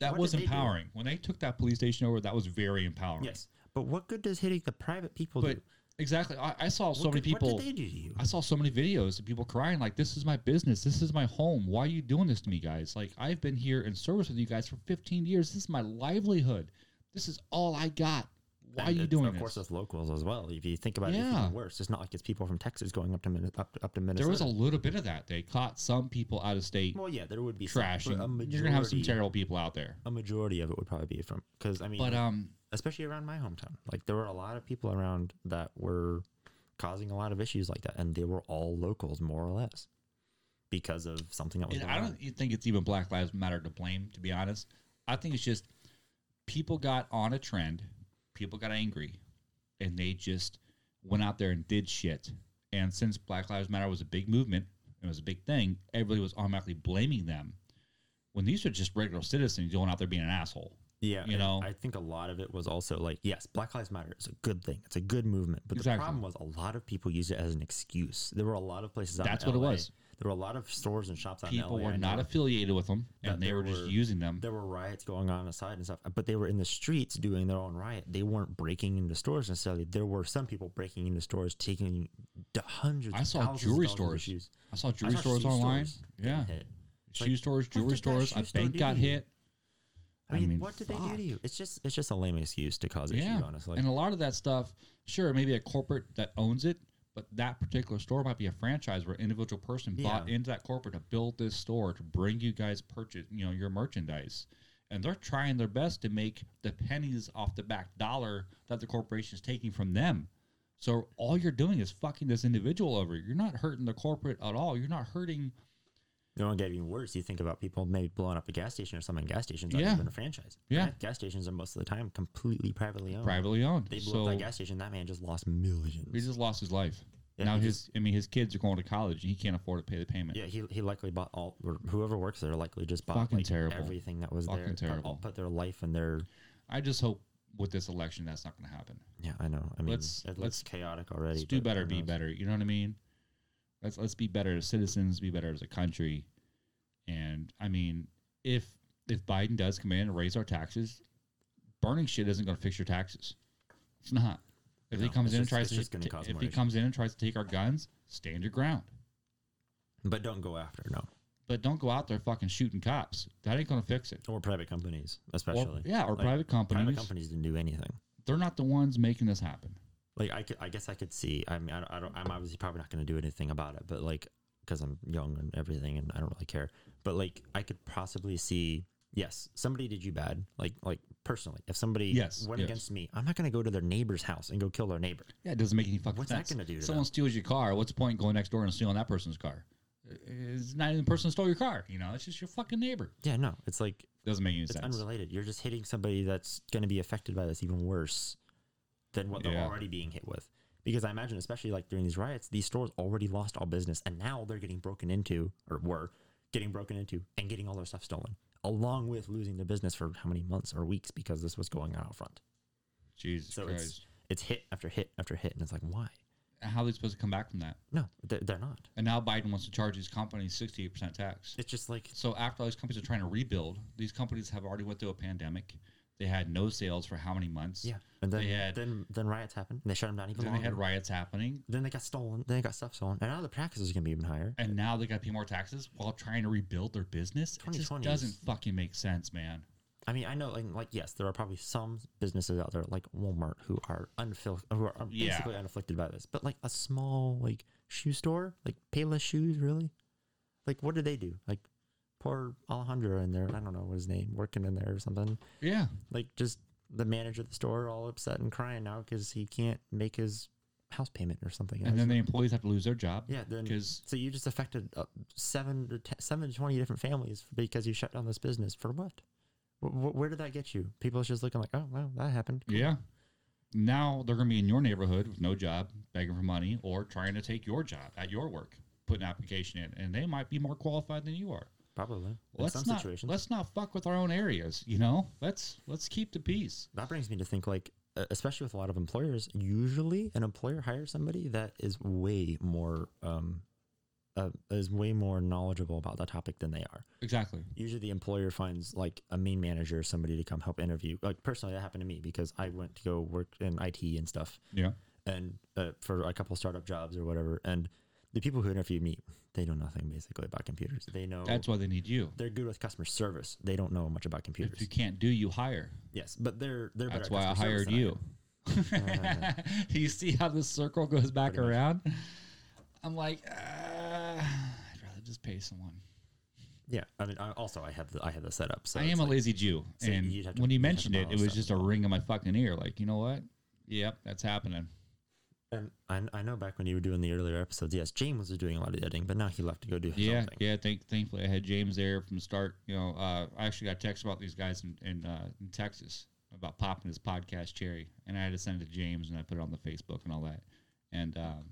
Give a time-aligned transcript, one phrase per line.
[0.00, 0.88] that What was did they empowering.
[0.94, 3.24] When they took that police station over, that was very empowering.
[3.24, 5.62] yes, but what good does hitting the private people But do?
[6.02, 7.54] Exactly, I, I saw so What many people.
[7.54, 8.14] What did they do to you?
[8.18, 10.84] I saw so many videos of people crying, like, "This is my business.
[10.84, 11.66] This is my home.
[11.66, 12.94] Why are you doing this to me, guys?
[12.94, 15.48] Like, I've been here in service with you guys for 15 years.
[15.54, 16.70] This is my livelihood.
[17.14, 18.28] This is all I got.
[18.74, 20.48] Why And are you doing Of this?" course, with locals as well.
[20.48, 21.78] If you think about it, it's even worse.
[21.78, 24.24] It's not like it's people from Texas going up to Min- up, up to Minnesota.
[24.24, 25.26] there was a little bit of that.
[25.26, 28.16] They caught some people out of state well, yeah, there would be some, trashing.
[28.16, 29.96] but a majority, You're gonna have some terrible people out there.
[30.06, 33.26] A majority of it would probably be from because I mean, But um, especially around
[33.26, 36.22] my hometown, like there were a lot of people around that were
[36.78, 39.86] causing a lot of issues like that, and they were all locals, more or less,
[40.70, 41.82] because of something that was.
[41.86, 44.66] I don't e- think it's even Black Lives Matter to blame, to be honest.
[45.06, 45.66] I think it's just
[46.46, 47.82] people got on a trend,
[48.34, 49.14] people got angry,
[49.80, 50.58] and they just
[51.04, 52.30] went out there and did shit.
[52.72, 54.66] And since Black Lives Matter was a big movement,
[55.02, 57.54] it was a big thing, everybody was automatically blaming them.
[58.32, 60.72] When these are just regular citizens going out there being an asshole.
[61.02, 61.60] Yeah, you know?
[61.62, 64.32] I think a lot of it was also like, yes, Black Lives Matter is a
[64.42, 64.80] good thing.
[64.86, 65.98] It's a good movement, but Exactly.
[65.98, 68.32] the problem was a lot of people used it as an excuse.
[68.34, 69.18] There were a lot of places.
[69.18, 69.90] Out That's what it was.
[70.18, 71.82] There were a lot of stores and shops out People LA.
[71.86, 74.38] were not affiliated with them, and they were just using them.
[74.40, 77.48] There were riots going on aside and stuff, but they were in the streets doing
[77.48, 78.04] their own riot.
[78.06, 79.82] They weren't breaking into stores necessarily.
[79.84, 82.08] There were some people breaking into stores, taking
[82.56, 83.16] hundreds.
[83.16, 84.22] I saw jewelry dollars worth of stores.
[84.22, 84.50] shoes.
[84.72, 85.86] I saw I jewelry saw stores online.
[85.86, 86.44] stores Yeah.
[87.14, 89.26] Shoe like, stores, jewelry stores, shoe a store bank got hit.
[90.32, 91.40] I mean, what did they do to you?
[91.42, 93.78] It's just it's just a lame excuse to cause issues, honestly.
[93.78, 94.72] And a lot of that stuff,
[95.06, 96.78] sure, maybe a corporate that owns it,
[97.14, 100.62] but that particular store might be a franchise where an individual person bought into that
[100.62, 104.46] corporate to build this store to bring you guys purchase, you know, your merchandise.
[104.90, 108.86] And they're trying their best to make the pennies off the back dollar that the
[108.86, 110.28] corporation is taking from them.
[110.80, 113.16] So all you're doing is fucking this individual over.
[113.16, 114.76] You're not hurting the corporate at all.
[114.76, 115.52] You're not hurting.
[116.36, 117.14] You don't get even worse.
[117.14, 119.26] You think about people maybe blowing up a gas station or something.
[119.26, 119.92] Gas stations aren't Yeah.
[119.94, 120.56] even a franchise.
[120.70, 120.86] Yeah.
[120.86, 123.24] Gas- Gas stations are most of the time completely privately owned.
[123.24, 123.88] privately owned.
[123.88, 124.78] They blew so up that gas station.
[124.78, 126.08] That man just lost millions.
[126.10, 127.04] he just lost his life.
[127.36, 129.86] Yeah, now his, I mean, his kids are going to college and he can't afford
[129.86, 130.36] to pay the payment.
[130.38, 133.46] yeah, he, he likely bought all, or whoever works there likely just bought Fucking like
[133.46, 133.76] terrible.
[133.78, 134.74] everything that was Fucking there.
[134.74, 135.18] Terrible.
[135.20, 136.20] Put their life and their.
[136.68, 137.22] I just hope
[137.58, 138.98] with this election that's not going to happen.
[139.20, 139.70] Yeah, I know.
[139.78, 141.34] I mean, Let's- it looks let's- chaotic already.
[141.40, 142.06] Let's do better, be knows?
[142.06, 142.28] better.
[142.30, 142.94] You know what I mean?
[143.82, 146.24] Let's let's be better as citizens, be better as a country.
[147.08, 148.06] And I mean,
[148.44, 148.70] if
[149.08, 151.02] if Biden does come in and raise our taxes,
[151.80, 153.34] burning shit isn't going to fix your taxes.
[154.00, 154.40] It's not.
[154.90, 156.54] If he comes in and tries to, just gonna cause if he issues.
[156.54, 158.82] comes in and tries to take our guns, stand your ground.
[160.04, 161.02] But don't go after no
[161.48, 163.28] But don't go out there fucking shooting cops.
[163.44, 164.28] That ain't going to fix it.
[164.28, 165.82] or private companies, Or, especially.
[165.84, 166.84] yeah, or Like, private companies.
[166.84, 167.92] Private companies didn't do anything.
[168.26, 169.74] They're not the ones making this happen.
[170.16, 171.44] Like I could, I guess I could see.
[171.48, 172.16] I mean, I, don't- I don't.
[172.16, 174.26] I'm obviously probably not going to do anything about it, but like
[174.64, 176.68] because I'm young and everything, and I don't really care.
[177.04, 178.84] But like I could possibly see.
[179.14, 180.42] Yes, somebody did you bad.
[180.56, 182.66] Like like personally, if somebody Yes, went yes.
[182.66, 184.98] against me, I'm not going to go to their neighbor's house and go kill their
[184.98, 185.26] neighbor.
[185.44, 186.52] Yeah, it doesn't make any fucking What's that sense.
[186.52, 187.04] gonna do to Someone them?
[187.06, 187.74] steals your car.
[187.74, 189.66] What's the point in going next door and stealing that person's car?
[190.26, 191.84] It's not even the person who stole your car.
[191.88, 193.12] You know, it's just your fucking neighbor.
[193.22, 194.96] Yeah, no, it's like Doesn't make any it's sense.
[194.96, 195.30] unrelated.
[195.32, 198.36] You're just hitting somebody that's going to be affected by this even worse
[199.12, 199.66] than what they're Yeah.
[199.66, 200.48] already being hit with.
[200.84, 204.18] Because I imagine, especially like during these riots, these stores already lost all business, and
[204.18, 206.10] now they're getting broken into, or were
[206.52, 208.36] getting broken into, and getting all their stuff stolen.
[208.64, 211.96] along with losing their business for how many months or weeks because this was going
[211.96, 212.40] on out front.
[213.16, 213.82] Jesus So Christ.
[213.82, 216.08] it's it's hit after hit after hit, and it's like why?
[216.62, 217.76] How are they supposed to come back from that?
[217.90, 218.78] No, they're, they're not.
[218.96, 221.56] And now Biden wants to charge these companies 68% tax.
[221.58, 224.64] It's just like So after all these companies are trying to rebuild, these companies have
[224.64, 225.74] already went through a pandemic.
[226.18, 227.84] They had no sales for how many months?
[227.84, 229.80] yeah, and then They had- then then riots happened.
[229.82, 231.64] And they shut them down even Then they had riots happening.
[231.68, 232.44] then they got stolen.
[232.46, 234.54] Then they got stuff stolen, and now the taxes are gonna be even higher.
[234.58, 237.56] And now they got to pay more taxes while trying to rebuild their business.
[237.56, 239.64] It just 2020 doesn't fucking make sense, man.
[240.06, 243.06] I mean, I know, like, like yes, there are probably some businesses out there like
[243.12, 245.28] Walmart who are unfil- who are Yeah.
[245.30, 246.26] basically unafflicted by this.
[246.26, 249.90] But like a small like shoe store, like Payless Shoes, really,
[250.66, 251.38] like what do they do?
[251.46, 251.60] Like
[252.22, 255.36] poor Alejandro in there, I don't know what his name, working in there or something.
[255.60, 255.86] Yeah.
[256.10, 256.58] Like just
[256.94, 260.48] the manager of the store all upset and crying now because he can't make his
[260.92, 261.84] house payment or something.
[261.86, 263.24] And then the employees have to lose their job.
[263.28, 265.04] yeah, then because so you just affected uh,
[265.36, 268.92] seven to ten, seven to twenty different families because you shut down this business for
[268.92, 269.12] what?
[269.80, 270.90] Wh- wh- where did that get you?
[271.00, 272.64] People are just looking like, oh well, that happened.
[272.68, 272.96] Yeah.
[273.74, 277.04] Now they're going to be in your neighborhood with no job, begging for money, or
[277.04, 278.76] trying to take your job at your work,
[279.06, 281.68] put an application in, and they might be more qualified than you are.
[281.94, 282.36] Probably.
[282.56, 283.28] Let's not situations.
[283.30, 284.82] let's not fuck with our own areas.
[284.86, 286.88] You know, let's let's keep the peace.
[286.94, 287.90] that brings me to think like,
[288.30, 293.08] especially with a lot of employers, usually an employer hires somebody that is way more,
[293.22, 293.60] um,
[294.38, 297.04] uh, is way more knowledgeable about that topic than they are.
[297.20, 297.62] Exactly.
[297.76, 301.18] Usually, the employer finds like a main manager, or somebody to come help interview.
[301.20, 304.26] Like personally, that happened to me because I went to go work in IT and
[304.26, 304.92] stuff, Yeah.
[305.26, 307.60] and uh, for a couple startup jobs or whatever.
[307.66, 307.90] And
[308.32, 309.18] the people who interview me,
[309.54, 311.06] they know nothing basically about computers.
[311.12, 312.30] They know That's why they need you.
[312.36, 313.56] they're good with customer service.
[313.62, 314.74] They don't know much about computers.
[314.74, 315.90] If you can't do, you hire.
[316.12, 318.18] yes, but they're they're better That's at why I hired than I you.
[319.90, 321.76] you see how this circle goes back Pretty much.
[321.76, 322.00] around?
[323.04, 324.38] I'm like, uh, I'd
[325.02, 325.90] rather just pay someone.
[326.88, 328.86] Yeah, I mean, I, also I have the I have the setup.
[328.86, 330.78] So I am a like- lazy Jew, so and to- when you you'd have to
[330.78, 332.76] mentioned it, it was just a ring in my fucking ear.
[332.76, 333.42] Like, you know what?
[333.88, 334.88] Yep, that's happening.
[335.72, 338.58] And I, I know back when you were doing the earlier episodes, yes, James was
[338.58, 340.44] doing a lot of editing, but now he left to go do his Yeah, own
[340.46, 340.58] thing.
[340.60, 340.76] yeah.
[340.76, 342.76] Thank, thankfully, I had James there from the start.
[342.86, 346.26] You know, uh, I actually got text about these guys in in, uh, in Texas
[346.54, 349.42] about popping his podcast cherry, and I had to send it to James, and I
[349.42, 350.60] put it on the Facebook and all that.
[351.10, 351.64] And um,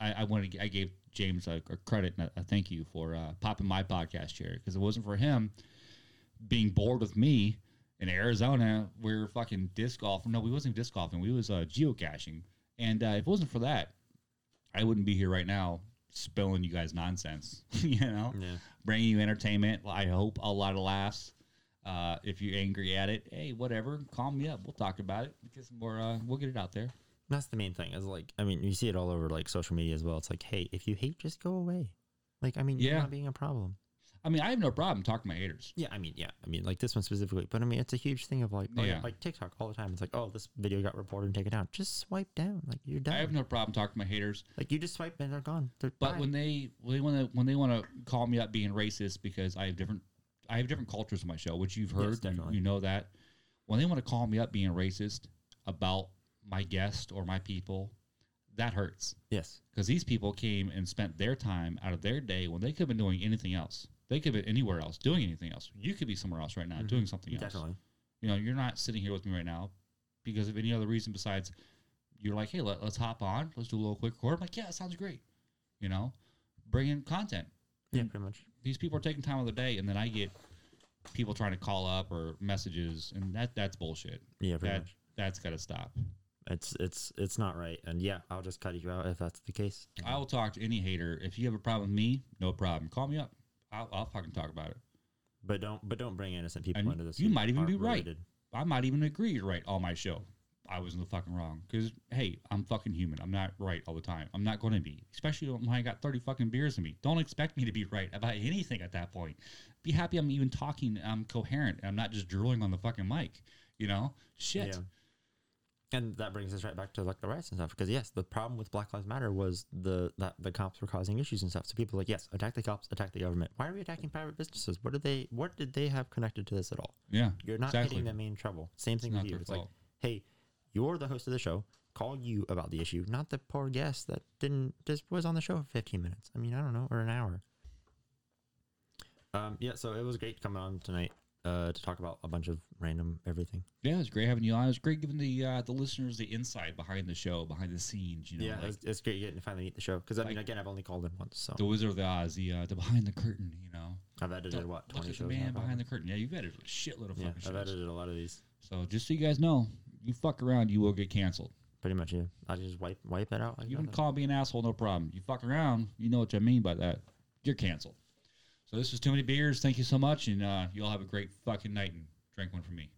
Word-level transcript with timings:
I, 0.00 0.12
I 0.12 0.24
wanted, 0.24 0.52
to, 0.52 0.62
I 0.62 0.66
gave 0.66 0.90
James 1.12 1.46
a, 1.46 1.62
a 1.70 1.76
credit 1.76 2.14
and 2.18 2.28
a, 2.36 2.40
a 2.40 2.42
thank 2.42 2.70
you 2.72 2.84
for 2.92 3.14
uh, 3.14 3.32
popping 3.40 3.66
my 3.66 3.84
podcast 3.84 4.34
cherry 4.34 4.54
because 4.54 4.74
it 4.74 4.80
wasn't 4.80 5.04
for 5.04 5.14
him 5.14 5.52
being 6.48 6.70
bored 6.70 7.00
with 7.00 7.16
me 7.16 7.58
in 8.00 8.08
Arizona. 8.08 8.88
We 9.00 9.16
were 9.16 9.28
fucking 9.28 9.70
disc 9.76 10.00
golfing. 10.00 10.32
No, 10.32 10.40
we 10.40 10.50
wasn't 10.50 10.74
disc 10.74 10.92
golfing. 10.94 11.20
We 11.20 11.30
was 11.30 11.48
uh, 11.50 11.64
geocaching. 11.68 12.42
And 12.78 13.02
uh, 13.02 13.06
if 13.08 13.18
it 13.20 13.26
wasn't 13.26 13.50
for 13.50 13.60
that, 13.60 13.92
I 14.74 14.84
wouldn't 14.84 15.06
be 15.06 15.14
here 15.14 15.30
right 15.30 15.46
now 15.46 15.80
spilling 16.10 16.64
you 16.64 16.70
guys 16.70 16.94
nonsense. 16.94 17.62
you 17.72 18.00
know, 18.00 18.32
Yeah. 18.38 18.56
bringing 18.84 19.08
you 19.08 19.20
entertainment. 19.20 19.82
I 19.86 20.06
hope 20.06 20.38
a 20.42 20.50
lot 20.52 20.72
of 20.72 20.78
laughs. 20.78 21.32
Uh, 21.84 22.16
if 22.24 22.40
you're 22.40 22.58
angry 22.58 22.96
at 22.96 23.10
it, 23.10 23.26
hey, 23.30 23.52
whatever, 23.52 23.98
call 24.10 24.30
me 24.32 24.48
up. 24.48 24.60
We'll 24.64 24.72
talk 24.72 25.00
about 25.00 25.24
it. 25.26 25.34
Get 25.54 25.66
some 25.66 25.78
more. 25.78 26.00
Uh, 26.00 26.18
we'll 26.26 26.38
get 26.38 26.48
it 26.48 26.56
out 26.56 26.72
there. 26.72 26.88
That's 27.28 27.46
the 27.46 27.56
main 27.56 27.74
thing. 27.74 27.92
Is 27.92 28.04
like, 28.06 28.32
I 28.38 28.44
mean, 28.44 28.62
you 28.62 28.72
see 28.74 28.88
it 28.88 28.96
all 28.96 29.10
over 29.10 29.28
like 29.28 29.48
social 29.48 29.76
media 29.76 29.94
as 29.94 30.02
well. 30.02 30.16
It's 30.18 30.30
like, 30.30 30.42
hey, 30.42 30.68
if 30.72 30.88
you 30.88 30.94
hate, 30.94 31.18
just 31.18 31.42
go 31.42 31.52
away. 31.54 31.90
Like, 32.42 32.56
I 32.56 32.62
mean, 32.62 32.78
you're 32.78 32.92
Yeah. 32.92 32.98
not 33.00 33.10
being 33.10 33.26
a 33.26 33.32
problem. 33.32 33.76
I 34.24 34.30
mean, 34.30 34.40
I 34.40 34.50
have 34.50 34.58
no 34.58 34.70
problem 34.70 35.02
talking 35.02 35.22
to 35.22 35.28
my 35.28 35.34
haters. 35.34 35.72
Yeah, 35.76 35.88
I 35.92 35.98
mean, 35.98 36.14
yeah, 36.16 36.30
I 36.44 36.48
mean, 36.48 36.64
like 36.64 36.78
this 36.78 36.94
one 36.94 37.02
specifically, 37.02 37.46
but 37.50 37.60
I 37.60 37.66
mean, 37.66 37.78
it's 37.78 37.92
a 37.92 37.96
huge 37.96 38.24
thing 38.26 38.42
of 38.42 38.52
like, 38.52 38.70
oh, 38.78 38.82
yeah. 38.82 39.00
Like 39.02 39.20
TikTok 39.20 39.52
all 39.60 39.68
the 39.68 39.74
time. 39.74 39.92
It's 39.92 40.00
like, 40.00 40.16
oh, 40.16 40.30
this 40.30 40.48
video 40.56 40.80
got 40.80 40.96
reported 40.96 41.26
and 41.26 41.34
taken 41.34 41.52
down. 41.52 41.68
Just 41.72 41.98
swipe 41.98 42.34
down, 42.34 42.62
like 42.66 42.78
you're 42.86 43.00
done. 43.00 43.14
I 43.14 43.18
have 43.18 43.32
no 43.32 43.44
problem 43.44 43.72
talking 43.74 43.92
to 43.92 43.98
my 43.98 44.04
haters. 44.06 44.44
like 44.56 44.72
you 44.72 44.78
just 44.78 44.94
swipe 44.94 45.20
and 45.20 45.32
they're 45.32 45.40
gone. 45.40 45.70
They're 45.80 45.92
But 46.00 46.14
bye. 46.14 46.20
when 46.20 46.32
they 46.32 46.70
when 46.80 46.94
they 46.94 47.00
want 47.00 47.18
to 47.18 47.30
when 47.36 47.46
they 47.46 47.54
want 47.54 47.72
to 47.72 47.86
call 48.06 48.26
me 48.26 48.38
up 48.38 48.50
being 48.50 48.70
racist 48.72 49.20
because 49.20 49.56
I 49.56 49.66
have 49.66 49.76
different 49.76 50.00
I 50.48 50.56
have 50.56 50.68
different 50.68 50.88
cultures 50.90 51.22
on 51.22 51.28
my 51.28 51.36
show, 51.36 51.56
which 51.56 51.76
you've 51.76 51.90
heard, 51.90 52.22
you- 52.24 52.48
you, 52.52 52.60
know 52.60 52.80
that. 52.80 53.08
When 53.66 53.78
they 53.78 53.86
want 53.86 53.96
to 54.04 54.10
call 54.10 54.26
me 54.26 54.38
up 54.38 54.52
being 54.52 54.70
racist 54.70 55.22
about 55.66 56.08
my 56.46 56.62
guest 56.62 57.12
or 57.12 57.24
my 57.24 57.38
people, 57.38 57.90
that 58.56 58.72
hurts 58.74 59.14
yes, 59.30 59.60
because 59.70 59.86
these 59.86 60.04
people 60.04 60.32
came 60.32 60.68
and 60.68 60.86
spent 60.88 61.16
their 61.18 61.34
time 61.34 61.78
out 61.82 61.92
of 61.92 62.02
their 62.02 62.20
day 62.20 62.46
when 62.46 62.60
they 62.60 62.72
could 62.72 62.80
have 62.80 62.88
been 62.88 62.96
doing 62.98 63.22
anything 63.22 63.54
else. 63.54 63.86
They 64.08 64.20
could 64.20 64.32
been 64.32 64.44
anywhere 64.44 64.80
else 64.80 64.98
doing 64.98 65.22
anything 65.22 65.52
else. 65.52 65.70
You 65.74 65.94
could 65.94 66.08
be 66.08 66.14
somewhere 66.14 66.40
else 66.40 66.56
right 66.56 66.68
now 66.68 66.76
mm-hmm. 66.76 66.86
doing 66.86 67.06
something 67.06 67.32
else. 67.32 67.42
definitely. 67.42 67.76
You 68.20 68.28
know, 68.28 68.36
you're 68.36 68.54
not 68.54 68.78
sitting 68.78 69.02
here 69.02 69.12
with 69.12 69.26
me 69.26 69.32
right 69.32 69.44
now 69.44 69.70
because 70.24 70.48
of 70.48 70.56
any 70.56 70.72
other 70.72 70.86
reason 70.86 71.12
besides 71.12 71.52
you're 72.20 72.34
like, 72.34 72.50
hey, 72.50 72.60
let, 72.60 72.82
let's 72.82 72.96
hop 72.96 73.22
on, 73.22 73.52
let's 73.56 73.68
do 73.68 73.76
a 73.76 73.78
little 73.78 73.96
quick 73.96 74.14
record. 74.14 74.34
I'm 74.34 74.40
like, 74.40 74.56
yeah, 74.56 74.64
that 74.64 74.74
sounds 74.74 74.96
great. 74.96 75.20
You 75.80 75.88
know, 75.88 76.12
bring 76.70 76.88
in 76.88 77.02
content. 77.02 77.46
Yeah, 77.92 78.02
And 78.02 78.10
pretty 78.10 78.24
much. 78.24 78.44
These 78.62 78.78
people 78.78 78.96
are 78.96 79.02
taking 79.02 79.22
time 79.22 79.38
of 79.38 79.46
the 79.46 79.52
day, 79.52 79.76
and 79.76 79.88
then 79.88 79.96
I 79.96 80.08
get 80.08 80.30
people 81.12 81.34
trying 81.34 81.52
to 81.52 81.58
call 81.58 81.86
up 81.86 82.10
or 82.10 82.36
messages, 82.40 83.12
and 83.14 83.34
that 83.34 83.54
that's 83.54 83.76
bullshit. 83.76 84.22
Yeah, 84.40 84.56
pretty 84.56 84.72
That 84.72 84.80
much. 84.80 84.96
that's 85.16 85.38
got 85.38 85.50
to 85.50 85.58
stop. 85.58 85.92
It's 86.50 86.74
it's 86.80 87.12
it's 87.16 87.38
not 87.38 87.56
right. 87.56 87.78
And 87.84 88.02
yeah, 88.02 88.18
I'll 88.30 88.42
just 88.42 88.60
cut 88.60 88.74
you 88.74 88.90
out 88.90 89.06
if 89.06 89.18
that's 89.18 89.40
the 89.40 89.52
case. 89.52 89.86
I 90.04 90.16
will 90.16 90.26
talk 90.26 90.54
to 90.54 90.64
any 90.64 90.80
hater. 90.80 91.20
If 91.22 91.38
you 91.38 91.44
have 91.46 91.54
a 91.54 91.58
problem 91.58 91.90
with 91.90 91.96
me, 91.96 92.22
no 92.40 92.52
problem. 92.52 92.90
Call 92.90 93.08
me 93.08 93.18
up. 93.18 93.32
I'll, 93.74 93.88
I'll 93.92 94.06
fucking 94.06 94.32
talk 94.32 94.50
about 94.50 94.70
it. 94.70 94.76
But 95.46 95.60
don't 95.60 95.86
but 95.86 95.98
don't 95.98 96.16
bring 96.16 96.34
innocent 96.34 96.64
people 96.64 96.80
And 96.80 96.92
into 96.92 97.04
this. 97.04 97.20
you 97.20 97.28
might 97.28 97.48
even 97.48 97.66
be 97.66 97.74
right. 97.74 97.92
related. 97.92 98.18
I 98.52 98.64
might 98.64 98.84
even 98.84 99.02
agree 99.02 99.32
you're 99.32 99.44
right 99.46 99.62
on 99.66 99.82
my 99.82 99.94
show. 99.94 100.22
I 100.66 100.78
was 100.80 100.94
in 100.94 101.00
the 101.00 101.06
fucking 101.06 101.34
wrong 101.34 101.60
because 101.68 101.92
hey, 102.10 102.38
I'm 102.50 102.64
fucking 102.64 102.94
human. 102.94 103.18
I'm 103.20 103.30
not 103.30 103.52
right 103.58 103.82
all 103.86 103.94
the 103.94 104.00
time. 104.00 104.28
I'm 104.32 104.42
not 104.42 104.60
going 104.60 104.72
to 104.72 104.80
be, 104.80 105.02
especially 105.12 105.50
when 105.50 105.68
I 105.68 105.82
got 105.82 106.00
30 106.00 106.20
fucking 106.20 106.48
beers 106.48 106.78
in 106.78 106.84
me. 106.84 106.96
Don't 107.02 107.18
expect 107.18 107.58
me 107.58 107.66
to 107.66 107.72
be 107.72 107.84
right 107.84 108.08
about 108.14 108.34
anything 108.34 108.80
at 108.80 108.92
that 108.92 109.12
point. 109.12 109.36
Be 109.82 109.92
happy 109.92 110.16
I'm 110.16 110.30
even 110.30 110.48
talking. 110.48 110.98
I'm 111.04 111.26
coherent. 111.26 111.80
And 111.82 111.88
I'm 111.88 111.96
not 111.96 112.12
just 112.12 112.28
drooling 112.28 112.62
on 112.62 112.70
the 112.70 112.78
fucking 112.78 113.06
mic. 113.06 113.42
You 113.78 113.88
know, 113.88 114.14
shit. 114.38 114.68
Yeah. 114.68 114.80
And 115.92 116.16
that 116.16 116.32
brings 116.32 116.52
us 116.52 116.64
right 116.64 116.74
back 116.74 116.92
to 116.94 117.02
like 117.02 117.20
the 117.20 117.28
riots 117.28 117.50
and 117.50 117.58
stuff. 117.58 117.70
Because 117.70 117.88
yes, 117.88 118.10
the 118.10 118.24
problem 118.24 118.58
with 118.58 118.70
Black 118.70 118.92
Lives 118.92 119.06
Matter 119.06 119.32
was 119.32 119.66
the 119.72 120.12
that 120.18 120.34
the 120.38 120.50
cops 120.50 120.80
were 120.80 120.88
causing 120.88 121.18
issues 121.18 121.42
and 121.42 121.50
stuff. 121.50 121.66
So 121.66 121.74
people 121.74 121.96
are 121.96 122.00
like, 122.00 122.08
yes, 122.08 122.28
attack 122.32 122.54
the 122.54 122.62
cops, 122.62 122.88
attack 122.90 123.12
the 123.12 123.20
government. 123.20 123.52
Why 123.56 123.68
are 123.68 123.72
we 123.72 123.80
attacking 123.80 124.10
private 124.10 124.36
businesses? 124.36 124.78
What 124.82 124.92
did 124.92 125.02
they 125.02 125.28
what 125.30 125.56
did 125.56 125.72
they 125.72 125.88
have 125.88 126.10
connected 126.10 126.46
to 126.48 126.54
this 126.54 126.72
at 126.72 126.80
all? 126.80 126.94
Yeah, 127.10 127.30
You're 127.44 127.58
not 127.58 127.68
exactly. 127.68 127.96
hitting 127.96 128.04
them 128.06 128.20
in 128.20 128.34
trouble. 128.34 128.70
Same 128.76 128.98
thing 128.98 129.14
It's 129.14 129.22
with 129.22 129.30
you. 129.30 129.38
It's 129.40 129.50
like, 129.50 129.60
hey, 130.00 130.24
you're 130.72 130.98
the 130.98 131.06
host 131.06 131.26
of 131.26 131.32
the 131.32 131.38
show. 131.38 131.64
Call 131.94 132.18
you 132.18 132.44
about 132.48 132.72
the 132.72 132.80
issue, 132.80 133.04
not 133.08 133.30
the 133.30 133.38
poor 133.38 133.68
guest 133.68 134.08
that 134.08 134.22
didn't 134.40 134.74
just 134.84 135.04
was 135.10 135.24
on 135.24 135.36
the 135.36 135.40
show 135.40 135.58
for 135.58 135.64
15 135.70 136.02
minutes. 136.02 136.32
I 136.34 136.40
mean, 136.40 136.54
I 136.54 136.60
don't 136.60 136.72
know, 136.72 136.88
or 136.90 136.98
an 136.98 137.08
hour. 137.08 137.40
Um, 139.32 139.58
yeah, 139.60 139.74
so 139.74 139.92
it 139.92 140.02
was 140.02 140.16
great 140.16 140.40
coming 140.40 140.60
on 140.60 140.80
tonight. 140.80 141.12
Uh, 141.44 141.72
to 141.72 141.82
talk 141.82 141.98
about 141.98 142.18
a 142.24 142.28
bunch 142.28 142.48
of 142.48 142.58
random 142.80 143.18
everything. 143.26 143.62
Yeah, 143.82 143.98
it's 143.98 144.08
great 144.08 144.28
having 144.28 144.44
you 144.44 144.54
on. 144.54 144.64
It 144.64 144.68
was 144.68 144.78
great 144.78 145.00
giving 145.00 145.18
the 145.18 145.44
uh, 145.44 145.62
the 145.62 145.72
listeners 145.72 146.16
the 146.16 146.24
insight 146.24 146.76
behind 146.76 147.06
the 147.06 147.14
show, 147.14 147.44
behind 147.44 147.72
the 147.72 147.78
scenes. 147.78 148.32
You 148.32 148.38
know, 148.38 148.44
yeah, 148.46 148.56
like 148.60 148.64
it's, 148.70 148.84
it's 148.84 149.00
great 149.00 149.20
getting 149.20 149.36
to 149.36 149.40
finally 149.42 149.64
meet 149.64 149.74
the 149.74 149.80
show 149.80 149.98
because 149.98 150.18
I 150.18 150.24
mean, 150.24 150.38
again, 150.38 150.58
I've 150.58 150.66
only 150.66 150.82
called 150.82 151.04
in 151.04 151.10
once, 151.18 151.38
so 151.38 151.54
the 151.58 151.64
Wizard 151.64 151.90
of 151.90 151.96
the 151.96 152.04
Oz, 152.04 152.34
the 152.34 152.52
uh, 152.52 152.66
the 152.66 152.74
behind 152.76 153.06
the 153.06 153.12
curtain. 153.12 153.52
You 153.62 153.72
know, 153.72 153.88
I've 154.22 154.32
edited 154.32 154.52
Don't 154.60 154.68
what 154.68 154.84
look 154.88 155.02
twenty 155.02 155.08
at 155.10 155.12
the 155.12 155.18
shows. 155.18 155.28
man 155.28 155.52
now, 155.54 155.60
behind 155.60 155.78
the 155.80 155.84
curtain. 155.84 156.08
Yeah, 156.08 156.14
you've 156.16 156.32
edited 156.32 156.58
a 156.60 156.64
shitload 156.64 157.10
of 157.10 157.18
Yeah, 157.18 157.26
fucking 157.26 157.34
I've 157.36 157.42
shows. 157.44 157.56
edited 157.56 157.88
a 157.88 157.92
lot 157.92 158.08
of 158.08 158.14
these. 158.14 158.42
So 158.60 158.86
just 158.88 159.06
so 159.06 159.12
you 159.14 159.20
guys 159.20 159.38
know, 159.38 159.66
you 160.02 160.14
fuck 160.14 160.42
around, 160.42 160.70
you 160.70 160.80
will 160.80 160.92
get 160.94 161.10
canceled. 161.10 161.52
Pretty 161.82 161.94
much, 161.94 162.14
yeah. 162.14 162.22
I 162.48 162.56
just 162.56 162.80
wipe 162.80 162.98
wipe 163.04 163.30
it 163.34 163.42
out. 163.42 163.58
Like 163.58 163.68
You 163.68 163.76
can 163.76 163.88
call 163.88 164.12
me 164.12 164.24
an 164.24 164.30
asshole, 164.30 164.62
no 164.62 164.72
problem. 164.72 165.10
You 165.12 165.20
fuck 165.26 165.44
around, 165.44 165.88
you 165.98 166.08
know 166.08 166.20
what 166.20 166.34
I 166.34 166.38
mean 166.38 166.62
by 166.62 166.72
that. 166.72 167.00
You're 167.42 167.54
canceled. 167.54 167.96
So 168.66 168.76
this 168.76 168.92
is 168.92 169.00
too 169.00 169.10
many 169.10 169.22
beers. 169.22 169.60
Thank 169.60 169.78
you 169.78 169.84
so 169.84 169.98
much, 169.98 170.26
and 170.28 170.42
uh, 170.42 170.66
you 170.72 170.84
all 170.84 170.90
have 170.90 171.00
a 171.00 171.04
great 171.04 171.30
fucking 171.44 171.72
night 171.72 171.92
and 171.92 172.06
drink 172.34 172.52
one 172.52 172.62
for 172.62 172.72
me. 172.72 172.90